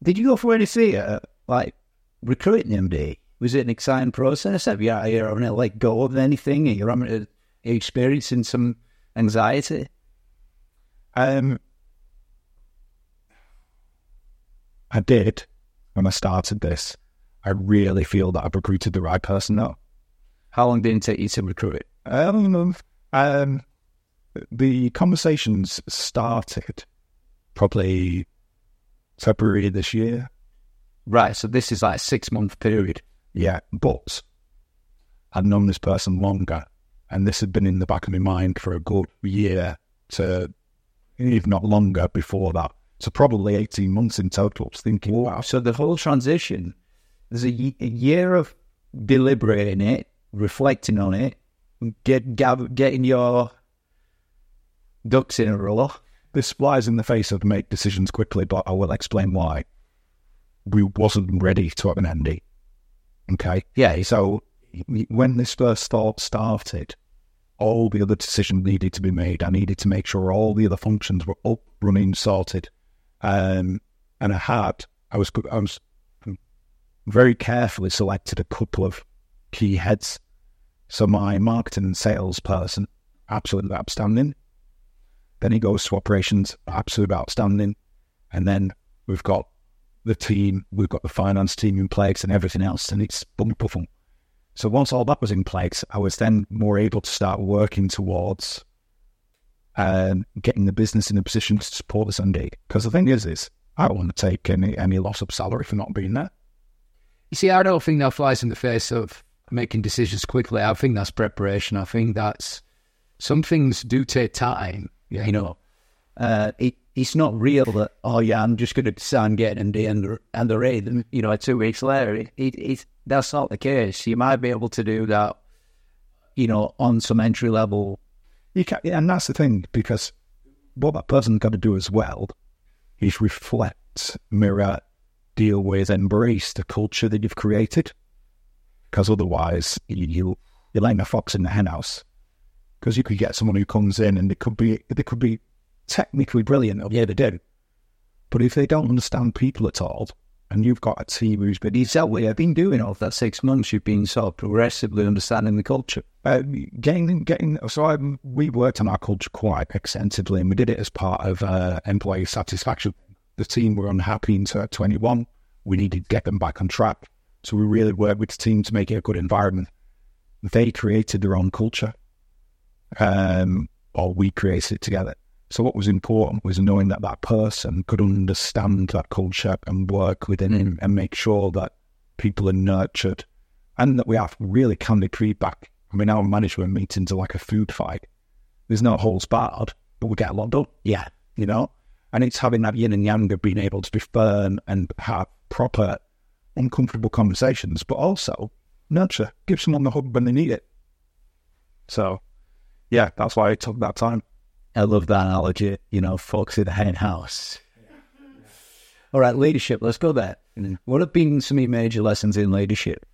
Did 0.00 0.16
you 0.16 0.24
go 0.24 0.36
for 0.36 0.54
any 0.54 0.64
fear, 0.64 1.18
like 1.48 1.74
recruiting 2.22 2.88
MD? 2.88 3.18
Was 3.40 3.56
it 3.56 3.62
an 3.62 3.70
exciting 3.70 4.12
process? 4.12 4.66
Have 4.66 4.80
you, 4.80 4.92
are 4.92 5.08
you 5.08 5.24
having 5.24 5.42
to 5.42 5.52
let 5.52 5.80
go 5.80 6.04
of 6.04 6.16
anything? 6.16 6.68
Are 6.68 6.70
you, 6.70 6.86
having 6.86 7.08
to, 7.08 7.16
are 7.22 7.26
you 7.64 7.74
experiencing 7.74 8.44
some 8.44 8.76
anxiety? 9.16 9.88
Um, 11.14 11.58
I 14.92 15.00
did 15.00 15.44
when 15.94 16.06
I 16.06 16.10
started 16.10 16.60
this. 16.60 16.96
I 17.44 17.50
really 17.50 18.04
feel 18.04 18.30
that 18.32 18.44
I've 18.44 18.54
recruited 18.54 18.92
the 18.92 19.02
right 19.02 19.20
person 19.20 19.56
now. 19.56 19.78
How 20.56 20.66
long 20.68 20.80
did 20.80 20.96
it 20.96 21.02
take 21.02 21.18
you 21.18 21.28
to 21.28 21.42
recruit 21.42 21.74
it? 21.74 21.86
Um, 22.06 22.74
um, 23.12 23.60
the 24.50 24.88
conversations 24.88 25.82
started 25.86 26.82
probably 27.52 28.26
February 29.18 29.68
this 29.68 29.92
year. 29.92 30.30
Right, 31.04 31.36
so 31.36 31.46
this 31.46 31.70
is 31.70 31.82
like 31.82 31.96
a 31.96 31.98
six 31.98 32.32
month 32.32 32.58
period. 32.58 33.02
Yeah, 33.34 33.60
but 33.70 34.22
I'd 35.34 35.44
known 35.44 35.66
this 35.66 35.76
person 35.76 36.20
longer, 36.20 36.64
and 37.10 37.28
this 37.28 37.40
had 37.40 37.52
been 37.52 37.66
in 37.66 37.78
the 37.78 37.84
back 37.84 38.06
of 38.06 38.14
my 38.14 38.18
mind 38.18 38.58
for 38.58 38.72
a 38.72 38.80
good 38.80 39.04
year 39.22 39.76
to, 40.12 40.50
if 41.18 41.46
not 41.46 41.64
longer, 41.64 42.08
before 42.08 42.54
that. 42.54 42.72
So 42.98 43.10
probably 43.10 43.56
eighteen 43.56 43.90
months 43.90 44.18
in 44.18 44.30
total. 44.30 44.70
Thinking, 44.74 45.12
wow, 45.12 45.42
So 45.42 45.60
the 45.60 45.74
whole 45.74 45.98
transition, 45.98 46.72
there's 47.28 47.44
a, 47.44 47.50
ye- 47.50 47.76
a 47.78 47.86
year 47.86 48.34
of 48.34 48.54
deliberating 49.04 49.82
it, 49.82 50.08
reflecting 50.36 50.98
on 50.98 51.14
it, 51.14 51.36
get, 52.04 52.36
getting 52.36 53.04
your 53.04 53.50
ducks 55.08 55.38
in 55.38 55.48
a 55.48 55.56
row. 55.56 55.90
this 56.32 56.52
flies 56.52 56.88
in 56.88 56.96
the 56.96 57.02
face 57.02 57.32
of 57.32 57.44
make 57.44 57.68
decisions 57.68 58.10
quickly, 58.10 58.44
but 58.44 58.62
I 58.66 58.72
will 58.72 58.92
explain 58.92 59.32
why. 59.32 59.64
We 60.64 60.82
wasn't 60.82 61.42
ready 61.42 61.70
to 61.70 61.88
have 61.88 61.96
an 61.96 62.04
MD. 62.04 62.42
Okay. 63.32 63.62
Yeah, 63.74 64.00
So 64.02 64.42
when 65.08 65.36
this 65.36 65.54
first 65.54 65.90
thought 65.90 66.20
started, 66.20 66.94
all 67.58 67.88
the 67.88 68.02
other 68.02 68.16
decisions 68.16 68.64
needed 68.64 68.92
to 68.94 69.02
be 69.02 69.10
made. 69.10 69.42
I 69.42 69.50
needed 69.50 69.78
to 69.78 69.88
make 69.88 70.06
sure 70.06 70.32
all 70.32 70.54
the 70.54 70.66
other 70.66 70.76
functions 70.76 71.26
were 71.26 71.38
up, 71.44 71.60
running, 71.80 72.14
sorted. 72.14 72.68
Um, 73.22 73.80
and 74.20 74.32
I 74.32 74.38
had, 74.38 74.84
I 75.10 75.18
was, 75.18 75.30
I 75.50 75.58
was 75.58 75.80
very 77.06 77.34
carefully 77.34 77.90
selected 77.90 78.40
a 78.40 78.44
couple 78.44 78.84
of 78.84 79.04
key 79.52 79.76
heads. 79.76 80.18
So 80.88 81.06
my 81.06 81.38
marketing 81.38 81.84
and 81.84 81.96
sales 81.96 82.40
person, 82.40 82.86
absolutely 83.28 83.74
outstanding. 83.74 84.34
Then 85.40 85.52
he 85.52 85.58
goes 85.58 85.84
to 85.84 85.96
operations, 85.96 86.56
absolutely 86.68 87.16
outstanding. 87.16 87.76
And 88.32 88.46
then 88.46 88.72
we've 89.06 89.22
got 89.22 89.48
the 90.04 90.14
team, 90.14 90.64
we've 90.70 90.88
got 90.88 91.02
the 91.02 91.08
finance 91.08 91.56
team 91.56 91.78
in 91.78 91.88
place 91.88 92.22
and 92.22 92.32
everything 92.32 92.62
else, 92.62 92.90
and 92.90 93.02
it's 93.02 93.24
boom, 93.24 93.54
boom. 93.58 93.86
So 94.54 94.68
once 94.68 94.92
all 94.92 95.04
that 95.04 95.20
was 95.20 95.32
in 95.32 95.44
place, 95.44 95.84
I 95.90 95.98
was 95.98 96.16
then 96.16 96.46
more 96.48 96.78
able 96.78 97.00
to 97.02 97.10
start 97.10 97.40
working 97.40 97.88
towards 97.88 98.64
um, 99.76 100.24
getting 100.40 100.64
the 100.64 100.72
business 100.72 101.10
in 101.10 101.18
a 101.18 101.22
position 101.22 101.58
to 101.58 101.64
support 101.64 102.08
this 102.08 102.20
MD. 102.20 102.50
Because 102.66 102.84
the 102.84 102.90
thing 102.90 103.08
is, 103.08 103.26
is 103.26 103.50
I 103.76 103.88
don't 103.88 103.98
want 103.98 104.16
to 104.16 104.28
take 104.28 104.48
any 104.48 104.76
any 104.78 104.98
loss 104.98 105.20
of 105.20 105.30
salary 105.30 105.64
for 105.64 105.76
not 105.76 105.92
being 105.92 106.14
there. 106.14 106.30
You 107.30 107.36
see, 107.36 107.50
I 107.50 107.62
don't 107.62 107.82
think 107.82 107.98
that 107.98 108.14
flies 108.14 108.42
in 108.42 108.48
the 108.48 108.56
face 108.56 108.90
of 108.90 109.22
making 109.50 109.82
decisions 109.82 110.24
quickly. 110.24 110.62
I 110.62 110.74
think 110.74 110.94
that's 110.94 111.10
preparation. 111.10 111.76
I 111.76 111.84
think 111.84 112.14
that's 112.14 112.62
some 113.18 113.42
things 113.42 113.82
do 113.82 114.04
take 114.04 114.34
time. 114.34 114.90
you 115.08 115.32
know. 115.32 115.56
Uh, 116.16 116.52
it, 116.58 116.74
it's 116.94 117.14
not 117.14 117.38
real 117.38 117.66
that, 117.66 117.92
oh 118.02 118.20
yeah, 118.20 118.42
I'm 118.42 118.56
just 118.56 118.74
going 118.74 118.92
to 118.92 119.04
sign 119.04 119.36
get 119.36 119.58
and 119.58 119.74
the 119.74 119.84
and, 119.84 120.18
and 120.32 120.48
the 120.48 120.58
rate, 120.58 120.88
and, 120.88 121.04
you 121.12 121.20
know, 121.20 121.36
two 121.36 121.58
weeks 121.58 121.82
later. 121.82 122.14
It, 122.14 122.30
it, 122.36 122.54
it, 122.54 122.86
that's 123.06 123.32
not 123.32 123.50
the 123.50 123.58
case. 123.58 124.06
You 124.06 124.16
might 124.16 124.36
be 124.36 124.48
able 124.48 124.70
to 124.70 124.82
do 124.82 125.04
that, 125.06 125.36
you 126.36 126.46
know, 126.46 126.74
on 126.78 127.00
some 127.00 127.20
entry 127.20 127.50
level. 127.50 128.00
You 128.54 128.64
can, 128.64 128.80
yeah, 128.82 128.96
and 128.96 129.10
that's 129.10 129.26
the 129.26 129.34
thing 129.34 129.66
because 129.72 130.12
what 130.74 130.94
that 130.94 131.08
person's 131.08 131.38
got 131.38 131.52
to 131.52 131.58
do 131.58 131.76
as 131.76 131.90
well 131.90 132.28
is 132.98 133.20
reflect, 133.20 134.16
mirror, 134.30 134.78
deal 135.34 135.60
with, 135.60 135.90
embrace 135.90 136.54
the 136.54 136.64
culture 136.64 137.10
that 137.10 137.22
you've 137.22 137.36
created. 137.36 137.92
Because 138.90 139.10
otherwise, 139.10 139.78
you, 139.88 140.06
you 140.06 140.38
you're 140.72 140.82
letting 140.82 141.00
a 141.00 141.04
fox 141.04 141.34
in 141.34 141.42
the 141.42 141.48
henhouse. 141.48 142.04
Because 142.80 142.96
you 142.96 143.02
could 143.02 143.18
get 143.18 143.34
someone 143.34 143.56
who 143.56 143.64
comes 143.64 143.98
in 143.98 144.16
and 144.16 144.30
they 144.30 144.34
could 144.34 144.56
be 144.56 144.80
they 144.88 145.02
could 145.02 145.18
be 145.18 145.40
technically 145.86 146.42
brilliant. 146.42 146.82
Oh, 146.82 146.88
yeah, 146.90 147.04
they 147.04 147.14
do. 147.14 147.38
But 148.30 148.42
if 148.42 148.54
they 148.54 148.66
don't 148.66 148.88
understand 148.88 149.34
people 149.34 149.66
at 149.68 149.80
all, 149.80 150.08
and 150.50 150.64
you've 150.64 150.80
got 150.80 151.00
a 151.00 151.04
team 151.04 151.40
who's 151.40 151.58
been 151.58 151.74
way. 152.08 152.28
I've 152.28 152.36
been 152.36 152.54
doing 152.54 152.80
all 152.80 152.94
that 152.94 153.14
six 153.14 153.42
months. 153.42 153.72
You've 153.72 153.84
been 153.84 154.06
sort 154.06 154.26
of 154.26 154.36
progressively 154.36 155.06
understanding 155.06 155.56
the 155.56 155.62
culture. 155.62 156.02
uh, 156.24 156.42
getting 156.80 157.24
getting 157.24 157.58
so 157.68 157.84
I, 157.84 157.96
we 158.22 158.50
worked 158.50 158.80
on 158.80 158.88
our 158.88 158.98
culture 158.98 159.30
quite 159.30 159.68
extensively 159.74 160.40
and 160.40 160.50
we 160.50 160.56
did 160.56 160.70
it 160.70 160.78
as 160.78 160.90
part 160.90 161.20
of 161.22 161.42
uh, 161.42 161.80
employee 161.86 162.24
satisfaction 162.24 162.94
the 163.36 163.44
team 163.44 163.76
were 163.76 163.88
unhappy 163.88 164.34
in 164.34 164.44
21 164.44 165.26
we 165.64 165.76
needed 165.76 166.04
to 166.04 166.08
get 166.08 166.24
them 166.24 166.38
back 166.38 166.60
on 166.60 166.68
track 166.68 167.08
so 167.46 167.56
we 167.56 167.64
really 167.64 167.92
worked 167.92 168.18
with 168.18 168.30
the 168.30 168.36
team 168.36 168.62
to 168.62 168.74
make 168.74 168.90
it 168.90 168.96
a 168.96 169.00
good 169.00 169.16
environment 169.16 169.68
they 170.42 170.70
created 170.70 171.22
their 171.22 171.36
own 171.36 171.50
culture 171.50 171.92
um, 172.98 173.68
or 173.94 174.12
we 174.12 174.30
created 174.30 174.76
it 174.76 174.80
together 174.80 175.14
so 175.50 175.62
what 175.62 175.76
was 175.76 175.86
important 175.86 176.44
was 176.44 176.58
knowing 176.58 176.88
that 176.88 177.02
that 177.02 177.20
person 177.20 177.84
could 177.84 178.00
understand 178.00 178.88
that 178.88 179.10
culture 179.10 179.56
and 179.66 179.90
work 179.90 180.28
within 180.28 180.54
it 180.54 180.78
and 180.82 180.94
make 180.94 181.14
sure 181.14 181.50
that 181.52 181.72
people 182.16 182.48
are 182.48 182.54
nurtured 182.54 183.24
and 183.78 183.98
that 183.98 184.06
we 184.06 184.16
have 184.16 184.36
really 184.40 184.76
candid 184.76 185.14
feedback. 185.14 185.70
I 185.92 185.96
mean, 185.96 186.10
our 186.10 186.24
management 186.24 186.72
meetings 186.72 187.12
are 187.12 187.16
like 187.16 187.34
a 187.34 187.38
food 187.38 187.70
fight. 187.70 188.06
There's 188.68 188.82
no 188.82 188.96
holes 188.96 189.26
barred, 189.26 189.72
but 190.00 190.08
we 190.08 190.16
get 190.16 190.30
a 190.30 190.34
lot 190.34 190.50
done. 190.50 190.66
Yeah. 190.82 191.06
You 191.36 191.46
know, 191.46 191.70
and 192.12 192.24
it's 192.24 192.38
having 192.38 192.62
that 192.62 192.74
yin 192.74 192.92
and 192.92 193.04
yang 193.04 193.30
of 193.30 193.42
being 193.42 193.58
able 193.58 193.82
to 193.82 193.90
be 193.90 193.98
firm 193.98 194.58
and 194.66 194.90
have 194.98 195.26
proper, 195.50 195.98
uncomfortable 196.56 197.10
conversations, 197.10 197.82
but 197.82 197.96
also 197.96 198.50
nurture, 198.90 199.32
give 199.46 199.60
someone 199.60 199.82
the 199.82 199.90
hug 199.90 200.14
when 200.14 200.24
they 200.24 200.32
need 200.32 200.50
it. 200.50 200.66
So, 201.88 202.20
yeah, 202.90 203.10
that's 203.16 203.36
why 203.36 203.50
I 203.50 203.54
took 203.54 203.78
that 203.80 203.96
time. 203.96 204.22
I 204.74 204.82
love 204.82 205.06
that 205.06 205.26
analogy, 205.26 205.78
you 205.90 206.00
know, 206.00 206.16
folks 206.16 206.58
in 206.58 206.64
the 206.64 206.72
hen 206.72 206.94
house. 206.94 207.58
All 209.12 209.20
right, 209.20 209.36
leadership. 209.36 209.80
Let's 209.80 209.98
go 209.98 210.12
there. 210.12 210.36
What 210.84 211.00
have 211.00 211.12
been 211.12 211.40
some 211.40 211.58
of 211.58 211.62
your 211.62 211.70
major 211.70 212.02
lessons 212.02 212.36
in 212.36 212.50
leadership? 212.50 213.06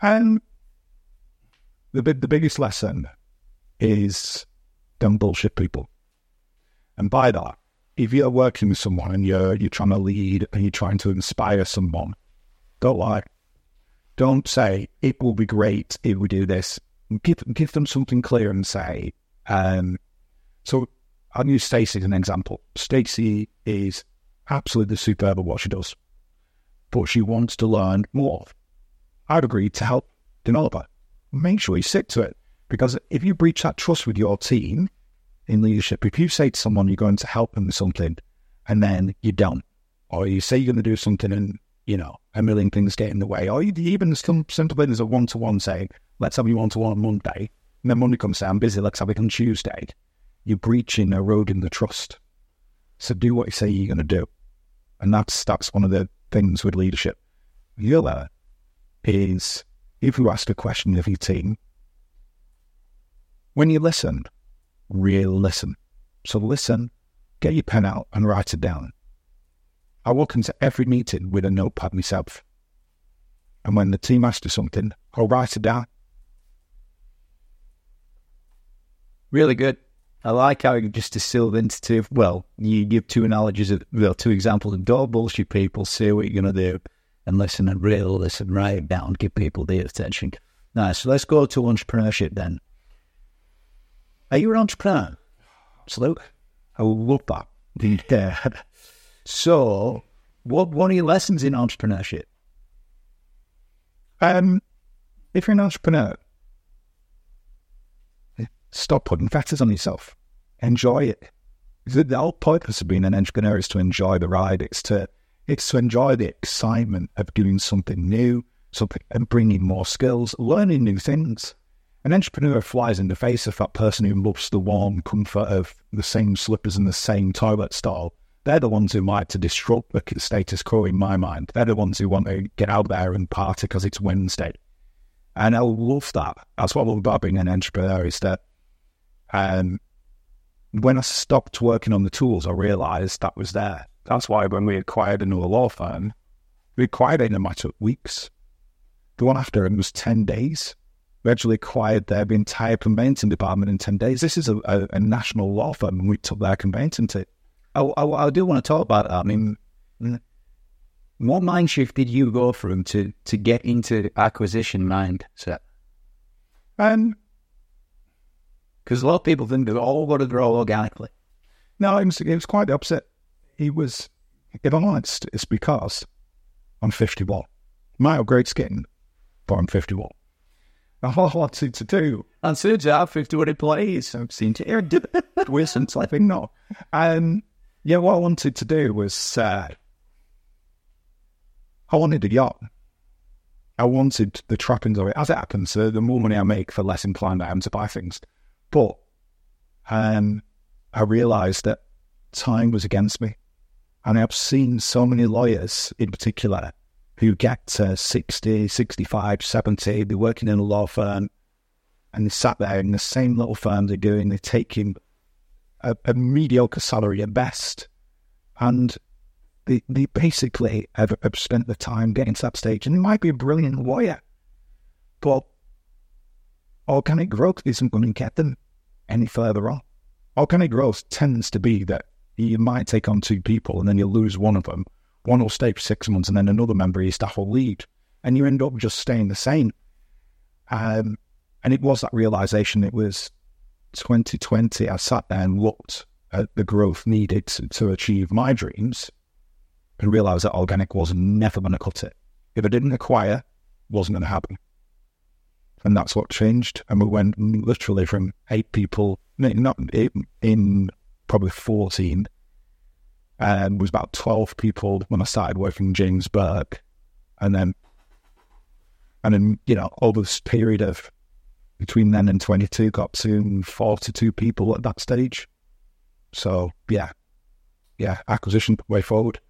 And 0.00 0.40
the 1.92 2.02
the 2.02 2.28
biggest 2.28 2.58
lesson 2.58 3.08
is 3.80 4.46
don't 4.98 5.18
bullshit 5.18 5.56
people. 5.56 5.88
And 6.96 7.10
by 7.10 7.32
that, 7.32 7.56
if 7.96 8.12
you're 8.12 8.30
working 8.30 8.70
with 8.70 8.78
someone 8.78 9.14
and 9.14 9.26
you're 9.26 9.54
you're 9.54 9.70
trying 9.70 9.90
to 9.90 9.98
lead 9.98 10.46
and 10.52 10.62
you're 10.62 10.70
trying 10.70 10.98
to 10.98 11.10
inspire 11.10 11.64
someone, 11.64 12.14
don't 12.80 12.98
lie. 12.98 13.22
Don't 14.16 14.46
say 14.46 14.88
it 15.00 15.20
will 15.22 15.34
be 15.34 15.46
great 15.46 15.98
if 16.02 16.16
we 16.16 16.28
do 16.28 16.46
this. 16.46 16.78
Give 17.22 17.36
give 17.52 17.72
them 17.72 17.86
something 17.86 18.22
clear 18.22 18.50
and 18.50 18.66
say. 18.66 19.12
Um, 19.46 19.98
so 20.64 20.88
I'll 21.34 21.46
use 21.46 21.64
Stacey 21.64 21.98
as 21.98 22.04
an 22.04 22.12
example. 22.12 22.60
Stacey 22.76 23.48
is 23.66 24.04
absolutely 24.50 24.96
superb 24.96 25.38
at 25.38 25.44
what 25.44 25.60
she 25.60 25.68
does, 25.68 25.94
but 26.90 27.06
she 27.06 27.22
wants 27.22 27.56
to 27.56 27.66
learn 27.66 28.04
more. 28.12 28.46
I'd 29.28 29.44
agree 29.44 29.70
to 29.70 29.84
help 29.84 30.10
develop 30.44 30.74
her. 30.74 30.86
Make 31.32 31.60
sure 31.60 31.76
you 31.76 31.82
stick 31.82 32.08
to 32.08 32.22
it 32.22 32.36
because 32.68 32.98
if 33.10 33.24
you 33.24 33.34
breach 33.34 33.62
that 33.62 33.76
trust 33.76 34.06
with 34.06 34.18
your 34.18 34.36
team 34.36 34.88
in 35.46 35.62
leadership, 35.62 36.04
if 36.04 36.18
you 36.18 36.28
say 36.28 36.50
to 36.50 36.60
someone 36.60 36.88
you're 36.88 36.96
going 36.96 37.16
to 37.16 37.26
help 37.26 37.52
them 37.52 37.66
with 37.66 37.74
something 37.74 38.16
and 38.68 38.82
then 38.82 39.14
you 39.22 39.32
don't, 39.32 39.64
or 40.08 40.26
you 40.26 40.40
say 40.40 40.56
you're 40.56 40.72
going 40.72 40.82
to 40.82 40.90
do 40.90 40.96
something 40.96 41.32
and 41.32 41.58
you 41.86 41.96
know 41.96 42.14
a 42.34 42.42
million 42.42 42.70
things 42.70 42.94
get 42.94 43.10
in 43.10 43.18
the 43.18 43.26
way, 43.26 43.48
or 43.48 43.62
even 43.62 44.14
some 44.14 44.44
simple 44.48 44.76
thing 44.76 44.90
as 44.90 45.00
a 45.00 45.06
one 45.06 45.26
to 45.26 45.38
one 45.38 45.58
saying, 45.58 45.88
"Let's 46.18 46.36
have 46.36 46.48
you 46.48 46.56
one 46.56 46.68
to 46.70 46.78
one 46.78 46.92
on 46.92 47.00
Monday," 47.00 47.50
and 47.82 47.90
then 47.90 47.98
Monday 47.98 48.16
comes, 48.16 48.38
say, 48.38 48.46
"I'm 48.46 48.58
busy. 48.58 48.80
Let's 48.80 49.00
have 49.00 49.10
it 49.10 49.18
on 49.18 49.28
Tuesday." 49.28 49.86
You're 50.44 50.58
breaching, 50.58 51.12
eroding 51.12 51.60
the 51.60 51.70
trust. 51.70 52.18
So 52.98 53.14
do 53.14 53.34
what 53.34 53.46
you 53.46 53.52
say 53.52 53.68
you're 53.68 53.94
going 53.94 54.06
to 54.06 54.16
do, 54.16 54.26
and 55.00 55.12
that's 55.12 55.44
that's 55.44 55.74
one 55.74 55.84
of 55.84 55.90
the 55.90 56.08
things 56.30 56.64
with 56.64 56.76
leadership. 56.76 57.18
The 57.76 57.94
other 57.94 58.28
is 59.04 59.64
if 60.00 60.18
you 60.18 60.30
ask 60.30 60.50
a 60.50 60.54
question 60.54 60.96
of 60.96 61.08
your 61.08 61.16
team, 61.16 61.56
when 63.54 63.70
you 63.70 63.80
listen, 63.80 64.24
really 65.00 65.26
listen. 65.26 65.76
So 66.26 66.38
listen, 66.38 66.90
get 67.40 67.54
your 67.54 67.62
pen 67.62 67.84
out 67.84 68.08
and 68.12 68.26
write 68.26 68.54
it 68.54 68.60
down. 68.60 68.92
I 70.04 70.12
walk 70.12 70.34
into 70.34 70.54
every 70.60 70.84
meeting 70.84 71.30
with 71.30 71.44
a 71.44 71.50
notepad 71.50 71.94
myself. 71.94 72.42
And 73.64 73.76
when 73.76 73.92
the 73.92 73.98
team 73.98 74.24
asks 74.24 74.44
you 74.44 74.50
something, 74.50 74.92
I'll 75.14 75.28
write 75.28 75.56
it 75.56 75.62
down. 75.62 75.86
Really 79.30 79.54
good. 79.54 79.76
I 80.24 80.30
like 80.30 80.62
how 80.62 80.74
you 80.74 80.88
just 80.88 81.12
distilled 81.12 81.56
into 81.56 81.80
two. 81.80 82.04
Well, 82.10 82.46
you 82.58 82.84
give 82.84 83.06
two 83.06 83.24
analogies 83.24 83.70
of, 83.70 83.82
well, 83.92 84.14
two 84.14 84.30
examples 84.30 84.74
of 84.74 84.84
don't 84.84 85.10
bullshit 85.10 85.48
people, 85.48 85.84
say 85.84 86.12
what 86.12 86.30
you're 86.30 86.42
going 86.42 86.54
to 86.54 86.72
do, 86.72 86.80
and 87.26 87.38
listen 87.38 87.68
and 87.68 87.82
really 87.82 88.04
listen, 88.04 88.52
write 88.52 88.78
it 88.78 88.88
down, 88.88 89.14
give 89.14 89.34
people 89.34 89.64
the 89.64 89.80
attention. 89.80 90.32
Nice. 90.74 91.00
So 91.00 91.10
let's 91.10 91.24
go 91.24 91.46
to 91.46 91.62
entrepreneurship 91.62 92.34
then. 92.34 92.60
Are 94.32 94.38
you 94.38 94.50
an 94.50 94.56
entrepreneur? 94.56 95.14
Absolutely. 95.82 96.24
I 96.78 96.82
love 96.82 97.22
that. 97.26 97.46
Yeah. 98.10 98.38
So, 99.26 100.02
what 100.44 100.70
what 100.70 100.90
are 100.90 100.94
your 100.94 101.04
lessons 101.04 101.44
in 101.44 101.52
entrepreneurship? 101.52 102.22
Um, 104.22 104.62
if 105.34 105.46
you're 105.46 105.52
an 105.52 105.60
entrepreneur, 105.60 106.16
stop 108.70 109.04
putting 109.04 109.28
fetters 109.28 109.60
on 109.60 109.70
yourself. 109.70 110.16
Enjoy 110.60 111.04
it. 111.04 111.30
The, 111.84 112.02
the 112.02 112.18
whole 112.18 112.32
purpose 112.32 112.80
of 112.80 112.88
being 112.88 113.04
an 113.04 113.14
entrepreneur 113.14 113.58
is 113.58 113.68
to 113.68 113.78
enjoy 113.78 114.18
the 114.18 114.28
ride. 114.28 114.62
It's 114.62 114.82
to 114.84 115.08
it's 115.46 115.68
to 115.68 115.76
enjoy 115.76 116.16
the 116.16 116.28
excitement 116.28 117.10
of 117.18 117.34
doing 117.34 117.58
something 117.58 118.08
new, 118.08 118.44
something 118.70 119.02
and 119.10 119.28
bringing 119.28 119.62
more 119.62 119.84
skills, 119.84 120.34
learning 120.38 120.84
new 120.84 120.96
things. 120.96 121.54
An 122.04 122.12
entrepreneur 122.12 122.60
flies 122.60 122.98
in 122.98 123.06
the 123.08 123.14
face 123.14 123.46
of 123.46 123.56
that 123.58 123.74
person 123.74 124.04
who 124.04 124.20
loves 124.20 124.50
the 124.50 124.58
warm 124.58 125.02
comfort 125.02 125.46
of 125.46 125.74
the 125.92 126.02
same 126.02 126.34
slippers 126.34 126.76
and 126.76 126.86
the 126.86 126.92
same 126.92 127.32
toilet 127.32 127.72
stall. 127.72 128.12
They're 128.44 128.58
the 128.58 128.68
ones 128.68 128.92
who 128.92 129.02
like 129.02 129.28
to 129.28 129.38
disrupt 129.38 129.92
the 129.92 130.02
status 130.18 130.64
quo 130.64 130.84
in 130.84 130.96
my 130.96 131.16
mind. 131.16 131.52
They're 131.54 131.64
the 131.64 131.76
ones 131.76 131.98
who 131.98 132.08
want 132.08 132.26
to 132.26 132.48
get 132.56 132.68
out 132.68 132.88
there 132.88 133.12
and 133.12 133.30
party 133.30 133.68
because 133.68 133.84
it's 133.84 134.00
Wednesday. 134.00 134.52
And 135.36 135.54
I 135.54 135.60
love 135.60 136.10
that. 136.14 136.36
That's 136.58 136.74
what 136.74 136.86
I 136.86 136.88
love 136.88 136.98
about 136.98 137.22
being 137.22 137.38
an 137.38 137.48
entrepreneur 137.48 138.04
is 138.04 138.18
that 138.18 138.40
um, 139.32 139.78
when 140.72 140.98
I 140.98 141.02
stopped 141.02 141.62
working 141.62 141.92
on 141.92 142.02
the 142.02 142.10
tools, 142.10 142.48
I 142.48 142.50
realized 142.50 143.20
that 143.20 143.36
was 143.36 143.52
there. 143.52 143.86
That's 144.04 144.28
why 144.28 144.46
when 144.46 144.66
we 144.66 144.76
acquired 144.76 145.22
another 145.22 145.46
law 145.46 145.68
firm, 145.68 146.12
we 146.74 146.84
acquired 146.84 147.20
it 147.20 147.26
in 147.26 147.36
a 147.36 147.40
matter 147.40 147.68
of 147.68 147.74
weeks. 147.78 148.28
The 149.18 149.24
one 149.24 149.36
after 149.36 149.64
it 149.64 149.76
was 149.76 149.92
10 149.92 150.24
days. 150.24 150.74
We 151.22 151.30
actually 151.30 151.54
acquired 151.54 152.08
their 152.08 152.24
entire 152.30 152.76
conveyancing 152.76 153.28
department 153.28 153.70
in 153.70 153.78
10 153.78 153.96
days. 153.96 154.20
This 154.20 154.36
is 154.36 154.48
a, 154.48 154.56
a, 154.64 154.88
a 154.92 155.00
national 155.00 155.54
law 155.54 155.72
firm, 155.72 156.00
and 156.00 156.08
we 156.08 156.16
took 156.16 156.40
their 156.40 156.56
conveyancing 156.56 157.06
to 157.08 157.26
I, 157.74 157.80
I, 157.80 158.26
I, 158.26 158.30
do 158.30 158.44
want 158.44 158.62
to 158.62 158.68
talk 158.68 158.82
about 158.82 159.08
that. 159.08 159.14
I 159.14 159.22
mean, 159.22 159.56
what 161.18 161.42
mind 161.42 161.70
shift 161.70 161.94
did 161.94 162.08
you 162.08 162.30
go 162.30 162.52
through 162.52 162.82
to, 162.84 163.12
to 163.24 163.36
get 163.36 163.64
into 163.64 164.10
acquisition 164.16 164.82
mindset? 164.82 165.58
Um, 166.78 167.16
because 168.84 169.02
a 169.02 169.06
lot 169.06 169.16
of 169.16 169.24
people 169.24 169.46
think 169.46 169.66
they've 169.66 169.76
all 169.76 170.06
got 170.06 170.18
to 170.18 170.26
grow 170.26 170.54
organically. 170.56 171.08
No, 171.78 171.96
it 171.98 172.04
was, 172.04 172.20
it 172.20 172.34
was 172.34 172.46
quite 172.46 172.66
the 172.66 172.74
opposite. 172.74 173.08
He 173.56 173.70
was, 173.70 174.10
if 174.62 174.74
I'm 174.74 174.84
honest, 174.84 175.26
it's 175.32 175.44
because 175.44 176.04
I'm 176.82 176.90
51. 176.90 177.42
My 177.98 178.22
great 178.22 178.48
skin, 178.48 178.84
but 179.46 179.54
I'm 179.54 179.66
51. 179.66 180.08
All 181.02 181.28
I 181.28 181.36
wanted 181.36 181.74
to 181.74 181.84
do. 181.84 182.24
And 182.42 182.52
as 182.52 182.86
I 182.86 182.98
have 182.98 183.10
51 183.10 183.48
employees, 183.48 184.14
I've 184.14 184.30
seen 184.30 184.54
to 184.54 184.64
hear 184.64 184.86
Wilson, 185.48 185.88
so 185.88 186.00
I 186.00 186.06
think 186.06 186.22
no. 186.22 186.50
And 186.92 187.42
yeah, 187.82 187.96
what 187.96 188.14
I 188.14 188.18
wanted 188.18 188.54
to 188.56 188.64
do 188.64 188.94
was 188.94 189.36
uh, 189.36 189.68
I 191.90 191.96
wanted 191.96 192.24
a 192.24 192.30
yacht. 192.32 192.60
I 193.78 193.84
wanted 193.84 194.42
the 194.46 194.56
trappings 194.56 194.98
of 194.98 195.08
it. 195.08 195.14
As 195.16 195.28
it 195.28 195.36
happens, 195.36 195.76
uh, 195.76 195.90
the 195.90 196.00
more 196.00 196.20
money 196.20 196.36
I 196.36 196.44
make, 196.44 196.72
the 196.72 196.84
less 196.84 197.04
inclined 197.04 197.42
I 197.42 197.50
am 197.50 197.60
to 197.60 197.70
buy 197.70 197.88
things. 197.88 198.20
But 198.70 198.96
um, 199.90 200.42
I 200.94 201.02
realised 201.02 201.64
that 201.64 201.80
time 202.30 202.70
was 202.70 202.84
against 202.84 203.20
me. 203.20 203.36
And 204.04 204.18
I've 204.18 204.34
seen 204.34 204.78
so 204.78 205.04
many 205.06 205.26
lawyers 205.26 205.92
in 205.98 206.10
particular 206.10 206.72
who 207.22 207.36
get 207.36 207.64
to 207.68 207.96
60, 207.96 208.66
65, 208.66 209.42
70, 209.42 210.04
they're 210.04 210.18
working 210.18 210.48
in 210.48 210.58
a 210.58 210.62
law 210.62 210.86
firm 210.86 211.30
and 212.12 212.26
they 212.26 212.30
sat 212.30 212.58
there 212.58 212.80
in 212.80 212.90
the 212.90 212.98
same 212.98 213.38
little 213.38 213.54
firm 213.54 213.86
they're 213.86 213.96
doing, 213.96 214.28
they're 214.28 214.38
taking 214.38 214.96
a, 215.82 215.96
a 216.04 216.14
mediocre 216.14 216.80
salary 216.80 217.22
at 217.22 217.32
best. 217.32 217.86
And 218.58 218.96
they, 219.66 219.82
they 219.88 220.06
basically 220.06 220.88
have, 220.96 221.14
have 221.22 221.38
spent 221.38 221.68
the 221.68 221.76
time 221.76 222.12
getting 222.12 222.34
to 222.34 222.42
that 222.42 222.56
stage. 222.56 222.86
And 222.86 222.96
they 222.96 223.00
might 223.00 223.20
be 223.20 223.28
a 223.28 223.34
brilliant 223.34 223.86
lawyer, 223.86 224.20
but 225.20 225.44
organic 226.88 227.28
growth 227.28 227.62
isn't 227.64 227.92
going 227.92 228.04
to 228.04 228.12
get 228.12 228.34
them 228.34 228.56
any 229.08 229.26
further 229.26 229.70
on. 229.70 229.80
Organic 230.36 230.72
growth 230.72 231.08
tends 231.08 231.52
to 231.52 231.60
be 231.60 231.84
that 231.84 232.06
you 232.36 232.58
might 232.58 232.88
take 232.88 233.08
on 233.08 233.20
two 233.20 233.40
people 233.40 233.78
and 233.78 233.88
then 233.88 233.96
you 233.96 234.06
lose 234.06 234.36
one 234.36 234.56
of 234.56 234.64
them. 234.64 234.84
One 235.24 235.40
will 235.40 235.48
stay 235.48 235.72
for 235.72 235.80
six 235.80 236.08
months 236.08 236.28
and 236.28 236.36
then 236.36 236.48
another 236.48 236.74
member 236.74 237.00
of 237.00 237.04
your 237.04 237.12
staff 237.12 237.36
will 237.36 237.50
leave. 237.50 237.78
And 238.24 238.36
you 238.36 238.44
end 238.44 238.62
up 238.62 238.76
just 238.76 238.98
staying 238.98 239.28
the 239.28 239.34
same. 239.34 239.72
Um, 240.70 241.16
and 241.64 241.72
it 241.72 241.80
was 241.80 242.00
that 242.00 242.12
realization. 242.12 242.84
It 242.84 242.94
was 242.94 243.30
2020. 243.94 244.88
I 244.88 244.96
sat 244.96 245.28
there 245.28 245.40
and 245.40 245.60
looked 245.60 246.06
at 246.32 246.48
the 246.54 246.64
growth 246.64 247.06
needed 247.06 247.46
to, 247.46 247.68
to 247.68 247.90
achieve 247.90 248.32
my 248.32 248.52
dreams 248.52 249.10
and 250.00 250.12
realized 250.12 250.44
that 250.44 250.54
organic 250.54 250.94
was 250.94 251.14
never 251.14 251.60
going 251.60 251.72
to 251.72 251.78
cut 251.78 252.02
it. 252.02 252.14
If 252.54 252.64
I 252.64 252.68
didn't 252.68 252.92
acquire, 252.92 253.42
wasn't 253.90 254.14
going 254.14 254.22
to 254.22 254.28
happen. 254.28 254.58
And 255.84 255.96
that's 255.96 256.16
what 256.16 256.30
changed. 256.30 256.82
And 256.88 257.00
we 257.00 257.06
went 257.06 257.38
literally 257.38 258.06
from 258.06 258.32
eight 258.50 258.70
people, 258.72 259.18
not 259.38 259.78
in 260.42 260.90
probably 261.26 261.50
14, 261.50 262.26
and 263.38 263.80
was 263.80 263.90
about 263.90 264.12
12 264.12 264.56
people 264.56 265.02
when 265.08 265.20
I 265.20 265.24
started 265.24 265.58
working 265.58 265.86
in 265.86 265.94
James 265.94 266.28
Burke. 266.28 266.82
And 267.40 267.54
then, 267.54 267.74
and 269.24 269.34
then, 269.34 269.58
you 269.66 269.74
know, 269.74 269.90
over 270.00 270.20
this 270.20 270.40
period 270.40 270.80
of 270.80 271.10
between 271.78 272.12
then 272.12 272.28
and 272.28 272.40
22, 272.40 272.90
got 272.90 273.12
to 273.14 273.62
42 273.62 274.32
people 274.32 274.74
at 274.74 274.82
that 274.84 275.00
stage. 275.00 275.48
So, 276.32 276.70
yeah, 276.88 277.10
yeah, 277.98 278.18
acquisition 278.28 278.78
way 278.88 279.02
forward. 279.02 279.40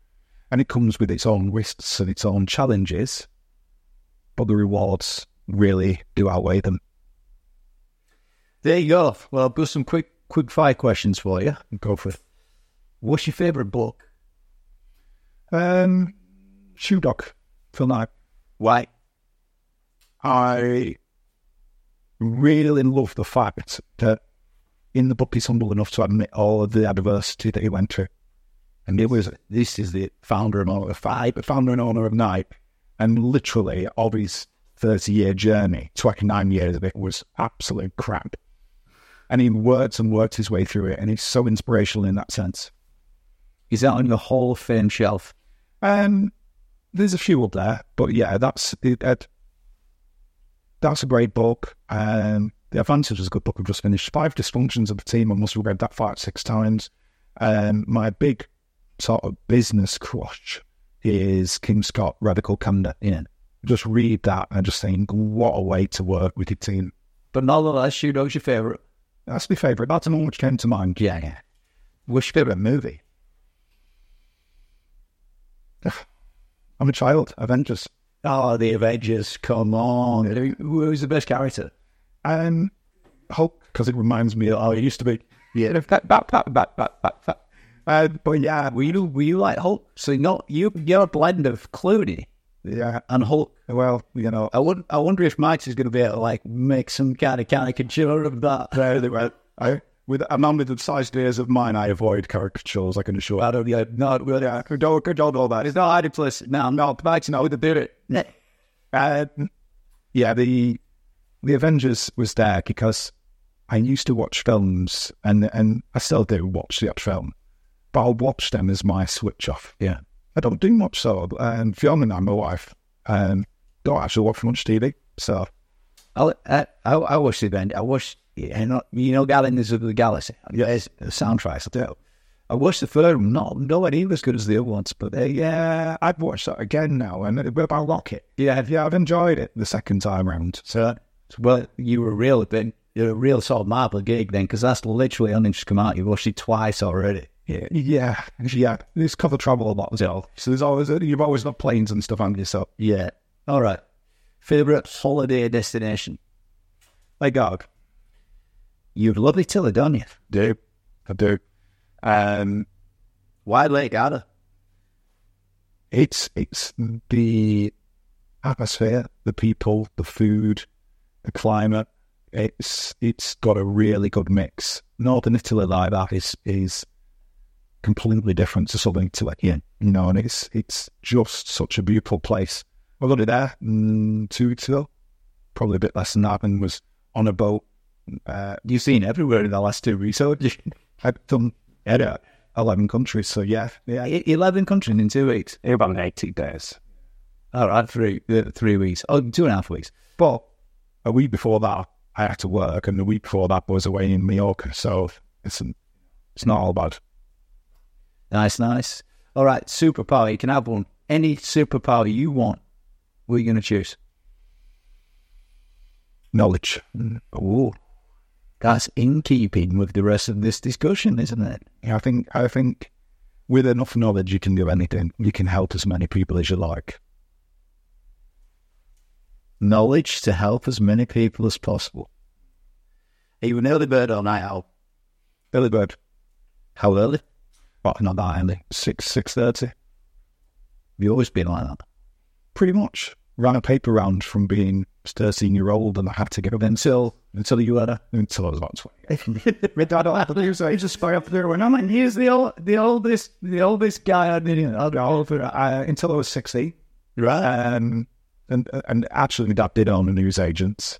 And 0.50 0.60
it 0.60 0.68
comes 0.68 0.98
with 0.98 1.10
its 1.10 1.26
own 1.26 1.50
risks 1.52 2.00
and 2.00 2.08
its 2.08 2.24
own 2.24 2.46
challenges, 2.46 3.26
but 4.36 4.48
the 4.48 4.56
rewards 4.56 5.26
really 5.48 6.02
do 6.14 6.28
outweigh 6.28 6.60
them. 6.60 6.78
There 8.62 8.78
you 8.78 8.88
go. 8.88 9.16
Well, 9.30 9.44
I'll 9.44 9.48
do 9.48 9.66
some 9.66 9.84
quick 9.84 10.12
quick 10.28 10.50
fire 10.50 10.74
questions 10.74 11.18
for 11.18 11.42
you. 11.42 11.56
Go 11.80 11.96
for 11.96 12.10
it. 12.10 12.20
What's 13.02 13.26
your 13.26 13.34
favourite 13.34 13.72
book? 13.72 14.00
Um, 15.50 16.14
Shoe 16.76 17.00
Dog, 17.00 17.24
Phil 17.72 17.88
Knight. 17.88 18.10
Why? 18.58 18.86
I 20.22 20.94
really 22.20 22.84
love 22.84 23.16
the 23.16 23.24
fact 23.24 23.80
that 23.96 24.20
in 24.94 25.08
the 25.08 25.16
book 25.16 25.34
he's 25.34 25.48
humble 25.48 25.72
enough 25.72 25.90
to 25.90 26.04
admit 26.04 26.30
all 26.32 26.62
of 26.62 26.70
the 26.70 26.88
adversity 26.88 27.50
that 27.50 27.60
he 27.60 27.68
went 27.68 27.92
through. 27.92 28.06
And 28.86 29.00
it 29.00 29.10
was 29.10 29.28
this 29.50 29.80
is 29.80 29.90
the 29.90 30.12
founder 30.22 30.60
and 30.60 30.70
owner 30.70 30.88
of 30.88 30.96
Five, 30.96 31.34
founder 31.44 31.72
and 31.72 31.80
owner 31.80 32.06
of 32.06 32.12
Nike, 32.12 32.54
and 33.00 33.18
literally 33.18 33.88
of 33.96 34.12
his 34.12 34.46
thirty 34.76 35.12
year 35.12 35.34
journey, 35.34 35.90
twenty 35.96 36.24
nine 36.24 36.52
years 36.52 36.76
of 36.76 36.84
it 36.84 36.94
was 36.94 37.24
absolute 37.36 37.96
crap. 37.96 38.36
And 39.28 39.40
he 39.40 39.50
worked 39.50 39.98
and 39.98 40.12
worked 40.12 40.36
his 40.36 40.52
way 40.52 40.64
through 40.64 40.92
it, 40.92 41.00
and 41.00 41.10
he's 41.10 41.20
so 41.20 41.48
inspirational 41.48 42.04
in 42.04 42.14
that 42.14 42.30
sense. 42.30 42.70
Is 43.72 43.80
that 43.80 43.94
on 43.94 44.04
your 44.04 44.18
Hall 44.18 44.52
of 44.52 44.58
Fame 44.58 44.90
shelf? 44.90 45.32
Um, 45.80 46.30
there's 46.92 47.14
a 47.14 47.18
few 47.18 47.42
up 47.42 47.52
there, 47.52 47.80
but 47.96 48.12
yeah, 48.12 48.36
that's 48.36 48.74
it, 48.82 49.02
it, 49.02 49.26
that's 50.82 51.02
a 51.02 51.06
great 51.06 51.32
book. 51.32 51.74
Um, 51.88 52.52
the 52.68 52.80
Advantage 52.80 53.18
is 53.18 53.28
a 53.28 53.30
good 53.30 53.44
book. 53.44 53.56
I've 53.58 53.64
just 53.64 53.80
finished. 53.80 54.12
Five 54.12 54.34
Dysfunctions 54.34 54.90
of 54.90 54.98
the 54.98 55.04
Team. 55.04 55.32
I 55.32 55.36
must 55.36 55.54
have 55.54 55.64
read 55.64 55.78
that 55.78 55.94
five, 55.94 56.18
six 56.18 56.44
times. 56.44 56.90
Um, 57.40 57.86
my 57.88 58.10
big 58.10 58.46
sort 58.98 59.24
of 59.24 59.38
business 59.48 59.96
crush 59.96 60.60
is 61.02 61.56
Kim 61.56 61.82
Scott, 61.82 62.16
Radical 62.20 62.58
Candor. 62.58 62.92
Yeah. 63.00 63.22
Just 63.64 63.86
read 63.86 64.22
that 64.24 64.48
and 64.50 64.66
just 64.66 64.82
think, 64.82 65.10
what 65.10 65.52
a 65.52 65.62
way 65.62 65.86
to 65.86 66.04
work 66.04 66.34
with 66.36 66.50
your 66.50 66.58
team. 66.58 66.92
But 67.32 67.44
nonetheless, 67.44 67.94
Shoe 67.94 68.12
Dog's 68.12 68.34
your 68.34 68.42
favourite. 68.42 68.80
That's 69.24 69.48
my 69.48 69.56
favourite. 69.56 69.88
That's 69.88 70.04
the 70.04 70.10
one 70.10 70.26
which 70.26 70.38
came 70.38 70.58
to 70.58 70.68
mind. 70.68 71.00
Yeah, 71.00 71.20
yeah. 71.22 71.38
What's 72.04 72.26
your 72.26 72.34
favourite 72.34 72.58
movie? 72.58 73.00
I'm 76.80 76.88
a 76.88 76.92
child. 76.92 77.34
Avengers. 77.38 77.88
Oh, 78.24 78.56
the 78.56 78.72
Avengers. 78.72 79.36
Come 79.36 79.74
on. 79.74 80.54
Who's 80.58 81.00
the 81.00 81.08
best 81.08 81.26
character? 81.26 81.70
Um, 82.24 82.70
Hulk, 83.30 83.60
because 83.72 83.88
it 83.88 83.96
reminds 83.96 84.36
me 84.36 84.48
of 84.48 84.60
how 84.60 84.72
it 84.72 84.82
used 84.82 84.98
to 85.00 85.04
be. 85.04 85.20
Yeah. 85.54 85.72
Uh, 87.84 88.08
but 88.08 88.40
yeah, 88.40 88.70
Were 88.70 88.82
you, 88.82 89.04
were 89.04 89.22
you 89.22 89.38
like 89.38 89.58
Hulk? 89.58 89.90
So 89.96 90.14
not 90.14 90.44
you, 90.48 90.72
you're 90.74 91.02
a 91.02 91.06
blend 91.06 91.46
of 91.46 91.70
Clooney 91.72 92.26
yeah. 92.64 93.00
and 93.08 93.24
Hulk. 93.24 93.54
Well, 93.68 94.02
you 94.14 94.30
know, 94.30 94.50
I 94.52 94.60
wouldn't. 94.60 94.86
I 94.90 94.98
wonder 94.98 95.24
if 95.24 95.38
Mike 95.38 95.66
is 95.66 95.74
going 95.74 95.86
to 95.86 95.90
be 95.90 96.00
able 96.00 96.14
to 96.14 96.20
like 96.20 96.44
make 96.44 96.90
some 96.90 97.14
kind 97.14 97.40
of 97.40 97.48
caricature 97.48 98.22
of 98.22 98.40
that. 98.42 98.68
I, 99.58 99.80
with 100.06 100.22
a 100.30 100.38
man 100.38 100.56
with 100.56 100.68
the 100.68 100.78
size 100.78 101.10
ears 101.14 101.38
of 101.38 101.48
mine, 101.48 101.76
I 101.76 101.88
avoid 101.88 102.28
caricatures. 102.28 102.96
I 102.96 103.02
can 103.02 103.16
assure. 103.16 103.42
I 103.42 103.50
don't. 103.50 103.66
Yeah, 103.66 103.84
not 103.94 104.26
really. 104.26 104.42
yeah, 104.42 104.62
don't, 104.62 105.04
don't 105.04 105.36
all 105.36 105.48
that. 105.48 105.66
It's 105.66 105.74
not 105.74 106.12
place. 106.12 106.42
No, 106.46 106.70
no. 106.70 106.96
Mike's 107.04 107.28
not 107.28 107.48
do 107.48 107.72
it. 107.72 107.96
Uh, 108.94 109.24
yeah, 110.12 110.34
the 110.34 110.78
the 111.42 111.54
Avengers 111.54 112.12
was 112.14 112.34
there 112.34 112.60
because 112.66 113.10
I 113.70 113.78
used 113.78 114.06
to 114.08 114.14
watch 114.14 114.44
films, 114.44 115.10
and 115.24 115.48
and 115.54 115.82
I 115.94 115.98
still 115.98 116.24
do 116.24 116.46
watch 116.46 116.80
the 116.80 116.92
film, 116.98 117.32
but 117.92 118.02
I'll 118.02 118.12
watch 118.12 118.50
them 118.50 118.68
as 118.68 118.84
my 118.84 119.06
switch 119.06 119.48
off. 119.48 119.74
Yeah. 119.80 120.00
I 120.36 120.40
don't 120.40 120.60
do 120.60 120.72
much 120.72 121.00
so. 121.00 121.28
And 121.38 121.76
Fiona 121.76 122.02
and 122.02 122.12
I, 122.12 122.20
my 122.20 122.32
wife, 122.32 122.74
um, 123.06 123.44
don't 123.84 124.02
actually 124.02 124.26
watch 124.26 124.42
much 124.44 124.64
TV. 124.64 124.94
So 125.18 125.46
I, 126.16 126.32
I, 126.46 126.66
I, 126.84 126.94
I 126.94 127.16
watched 127.16 127.40
the 127.40 127.46
event. 127.48 127.74
I 127.74 127.80
watched, 127.80 128.18
you 128.36 128.66
know, 128.66 128.82
you 128.92 129.12
know 129.12 129.26
Guardians 129.26 129.72
of 129.72 129.80
the 129.80 129.94
Galaxy. 129.94 130.34
Yeah, 130.52 130.66
it's 130.66 130.88
a 131.00 131.06
soundtrack. 131.06 131.76
I. 131.76 131.92
I 132.50 132.54
watched 132.54 132.80
the 132.80 132.86
third 132.86 133.16
one. 133.16 133.32
Not 133.32 133.58
nowhere 133.58 133.90
near 133.90 134.12
as 134.12 134.20
good 134.20 134.34
as 134.34 134.46
the 134.46 134.56
other 134.56 134.64
ones, 134.64 134.92
but 134.92 135.16
uh, 135.16 135.24
yeah, 135.24 135.96
I've 136.02 136.20
watched 136.20 136.46
that 136.46 136.60
again 136.60 136.98
now, 136.98 137.22
and 137.22 137.38
it, 137.38 137.46
about 137.46 137.88
Rocket. 137.88 138.26
Yeah, 138.36 138.62
yeah, 138.68 138.84
I've 138.84 138.92
enjoyed 138.92 139.38
it 139.38 139.52
the 139.56 139.64
second 139.64 140.02
time 140.02 140.28
round. 140.28 140.60
So, 140.62 140.96
well, 141.38 141.66
you 141.78 142.02
were 142.02 142.10
a 142.10 142.14
real 142.14 142.44
then. 142.44 142.74
You're 142.94 143.10
a 143.10 143.14
real 143.14 143.40
sort 143.40 143.62
of 143.62 143.68
Marvel 143.68 144.02
gig 144.02 144.32
then, 144.32 144.42
because 144.42 144.60
that's 144.60 144.84
literally 144.84 145.32
only 145.32 145.52
just 145.52 145.64
come 145.64 145.78
out. 145.78 145.96
You've 145.96 146.06
watched 146.06 146.26
it 146.26 146.36
twice 146.36 146.82
already. 146.82 147.26
Yeah, 147.46 147.68
yeah, 147.70 148.22
yeah. 148.38 148.76
This 148.94 149.14
cover 149.14 149.38
travel 149.38 149.70
a 149.70 149.72
lot 149.72 149.88
as 149.92 150.02
well. 150.02 150.28
So 150.36 150.50
there's 150.50 150.60
always 150.60 150.90
you've 150.90 151.22
always 151.22 151.44
got 151.44 151.58
planes 151.58 151.90
and 151.90 152.04
stuff 152.04 152.20
on 152.20 152.34
you. 152.34 152.44
So 152.44 152.68
Yeah. 152.76 153.10
All 153.48 153.62
right. 153.62 153.80
Favorite 154.40 154.86
holiday 154.86 155.48
destination? 155.48 156.18
like 157.18 157.34
dog, 157.34 157.64
You've 158.94 159.16
loved 159.16 159.38
Italy, 159.38 159.72
don't 159.72 159.94
you? 159.94 160.04
do 160.30 160.54
I 161.08 161.12
do. 161.14 161.38
Um, 162.02 162.66
Why 163.44 163.66
Lake 163.66 163.92
Garda? 163.92 164.26
it's 165.92 166.30
it's 166.34 166.72
the 167.10 167.72
atmosphere, 168.42 169.06
the 169.24 169.32
people, 169.32 169.86
the 169.96 170.04
food, 170.04 170.64
the 171.22 171.32
climate. 171.32 171.86
It's 172.32 172.94
it's 173.00 173.34
got 173.36 173.58
a 173.58 173.64
really 173.64 174.08
good 174.08 174.30
mix. 174.30 174.82
Northern 174.98 175.36
Italy 175.36 175.66
like 175.66 175.90
that 175.90 176.12
is 176.12 176.34
is 176.44 176.84
completely 177.82 178.32
different 178.32 178.68
to 178.70 178.78
Southern 178.78 179.06
Italy. 179.06 179.34
Yeah. 179.42 179.58
You 179.80 179.90
know, 179.90 180.08
and 180.08 180.18
it's 180.18 180.48
it's 180.52 180.88
just 181.02 181.48
such 181.48 181.78
a 181.78 181.82
beautiful 181.82 182.18
place. 182.18 182.64
I 183.00 183.06
got 183.08 183.20
it 183.20 183.26
there 183.26 183.54
mm, 183.62 184.28
two 184.30 184.48
weeks 184.48 184.68
ago, 184.68 184.88
probably 185.54 185.76
a 185.76 185.80
bit 185.80 185.94
less 185.94 186.14
than 186.14 186.22
that, 186.22 186.42
and 186.42 186.60
was 186.60 186.80
on 187.14 187.28
a 187.28 187.32
boat. 187.32 187.64
Uh, 188.26 188.56
You've 188.64 188.82
seen 188.82 189.04
everywhere 189.04 189.44
in 189.44 189.50
the 189.50 189.60
last 189.60 189.84
two 189.84 189.98
weeks. 189.98 190.18
So 190.18 190.36
I've 191.04 191.26
done 191.26 191.52
yeah, 191.86 192.16
eleven 192.56 192.88
countries, 192.88 193.28
so 193.28 193.40
yeah, 193.40 193.68
yeah, 193.86 194.04
eleven 194.04 194.66
countries 194.66 194.98
in 194.98 195.08
two 195.08 195.28
weeks. 195.28 195.58
about 195.64 195.98
eighty 195.98 196.30
days. 196.30 196.78
All 197.54 197.68
right, 197.68 197.88
three 197.88 198.20
uh, 198.28 198.50
three 198.54 198.76
weeks. 198.76 199.04
Oh, 199.08 199.20
two 199.20 199.44
and 199.44 199.52
a 199.52 199.56
half 199.56 199.70
weeks. 199.70 199.92
But 200.16 200.42
a 201.04 201.12
week 201.12 201.30
before 201.30 201.60
that, 201.60 201.88
I 202.16 202.26
had 202.26 202.38
to 202.40 202.48
work, 202.48 202.88
and 202.88 202.98
the 202.98 203.04
week 203.04 203.22
before 203.22 203.48
that 203.48 203.64
I 203.68 203.72
was 203.72 203.86
away 203.86 204.12
in 204.12 204.24
Mallorca. 204.24 204.72
So 204.74 205.10
it's 205.44 205.62
it's 206.34 206.46
not 206.46 206.58
all 206.58 206.72
bad. 206.72 206.98
Nice, 208.30 208.58
nice. 208.58 209.02
All 209.36 209.44
right, 209.44 209.64
superpower. 209.66 210.30
You 210.30 210.38
can 210.38 210.48
have 210.48 210.66
one. 210.66 210.86
Any 211.08 211.36
superpower 211.36 212.12
you 212.12 212.30
want. 212.30 212.60
What 213.26 213.36
are 213.36 213.38
you 213.38 213.44
going 213.44 213.56
to 213.56 213.62
choose? 213.62 213.96
Knowledge. 216.32 216.80
Oh, 217.34 217.72
that's 218.62 218.88
in 218.94 219.22
keeping 219.22 219.76
with 219.76 219.92
the 219.92 220.04
rest 220.04 220.28
of 220.28 220.40
this 220.40 220.60
discussion, 220.60 221.18
isn't 221.18 221.42
it? 221.42 221.62
I 221.84 221.98
think 221.98 222.28
I 222.34 222.46
think 222.46 222.92
with 223.48 223.66
enough 223.66 223.96
knowledge, 223.96 224.32
you 224.32 224.38
can 224.38 224.54
do 224.54 224.70
anything. 224.70 225.12
You 225.18 225.32
can 225.32 225.46
help 225.46 225.74
as 225.74 225.84
many 225.84 226.06
people 226.06 226.38
as 226.38 226.48
you 226.48 226.56
like. 226.56 227.00
Knowledge 229.60 230.20
to 230.22 230.32
help 230.32 230.66
as 230.68 230.80
many 230.80 231.06
people 231.06 231.44
as 231.44 231.58
possible. 231.58 232.08
Are 233.42 233.48
you 233.48 233.58
an 233.58 233.66
early 233.66 233.86
bird 233.86 234.10
or 234.10 234.22
night 234.22 234.42
owl? 234.42 234.66
Billy 235.50 235.68
Bird, 235.68 235.96
How 236.74 236.96
early? 236.96 237.20
but 237.82 238.00
not 238.00 238.14
that 238.16 238.40
early. 238.40 238.64
Six 238.70 239.06
six 239.06 239.34
thirty. 239.34 239.66
Have 239.66 239.74
you 240.98 241.10
always 241.10 241.30
been 241.30 241.48
like 241.48 241.66
that? 241.66 241.80
Pretty 242.54 242.72
much. 242.72 243.16
Ran 243.36 243.56
a 243.56 243.60
paper 243.62 243.92
round 243.92 244.22
from 244.24 244.46
being 244.46 244.86
thirteen 245.04 245.54
year 245.54 245.70
old, 245.70 245.98
and 245.98 246.08
I 246.08 246.12
had 246.12 246.30
to 246.32 246.42
get 246.42 246.54
up 246.54 246.62
until 246.62 247.16
Until 247.34 247.60
you 247.60 247.74
were 247.74 247.98
until 248.12 248.46
I 248.46 248.50
was 248.50 248.58
about 248.58 248.76
twenty. 248.76 249.70
My 249.74 249.84
dad 249.84 250.06
had 250.06 250.28
to 250.28 250.34
do 250.34 250.52
so. 250.54 250.74
Just 250.76 250.94
spy 250.94 251.14
up 251.14 251.24
there 251.26 251.48
when 251.48 251.62
I'm 251.62 251.72
like, 251.72 251.88
here's 251.88 252.14
the 252.14 252.28
old, 252.28 252.52
the 252.58 252.76
oldest, 252.76 253.32
the 253.42 253.62
oldest 253.62 254.04
guy 254.04 254.36
I 254.36 254.38
know. 254.38 255.24
uh, 255.42 255.84
until 255.88 256.12
I 256.12 256.16
was 256.16 256.28
60. 256.28 256.74
Right. 257.16 257.74
Um, 257.74 258.06
and 258.48 258.68
and 258.86 259.08
actually, 259.10 259.48
my 259.48 259.54
dad 259.54 259.74
did 259.74 259.88
own 259.88 260.08
a 260.08 260.12
newsagent. 260.12 260.98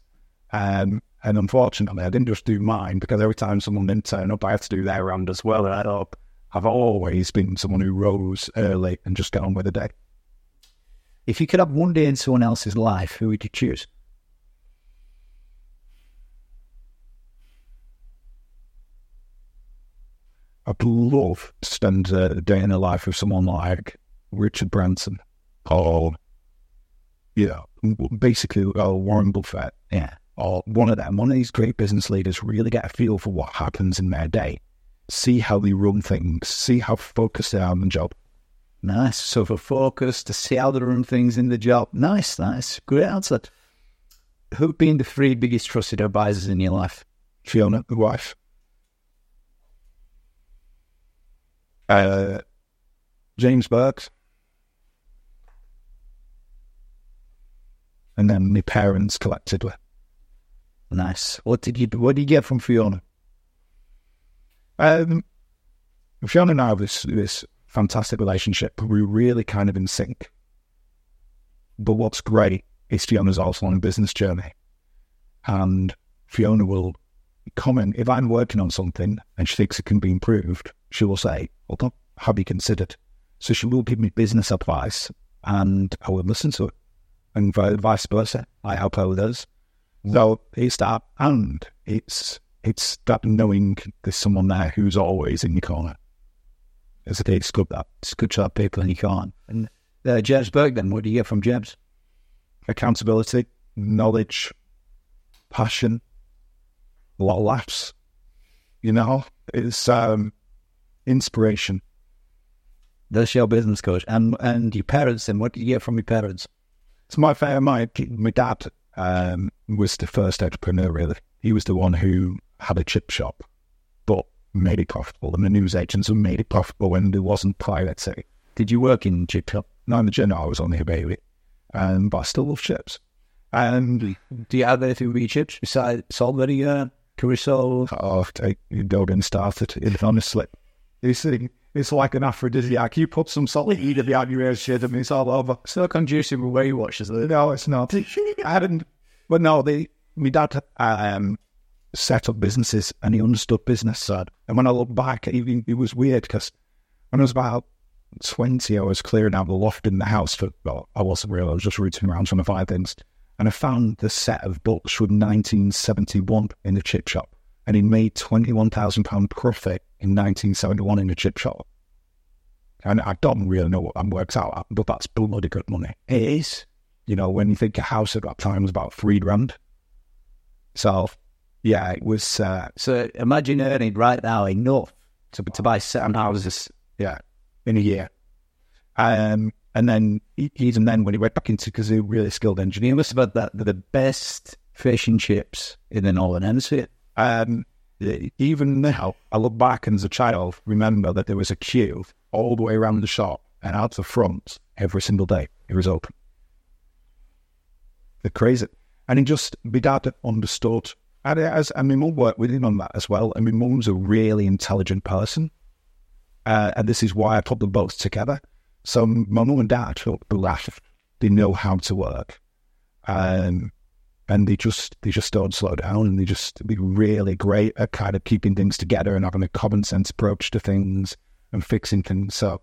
Um, 0.53 1.03
and 1.25 1.39
unfortunately, 1.39 2.03
I 2.03 2.11
didn't 2.11 2.29
just 2.29 2.45
do 2.45 2.59
mine 2.59 2.99
because 2.99 3.21
every 3.21 3.35
time 3.35 3.61
someone 3.61 3.87
didn't 3.87 4.07
turn 4.07 4.31
up, 4.31 4.45
I 4.45 4.53
had 4.53 4.63
to 4.63 4.69
do 4.69 4.83
their 4.83 5.05
round 5.05 5.31
as 5.31 5.45
well. 5.45 5.65
And 5.67 5.75
I 5.75 5.83
thought, 5.83 6.17
I've 6.53 6.67
always 6.67 7.31
been 7.31 7.57
someone 7.57 7.81
who 7.81 7.93
rose 7.93 8.51
early 8.57 8.99
and 9.05 9.17
just 9.17 9.33
get 9.33 9.43
on 9.43 9.55
with 9.55 9.65
the 9.67 9.73
day. 9.73 9.89
If 11.27 11.41
you 11.41 11.47
could 11.47 11.61
have 11.61 11.71
one 11.71 11.93
day 11.93 12.07
in 12.07 12.17
someone 12.17 12.43
else's 12.43 12.77
life, 12.77 13.13
who 13.13 13.29
would 13.29 13.45
you 13.45 13.51
choose? 13.53 13.87
I'd 20.67 20.83
love 20.83 21.53
to 21.63 21.69
spend 21.69 22.11
a 22.13 22.41
day 22.41 22.61
in 22.61 22.71
the 22.71 22.79
life 22.79 23.07
of 23.07 23.17
someone 23.17 23.47
like 23.47 23.97
Richard 24.31 24.71
Branson 24.71 25.19
or, 25.71 26.13
you 27.35 27.49
know, 27.49 27.97
basically 28.19 28.65
uh, 28.81 28.91
Warren 28.93 29.33
Buffett 29.33 29.75
Yeah. 29.91 30.15
or 30.37 30.63
one 30.67 30.89
of 30.89 30.99
them, 30.99 31.17
one 31.17 31.31
of 31.31 31.35
these 31.35 31.51
great 31.51 31.77
business 31.77 32.11
leaders 32.11 32.43
really 32.45 32.71
get 32.71 32.85
a 32.85 32.89
feel 32.91 33.19
for 33.19 33.33
what 33.33 33.51
happens 33.53 33.99
in 33.99 34.11
their 34.11 34.29
day, 34.29 34.59
see 35.11 35.41
how 35.41 35.59
they 35.59 35.73
run 35.73 36.01
things, 36.01 36.49
see 36.49 36.79
how 36.79 36.95
focused 36.95 37.53
they 37.53 37.61
are 37.61 37.71
on 37.71 37.81
the 37.81 37.87
job. 37.87 38.13
Nice. 38.83 39.17
So 39.17 39.45
for 39.45 39.57
focus, 39.57 40.25
to 40.25 40.33
see 40.33 40.57
how 40.57 40.73
to 40.73 40.85
run 40.85 41.05
things 41.05 41.39
in 41.39 41.49
the 41.49 41.59
job. 41.59 41.89
Nice. 41.93 42.39
Nice. 42.39 42.81
Good 42.87 43.05
answer. 43.05 43.41
Who've 44.57 44.77
been 44.77 44.99
the 44.99 45.05
three 45.05 45.35
biggest 45.35 45.69
trusted 45.69 46.01
advisors 46.01 46.49
in 46.49 46.61
your 46.61 46.73
life? 46.73 47.05
Fiona, 47.45 47.85
the 47.89 47.97
wife. 47.97 48.35
Uh, 51.89 52.41
James 53.39 53.69
Burks. 53.69 54.11
And 58.17 58.29
then 58.29 58.53
my 58.53 58.61
parents 58.63 59.17
collected 59.17 59.65
with. 59.65 59.77
Nice. 60.91 61.41
What 61.45 61.63
did 61.63 61.79
you 61.79 61.87
What 61.95 62.17
did 62.17 62.23
you 62.23 62.27
get 62.27 62.45
from 62.45 62.59
Fiona? 62.59 63.01
Um, 64.79 65.25
Fiona 66.27 66.51
and 66.51 66.61
I 66.61 66.69
have 66.69 66.79
this, 66.79 67.03
this 67.05 67.45
fantastic 67.73 68.21
relationship. 68.21 68.81
We're 68.83 69.07
really 69.07 69.45
kind 69.45 69.71
of 69.71 69.77
in 69.77 69.87
sync. 69.87 70.31
But 71.79 71.95
what's 71.95 72.21
great 72.21 72.65
is 72.91 73.07
Fiona's 73.07 73.39
also 73.39 73.65
on 73.67 73.75
a 73.75 73.81
business 73.81 74.13
journey, 74.13 74.53
and 75.47 75.95
Fiona 76.27 76.67
will 76.67 76.95
comment 77.57 77.97
if 77.97 78.09
I'm 78.09 78.29
working 78.29 78.61
on 78.61 78.71
something 78.71 79.19
and 79.37 79.49
she 79.49 79.57
thinks 79.57 79.79
it 79.79 79.87
can 79.87 79.99
be 79.99 80.13
improved. 80.13 80.71
She 80.91 81.05
will 81.05 81.17
say, 81.17 81.49
"Well, 81.67 81.95
have 82.19 82.39
you 82.39 82.45
considered?" 82.45 82.95
So 83.39 83.55
she 83.55 83.67
will 83.67 83.83
give 83.83 83.99
me 83.99 84.11
business 84.11 84.51
advice, 84.51 85.11
and 85.43 85.97
I 86.03 86.11
will 86.11 86.25
listen 86.25 86.51
to 86.53 86.69
it, 86.69 86.75
and 87.35 87.55
vice 87.55 88.07
versa. 88.07 88.47
I 88.63 88.77
help 88.77 88.97
her 88.97 89.09
with. 89.09 89.47
So 90.13 90.41
it's 90.55 90.77
that, 90.77 91.03
and 91.19 91.67
it's 91.87 92.39
it's 92.63 92.99
that 93.07 93.25
knowing 93.25 93.79
there's 94.03 94.17
someone 94.17 94.49
there 94.49 94.73
who's 94.77 94.97
always 94.97 95.43
in 95.43 95.55
your 95.55 95.63
corner. 95.63 95.97
Good 97.07 97.69
that. 97.71 97.87
It's 98.01 98.15
good 98.15 98.31
to 98.33 98.43
have 98.43 98.55
people 98.55 98.83
in 98.83 98.89
your 98.89 98.97
corner. 98.97 99.33
And 99.49 99.69
uh, 100.07 100.21
Burke, 100.51 100.75
then, 100.75 100.91
what 100.91 101.05
do 101.05 101.11
you 101.11 101.19
get 101.19 101.27
from 101.27 101.43
James? 101.43 101.77
Accountability, 102.69 103.47
knowledge, 103.77 104.53
passion, 105.51 106.01
a 107.19 107.25
lot 107.25 107.39
of 107.39 107.45
laughs. 107.45 107.93
You 108.83 108.93
know, 108.93 109.25
it's 109.55 109.89
um, 109.89 110.33
inspiration. 111.07 111.83
That's 113.11 113.35
your 113.35 113.47
business 113.47 113.81
coach. 113.81 114.05
And 114.09 114.37
and 114.41 114.75
your 114.75 114.85
parents, 114.85 115.27
then, 115.27 115.39
what 115.39 115.53
do 115.53 115.61
you 115.61 115.67
get 115.67 115.83
from 115.83 115.97
your 115.97 116.05
parents? 116.05 116.49
It's 117.07 117.19
my 117.19 117.35
my 117.61 117.89
my 118.11 118.31
dad 118.31 118.65
um, 118.97 119.51
was 119.69 119.97
the 119.97 120.07
first 120.07 120.43
entrepreneur. 120.43 120.91
Really, 120.91 121.17
he 121.41 121.53
was 121.53 121.65
the 121.65 121.75
one 121.75 121.93
who 121.93 122.39
had 122.59 122.79
a 122.79 122.85
chip 122.85 123.11
shop, 123.11 123.45
made 124.55 124.81
it 124.81 124.89
profitable, 124.89 125.35
and 125.35 125.45
the 125.45 125.51
news 125.51 125.75
agents 125.75 126.09
have 126.09 126.17
made 126.17 126.41
it 126.41 126.49
profitable 126.49 126.91
when 126.91 127.11
there 127.11 127.23
wasn't 127.23 127.59
piracy. 127.59 128.25
Did 128.55 128.71
you 128.71 128.81
work 128.81 129.07
in 129.07 129.27
chip 129.27 129.51
shop? 129.51 129.67
No, 129.87 129.99
in 129.99 130.07
the 130.07 130.13
general, 130.13 130.43
I 130.43 130.47
was 130.47 130.61
only 130.61 130.79
a 130.79 130.85
baby, 130.85 131.17
um, 131.75 132.09
but 132.09 132.19
I 132.19 132.23
still 132.23 132.45
love 132.45 132.61
chips. 132.61 132.99
And 133.53 134.17
do 134.49 134.57
you 134.57 134.65
have 134.65 134.83
anything 134.83 135.13
with 135.13 135.29
chips 135.29 135.59
besides 135.61 136.03
Salisbury, 136.11 136.65
uh, 136.65 136.87
Curacao? 137.19 137.87
Oh, 137.93 138.27
you 138.71 138.83
don't 138.83 139.07
get 139.07 139.25
started. 139.25 139.77
It, 139.77 140.03
honestly, 140.03 140.47
it's, 141.03 141.27
it's 141.75 141.93
like 141.93 142.15
an 142.15 142.25
aphrodisiac. 142.25 142.97
You 142.97 143.07
put 143.07 143.29
some 143.29 143.47
salt 143.47 143.69
behind 143.69 144.31
your 144.31 144.41
ears, 144.41 144.61
shit, 144.61 144.83
and 144.83 144.97
it's 144.97 145.11
all 145.11 145.31
over. 145.31 145.59
So 145.67 145.87
conducive 145.87 146.41
with 146.41 146.53
Weight 146.53 146.73
Watchers. 146.73 147.11
No, 147.11 147.51
it's 147.51 147.69
not. 147.69 147.95
I 148.45 148.51
hadn't. 148.51 148.87
But 149.29 149.43
no, 149.43 149.63
the 149.63 149.89
my 150.17 150.31
dad 150.31 150.63
um, 150.79 151.39
set 151.95 152.29
up 152.29 152.41
businesses 152.41 152.93
and 153.03 153.15
he 153.15 153.23
understood 153.23 153.65
business 153.65 153.99
side. 153.99 154.31
And 154.49 154.57
when 154.57 154.67
I 154.67 154.71
look 154.71 154.95
back, 154.95 155.29
it, 155.29 155.65
it 155.67 155.75
was 155.75 155.95
weird 155.95 156.23
because 156.23 156.51
when 157.11 157.21
I 157.21 157.25
was 157.25 157.31
about 157.31 157.67
20, 158.25 158.79
I 158.79 158.83
was 158.83 159.03
clearing 159.03 159.35
out 159.35 159.47
the 159.47 159.55
loft 159.55 159.87
in 159.87 159.99
the 159.99 160.05
house 160.05 160.35
for, 160.35 160.49
well, 160.65 160.89
I 160.95 161.03
wasn't 161.03 161.33
real, 161.33 161.51
I 161.51 161.55
was 161.55 161.63
just 161.63 161.79
rooting 161.79 162.09
around 162.09 162.27
trying 162.27 162.39
to 162.39 162.45
find 162.45 162.67
things. 162.67 162.97
And 163.39 163.49
I 163.49 163.51
found 163.51 163.97
the 163.99 164.11
set 164.11 164.45
of 164.45 164.63
books 164.63 164.93
from 164.93 165.19
1971 165.19 166.49
in 166.65 166.75
the 166.75 166.83
chip 166.83 167.09
shop. 167.09 167.35
And 167.67 167.77
he 167.77 167.83
made 167.83 168.15
£21,000 168.15 169.31
profit 169.31 169.83
in 170.01 170.11
1971 170.11 170.99
in 170.99 171.07
the 171.07 171.15
chip 171.15 171.39
shop. 171.39 171.67
And 172.85 173.01
I 173.01 173.17
don't 173.21 173.49
really 173.49 173.69
know 173.69 173.81
what 173.81 173.95
that 173.95 174.07
works 174.07 174.37
out 174.37 174.57
at, 174.57 174.67
but 174.71 174.87
that's 174.87 175.07
bloody 175.07 175.49
good 175.49 175.69
money. 175.71 175.93
It 176.09 176.23
is. 176.23 176.67
You 177.07 177.17
know, 177.17 177.31
when 177.31 177.49
you 177.49 177.57
think 177.57 177.79
a 177.79 177.83
house 177.83 178.17
at 178.17 178.23
that 178.23 178.39
time 178.39 178.63
was 178.63 178.71
about 178.71 178.93
three 178.93 179.21
grand. 179.21 179.55
So 180.75 181.09
yeah, 181.63 181.93
it 181.93 182.03
was. 182.03 182.41
Uh, 182.41 182.69
so 182.77 183.09
imagine 183.15 183.61
earning 183.61 183.95
right 183.95 184.23
now 184.23 184.47
enough 184.47 184.93
to 185.33 185.43
to 185.43 185.63
buy 185.63 185.79
seven 185.79 186.15
houses. 186.15 186.71
Yeah, 186.99 187.19
in 187.67 187.77
a 187.77 187.81
year. 187.81 188.11
Um, 188.97 189.53
and 189.75 189.89
then 189.89 190.21
even 190.37 190.85
then, 190.85 191.05
when 191.05 191.15
he 191.15 191.19
went 191.19 191.35
back 191.35 191.49
into 191.49 191.67
because 191.67 191.89
he 191.89 192.01
was 192.01 192.11
really 192.11 192.31
skilled 192.31 192.61
engineer, 192.61 192.95
must 192.95 193.11
have 193.11 193.19
had 193.19 193.35
that 193.35 193.51
the 193.55 193.75
best 193.75 194.57
fish 194.73 195.07
and 195.07 195.19
chips 195.19 195.77
in 195.91 196.05
the 196.05 196.13
Northern 196.13 196.43
Hemisphere. 196.43 196.89
Um, 197.17 197.65
even 198.39 198.81
now, 198.81 199.15
I 199.31 199.39
look 199.39 199.57
back 199.57 199.87
and 199.87 199.95
as 199.95 200.05
a 200.05 200.09
child, 200.09 200.61
remember 200.65 201.13
that 201.13 201.27
there 201.27 201.37
was 201.37 201.51
a 201.51 201.57
queue 201.57 202.05
all 202.33 202.57
the 202.57 202.63
way 202.63 202.75
around 202.75 203.01
the 203.01 203.07
shop 203.07 203.43
and 203.63 203.77
out 203.77 203.95
the 203.95 204.03
front 204.03 204.59
every 204.77 205.01
single 205.01 205.27
day. 205.27 205.49
It 205.69 205.77
was 205.77 205.87
open. 205.87 206.13
The 208.23 208.31
crazy, 208.31 208.67
and 209.09 209.19
he 209.19 209.25
just, 209.25 209.57
my 209.63 209.79
dad 209.79 210.13
understood 210.25 210.93
and, 211.25 211.39
as, 211.39 211.71
and 211.73 211.89
my 211.89 211.95
mum 211.95 212.17
worked 212.17 212.39
with 212.39 212.51
him 212.51 212.65
on 212.65 212.79
that 212.79 212.91
as 212.95 213.09
well. 213.09 213.33
And 213.37 213.45
my 213.45 213.53
mum's 213.53 213.89
a 213.89 213.95
really 213.95 214.47
intelligent 214.47 215.05
person. 215.05 215.51
Uh, 216.47 216.73
and 216.77 216.89
this 216.89 217.03
is 217.03 217.15
why 217.15 217.37
I 217.37 217.41
put 217.41 217.61
them 217.61 217.71
both 217.71 217.99
together. 217.99 218.41
So 218.85 219.07
my 219.07 219.45
mum 219.45 219.61
and 219.61 219.69
dad 219.69 220.01
laugh. 220.31 220.81
They 221.21 221.29
know 221.29 221.53
how 221.53 221.77
to 221.77 221.95
work. 221.95 222.41
Um, 223.07 223.71
and 224.29 224.49
they 224.49 224.57
just 224.57 224.97
they 225.03 225.11
just 225.11 225.33
don't 225.33 225.55
slow 225.55 225.75
down 225.77 226.07
and 226.07 226.19
they 226.19 226.25
just 226.25 226.67
be 226.67 226.77
really 226.79 227.37
great 227.37 227.73
at 227.77 227.93
kind 227.93 228.17
of 228.17 228.25
keeping 228.25 228.55
things 228.55 228.77
together 228.77 229.15
and 229.15 229.25
having 229.25 229.43
a 229.43 229.49
common 229.49 229.85
sense 229.85 230.11
approach 230.11 230.51
to 230.53 230.61
things 230.61 231.17
and 231.53 231.65
fixing 231.65 232.03
things. 232.03 232.35
So 232.35 232.61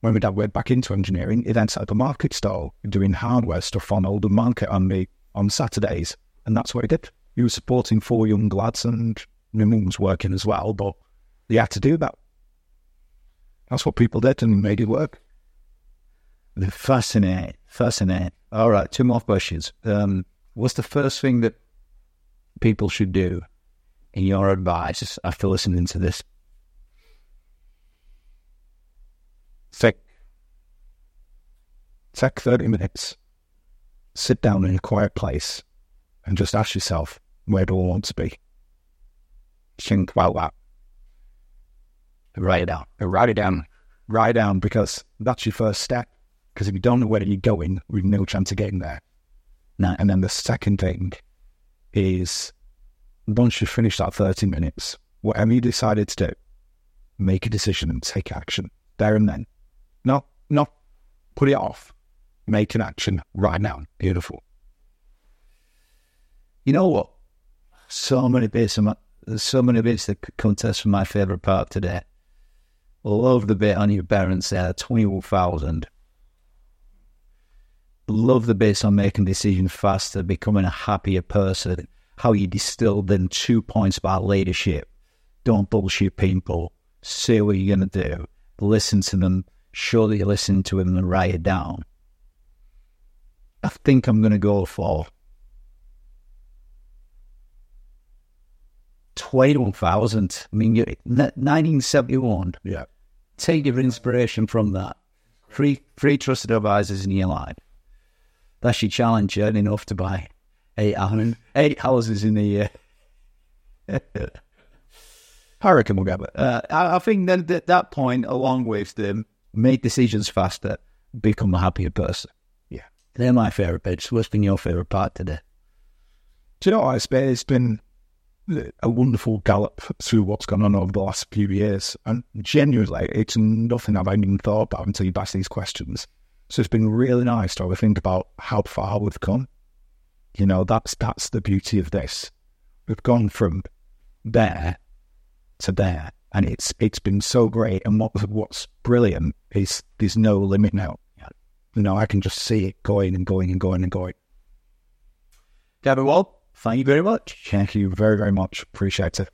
when 0.00 0.14
my 0.14 0.20
dad 0.20 0.34
went 0.34 0.52
back 0.52 0.70
into 0.70 0.92
engineering, 0.92 1.44
he 1.44 1.52
then 1.52 1.68
set 1.68 1.82
up 1.82 1.90
a 1.90 1.94
market 1.94 2.32
stall 2.32 2.74
doing 2.88 3.12
hardware 3.12 3.60
stuff 3.60 3.92
on 3.92 4.06
Oldham 4.06 4.34
Market 4.34 4.68
on 4.70 4.88
me 4.88 5.08
on 5.34 5.50
Saturdays. 5.50 6.16
And 6.46 6.56
that's 6.56 6.74
what 6.74 6.84
he 6.84 6.88
did 6.88 7.10
he 7.36 7.42
was 7.42 7.54
supporting 7.54 8.00
four 8.00 8.26
young 8.26 8.48
lads, 8.48 8.84
and 8.84 9.22
my 9.52 9.64
mum 9.64 9.86
was 9.86 9.98
working 9.98 10.32
as 10.32 10.44
well, 10.44 10.72
but 10.72 10.94
he 11.48 11.56
had 11.56 11.70
to 11.70 11.80
do 11.80 11.96
that. 11.98 12.14
That's 13.68 13.86
what 13.86 13.96
people 13.96 14.20
did 14.20 14.42
and 14.42 14.62
made 14.62 14.80
it 14.80 14.88
work. 14.88 15.20
Fascinating, 16.70 17.54
fascinating. 17.66 18.32
All 18.50 18.70
right, 18.70 18.90
two 18.90 19.04
more 19.04 19.20
questions. 19.20 19.72
Um, 19.84 20.26
what's 20.54 20.74
the 20.74 20.82
first 20.82 21.20
thing 21.20 21.40
that 21.42 21.54
people 22.60 22.88
should 22.88 23.12
do 23.12 23.42
in 24.12 24.24
your 24.24 24.50
advice 24.50 25.18
after 25.22 25.46
listening 25.46 25.86
to 25.86 25.98
this? 25.98 26.22
Think. 29.72 29.96
Take 32.12 32.40
30 32.40 32.66
minutes. 32.66 33.16
Sit 34.16 34.42
down 34.42 34.64
in 34.64 34.74
a 34.74 34.80
quiet 34.80 35.14
place 35.14 35.62
and 36.26 36.36
just 36.36 36.54
ask 36.54 36.74
yourself, 36.74 37.18
where 37.46 37.66
do 37.66 37.78
I 37.78 37.84
want 37.84 38.04
to 38.06 38.14
be? 38.14 38.34
Think 39.78 40.12
about 40.12 40.34
that. 40.34 40.54
Write 42.36 42.62
it 42.62 42.66
down. 42.66 42.84
Write 43.00 43.28
it 43.28 43.34
down. 43.34 43.64
Write 44.08 44.30
it 44.30 44.32
down 44.34 44.60
because 44.60 45.04
that's 45.20 45.46
your 45.46 45.52
first 45.52 45.82
step. 45.82 46.08
Because 46.54 46.68
if 46.68 46.74
you 46.74 46.80
don't 46.80 47.00
know 47.00 47.06
where 47.06 47.22
you're 47.22 47.36
going, 47.36 47.80
we've 47.88 48.04
no 48.04 48.24
chance 48.24 48.50
of 48.50 48.56
getting 48.56 48.80
there. 48.80 49.00
No. 49.78 49.96
And 49.98 50.10
then 50.10 50.20
the 50.20 50.28
second 50.28 50.78
thing 50.78 51.12
is 51.92 52.52
once 53.26 53.60
you 53.60 53.66
finish 53.66 53.98
that 53.98 54.14
30 54.14 54.46
minutes, 54.46 54.96
whatever 55.22 55.52
you 55.52 55.60
decided 55.60 56.08
to 56.08 56.28
do, 56.28 56.32
make 57.18 57.46
a 57.46 57.50
decision 57.50 57.90
and 57.90 58.02
take 58.02 58.32
action 58.32 58.70
there 58.98 59.16
and 59.16 59.28
then. 59.28 59.46
Not, 60.04 60.26
not 60.48 60.72
put 61.34 61.48
it 61.48 61.54
off. 61.54 61.92
Make 62.46 62.74
an 62.74 62.80
action 62.80 63.22
right 63.34 63.60
now. 63.60 63.82
Beautiful. 63.98 64.42
You 66.64 66.72
know 66.72 66.88
what? 66.88 67.10
So 67.88 68.28
many 68.28 68.46
bits 68.46 68.78
of 68.78 68.84
my, 68.84 68.96
there's 69.26 69.42
so 69.42 69.62
many 69.62 69.80
bits 69.80 70.06
that 70.06 70.18
contest 70.36 70.82
for 70.82 70.88
my 70.88 71.04
favourite 71.04 71.42
part 71.42 71.70
today. 71.70 72.02
Love 73.02 73.46
the 73.46 73.54
bit 73.54 73.76
on 73.76 73.90
your 73.90 74.04
parents 74.04 74.50
there, 74.50 74.72
21,000. 74.74 75.86
Love 78.08 78.46
the 78.46 78.54
bits 78.54 78.84
on 78.84 78.94
making 78.94 79.24
decisions 79.24 79.72
faster, 79.72 80.22
becoming 80.22 80.64
a 80.64 80.70
happier 80.70 81.22
person, 81.22 81.88
how 82.18 82.32
you 82.32 82.46
distilled 82.46 83.10
in 83.10 83.28
two 83.28 83.62
points 83.62 83.96
about 83.96 84.26
leadership. 84.26 84.88
Don't 85.44 85.70
bullshit 85.70 86.16
people. 86.16 86.72
Say 87.02 87.40
what 87.40 87.56
you're 87.56 87.74
going 87.76 87.88
to 87.88 88.02
do. 88.02 88.26
Listen 88.60 89.00
to 89.02 89.16
them. 89.16 89.46
Show 89.72 90.08
that 90.08 90.18
you 90.18 90.26
listen 90.26 90.62
to 90.64 90.76
them 90.76 90.96
and 90.96 91.08
write 91.08 91.34
it 91.34 91.42
down. 91.42 91.84
I 93.62 93.68
think 93.68 94.06
I'm 94.06 94.20
going 94.20 94.32
to 94.32 94.38
go 94.38 94.66
for 94.66 95.06
21,000. 99.20 100.46
I 100.50 100.56
mean, 100.56 100.74
1971. 100.74 102.54
Yeah. 102.64 102.84
Take 103.36 103.66
your 103.66 103.78
inspiration 103.78 104.46
from 104.46 104.72
that. 104.72 104.96
Three, 105.50 105.82
three 105.98 106.16
trusted 106.16 106.50
advisors 106.50 107.04
in 107.04 107.10
your 107.10 107.28
life. 107.28 107.56
That's 108.62 108.80
your 108.80 108.90
challenge, 108.90 109.36
earning 109.38 109.66
enough 109.66 109.84
to 109.86 109.94
buy 109.94 110.28
eight, 110.78 110.96
eight 111.54 111.78
houses 111.78 112.24
in 112.24 112.36
a 112.38 112.42
year. 112.42 112.70
I 115.60 115.70
reckon 115.72 115.96
we'll 115.96 116.06
get 116.06 116.22
it. 116.22 116.30
Uh, 116.34 116.62
I, 116.70 116.96
I, 116.96 116.98
think 116.98 117.26
that 117.26 117.50
at 117.50 117.66
that 117.66 117.90
point, 117.90 118.24
along 118.24 118.64
with 118.64 118.94
them, 118.94 119.26
make 119.52 119.82
decisions 119.82 120.30
faster, 120.30 120.78
become 121.20 121.52
a 121.54 121.58
happier 121.58 121.90
person. 121.90 122.30
Yeah. 122.70 122.84
They're 123.14 123.34
my 123.34 123.50
favourite 123.50 123.82
bits. 123.82 124.10
What's 124.10 124.28
been 124.28 124.42
your 124.42 124.56
favourite 124.56 124.88
part 124.88 125.14
today? 125.14 125.40
Do 126.60 126.70
you 126.70 126.76
know 126.76 126.82
what? 126.82 126.96
It's 126.96 127.06
been, 127.06 127.28
it's 127.28 127.44
been 127.44 127.80
a 128.82 128.88
wonderful 128.88 129.38
gallop 129.38 129.80
through 130.02 130.22
what's 130.22 130.46
gone 130.46 130.62
on 130.62 130.74
over 130.74 130.92
the 130.92 131.00
last 131.00 131.26
few 131.32 131.48
years. 131.48 131.96
And 132.06 132.24
genuinely, 132.38 133.08
it's 133.12 133.36
nothing 133.36 133.96
I've 133.96 134.08
even 134.08 134.38
thought 134.38 134.72
about 134.72 134.86
until 134.86 135.06
you 135.06 135.12
ask 135.16 135.32
these 135.32 135.48
questions. 135.48 136.06
So 136.48 136.60
it's 136.60 136.68
been 136.68 136.88
really 136.88 137.24
nice 137.24 137.54
to 137.56 137.64
have 137.64 137.72
a 137.72 137.76
think 137.76 137.98
about 137.98 138.28
how 138.38 138.62
far 138.62 138.98
we've 138.98 139.20
come. 139.20 139.48
You 140.36 140.46
know, 140.46 140.64
that's 140.64 140.94
that's 140.96 141.30
the 141.30 141.40
beauty 141.40 141.78
of 141.78 141.90
this. 141.90 142.30
We've 142.86 143.02
gone 143.02 143.28
from 143.28 143.62
there 144.24 144.78
to 145.58 145.72
there, 145.72 146.10
and 146.32 146.46
it's 146.46 146.72
it's 146.78 146.98
been 146.98 147.20
so 147.20 147.48
great. 147.48 147.82
And 147.84 147.98
what 147.98 148.12
what's 148.28 148.66
brilliant 148.82 149.34
is 149.52 149.82
there's 149.98 150.16
no 150.16 150.38
limit 150.38 150.74
now. 150.74 150.98
You 151.76 151.82
know, 151.82 151.96
I 151.96 152.06
can 152.06 152.20
just 152.20 152.38
see 152.38 152.66
it 152.66 152.82
going 152.82 153.14
and 153.14 153.24
going 153.24 153.50
and 153.50 153.60
going 153.60 153.84
and 153.84 153.92
going. 153.92 154.14
Gavin 155.82 156.04
Wall, 156.04 156.39
thank 156.60 156.78
you 156.78 156.84
very 156.84 157.02
much. 157.02 157.36
Thank 157.46 157.74
you 157.74 157.90
very 157.90 158.16
very 158.16 158.32
much. 158.32 158.62
Appreciate 158.62 159.20
it. 159.20 159.28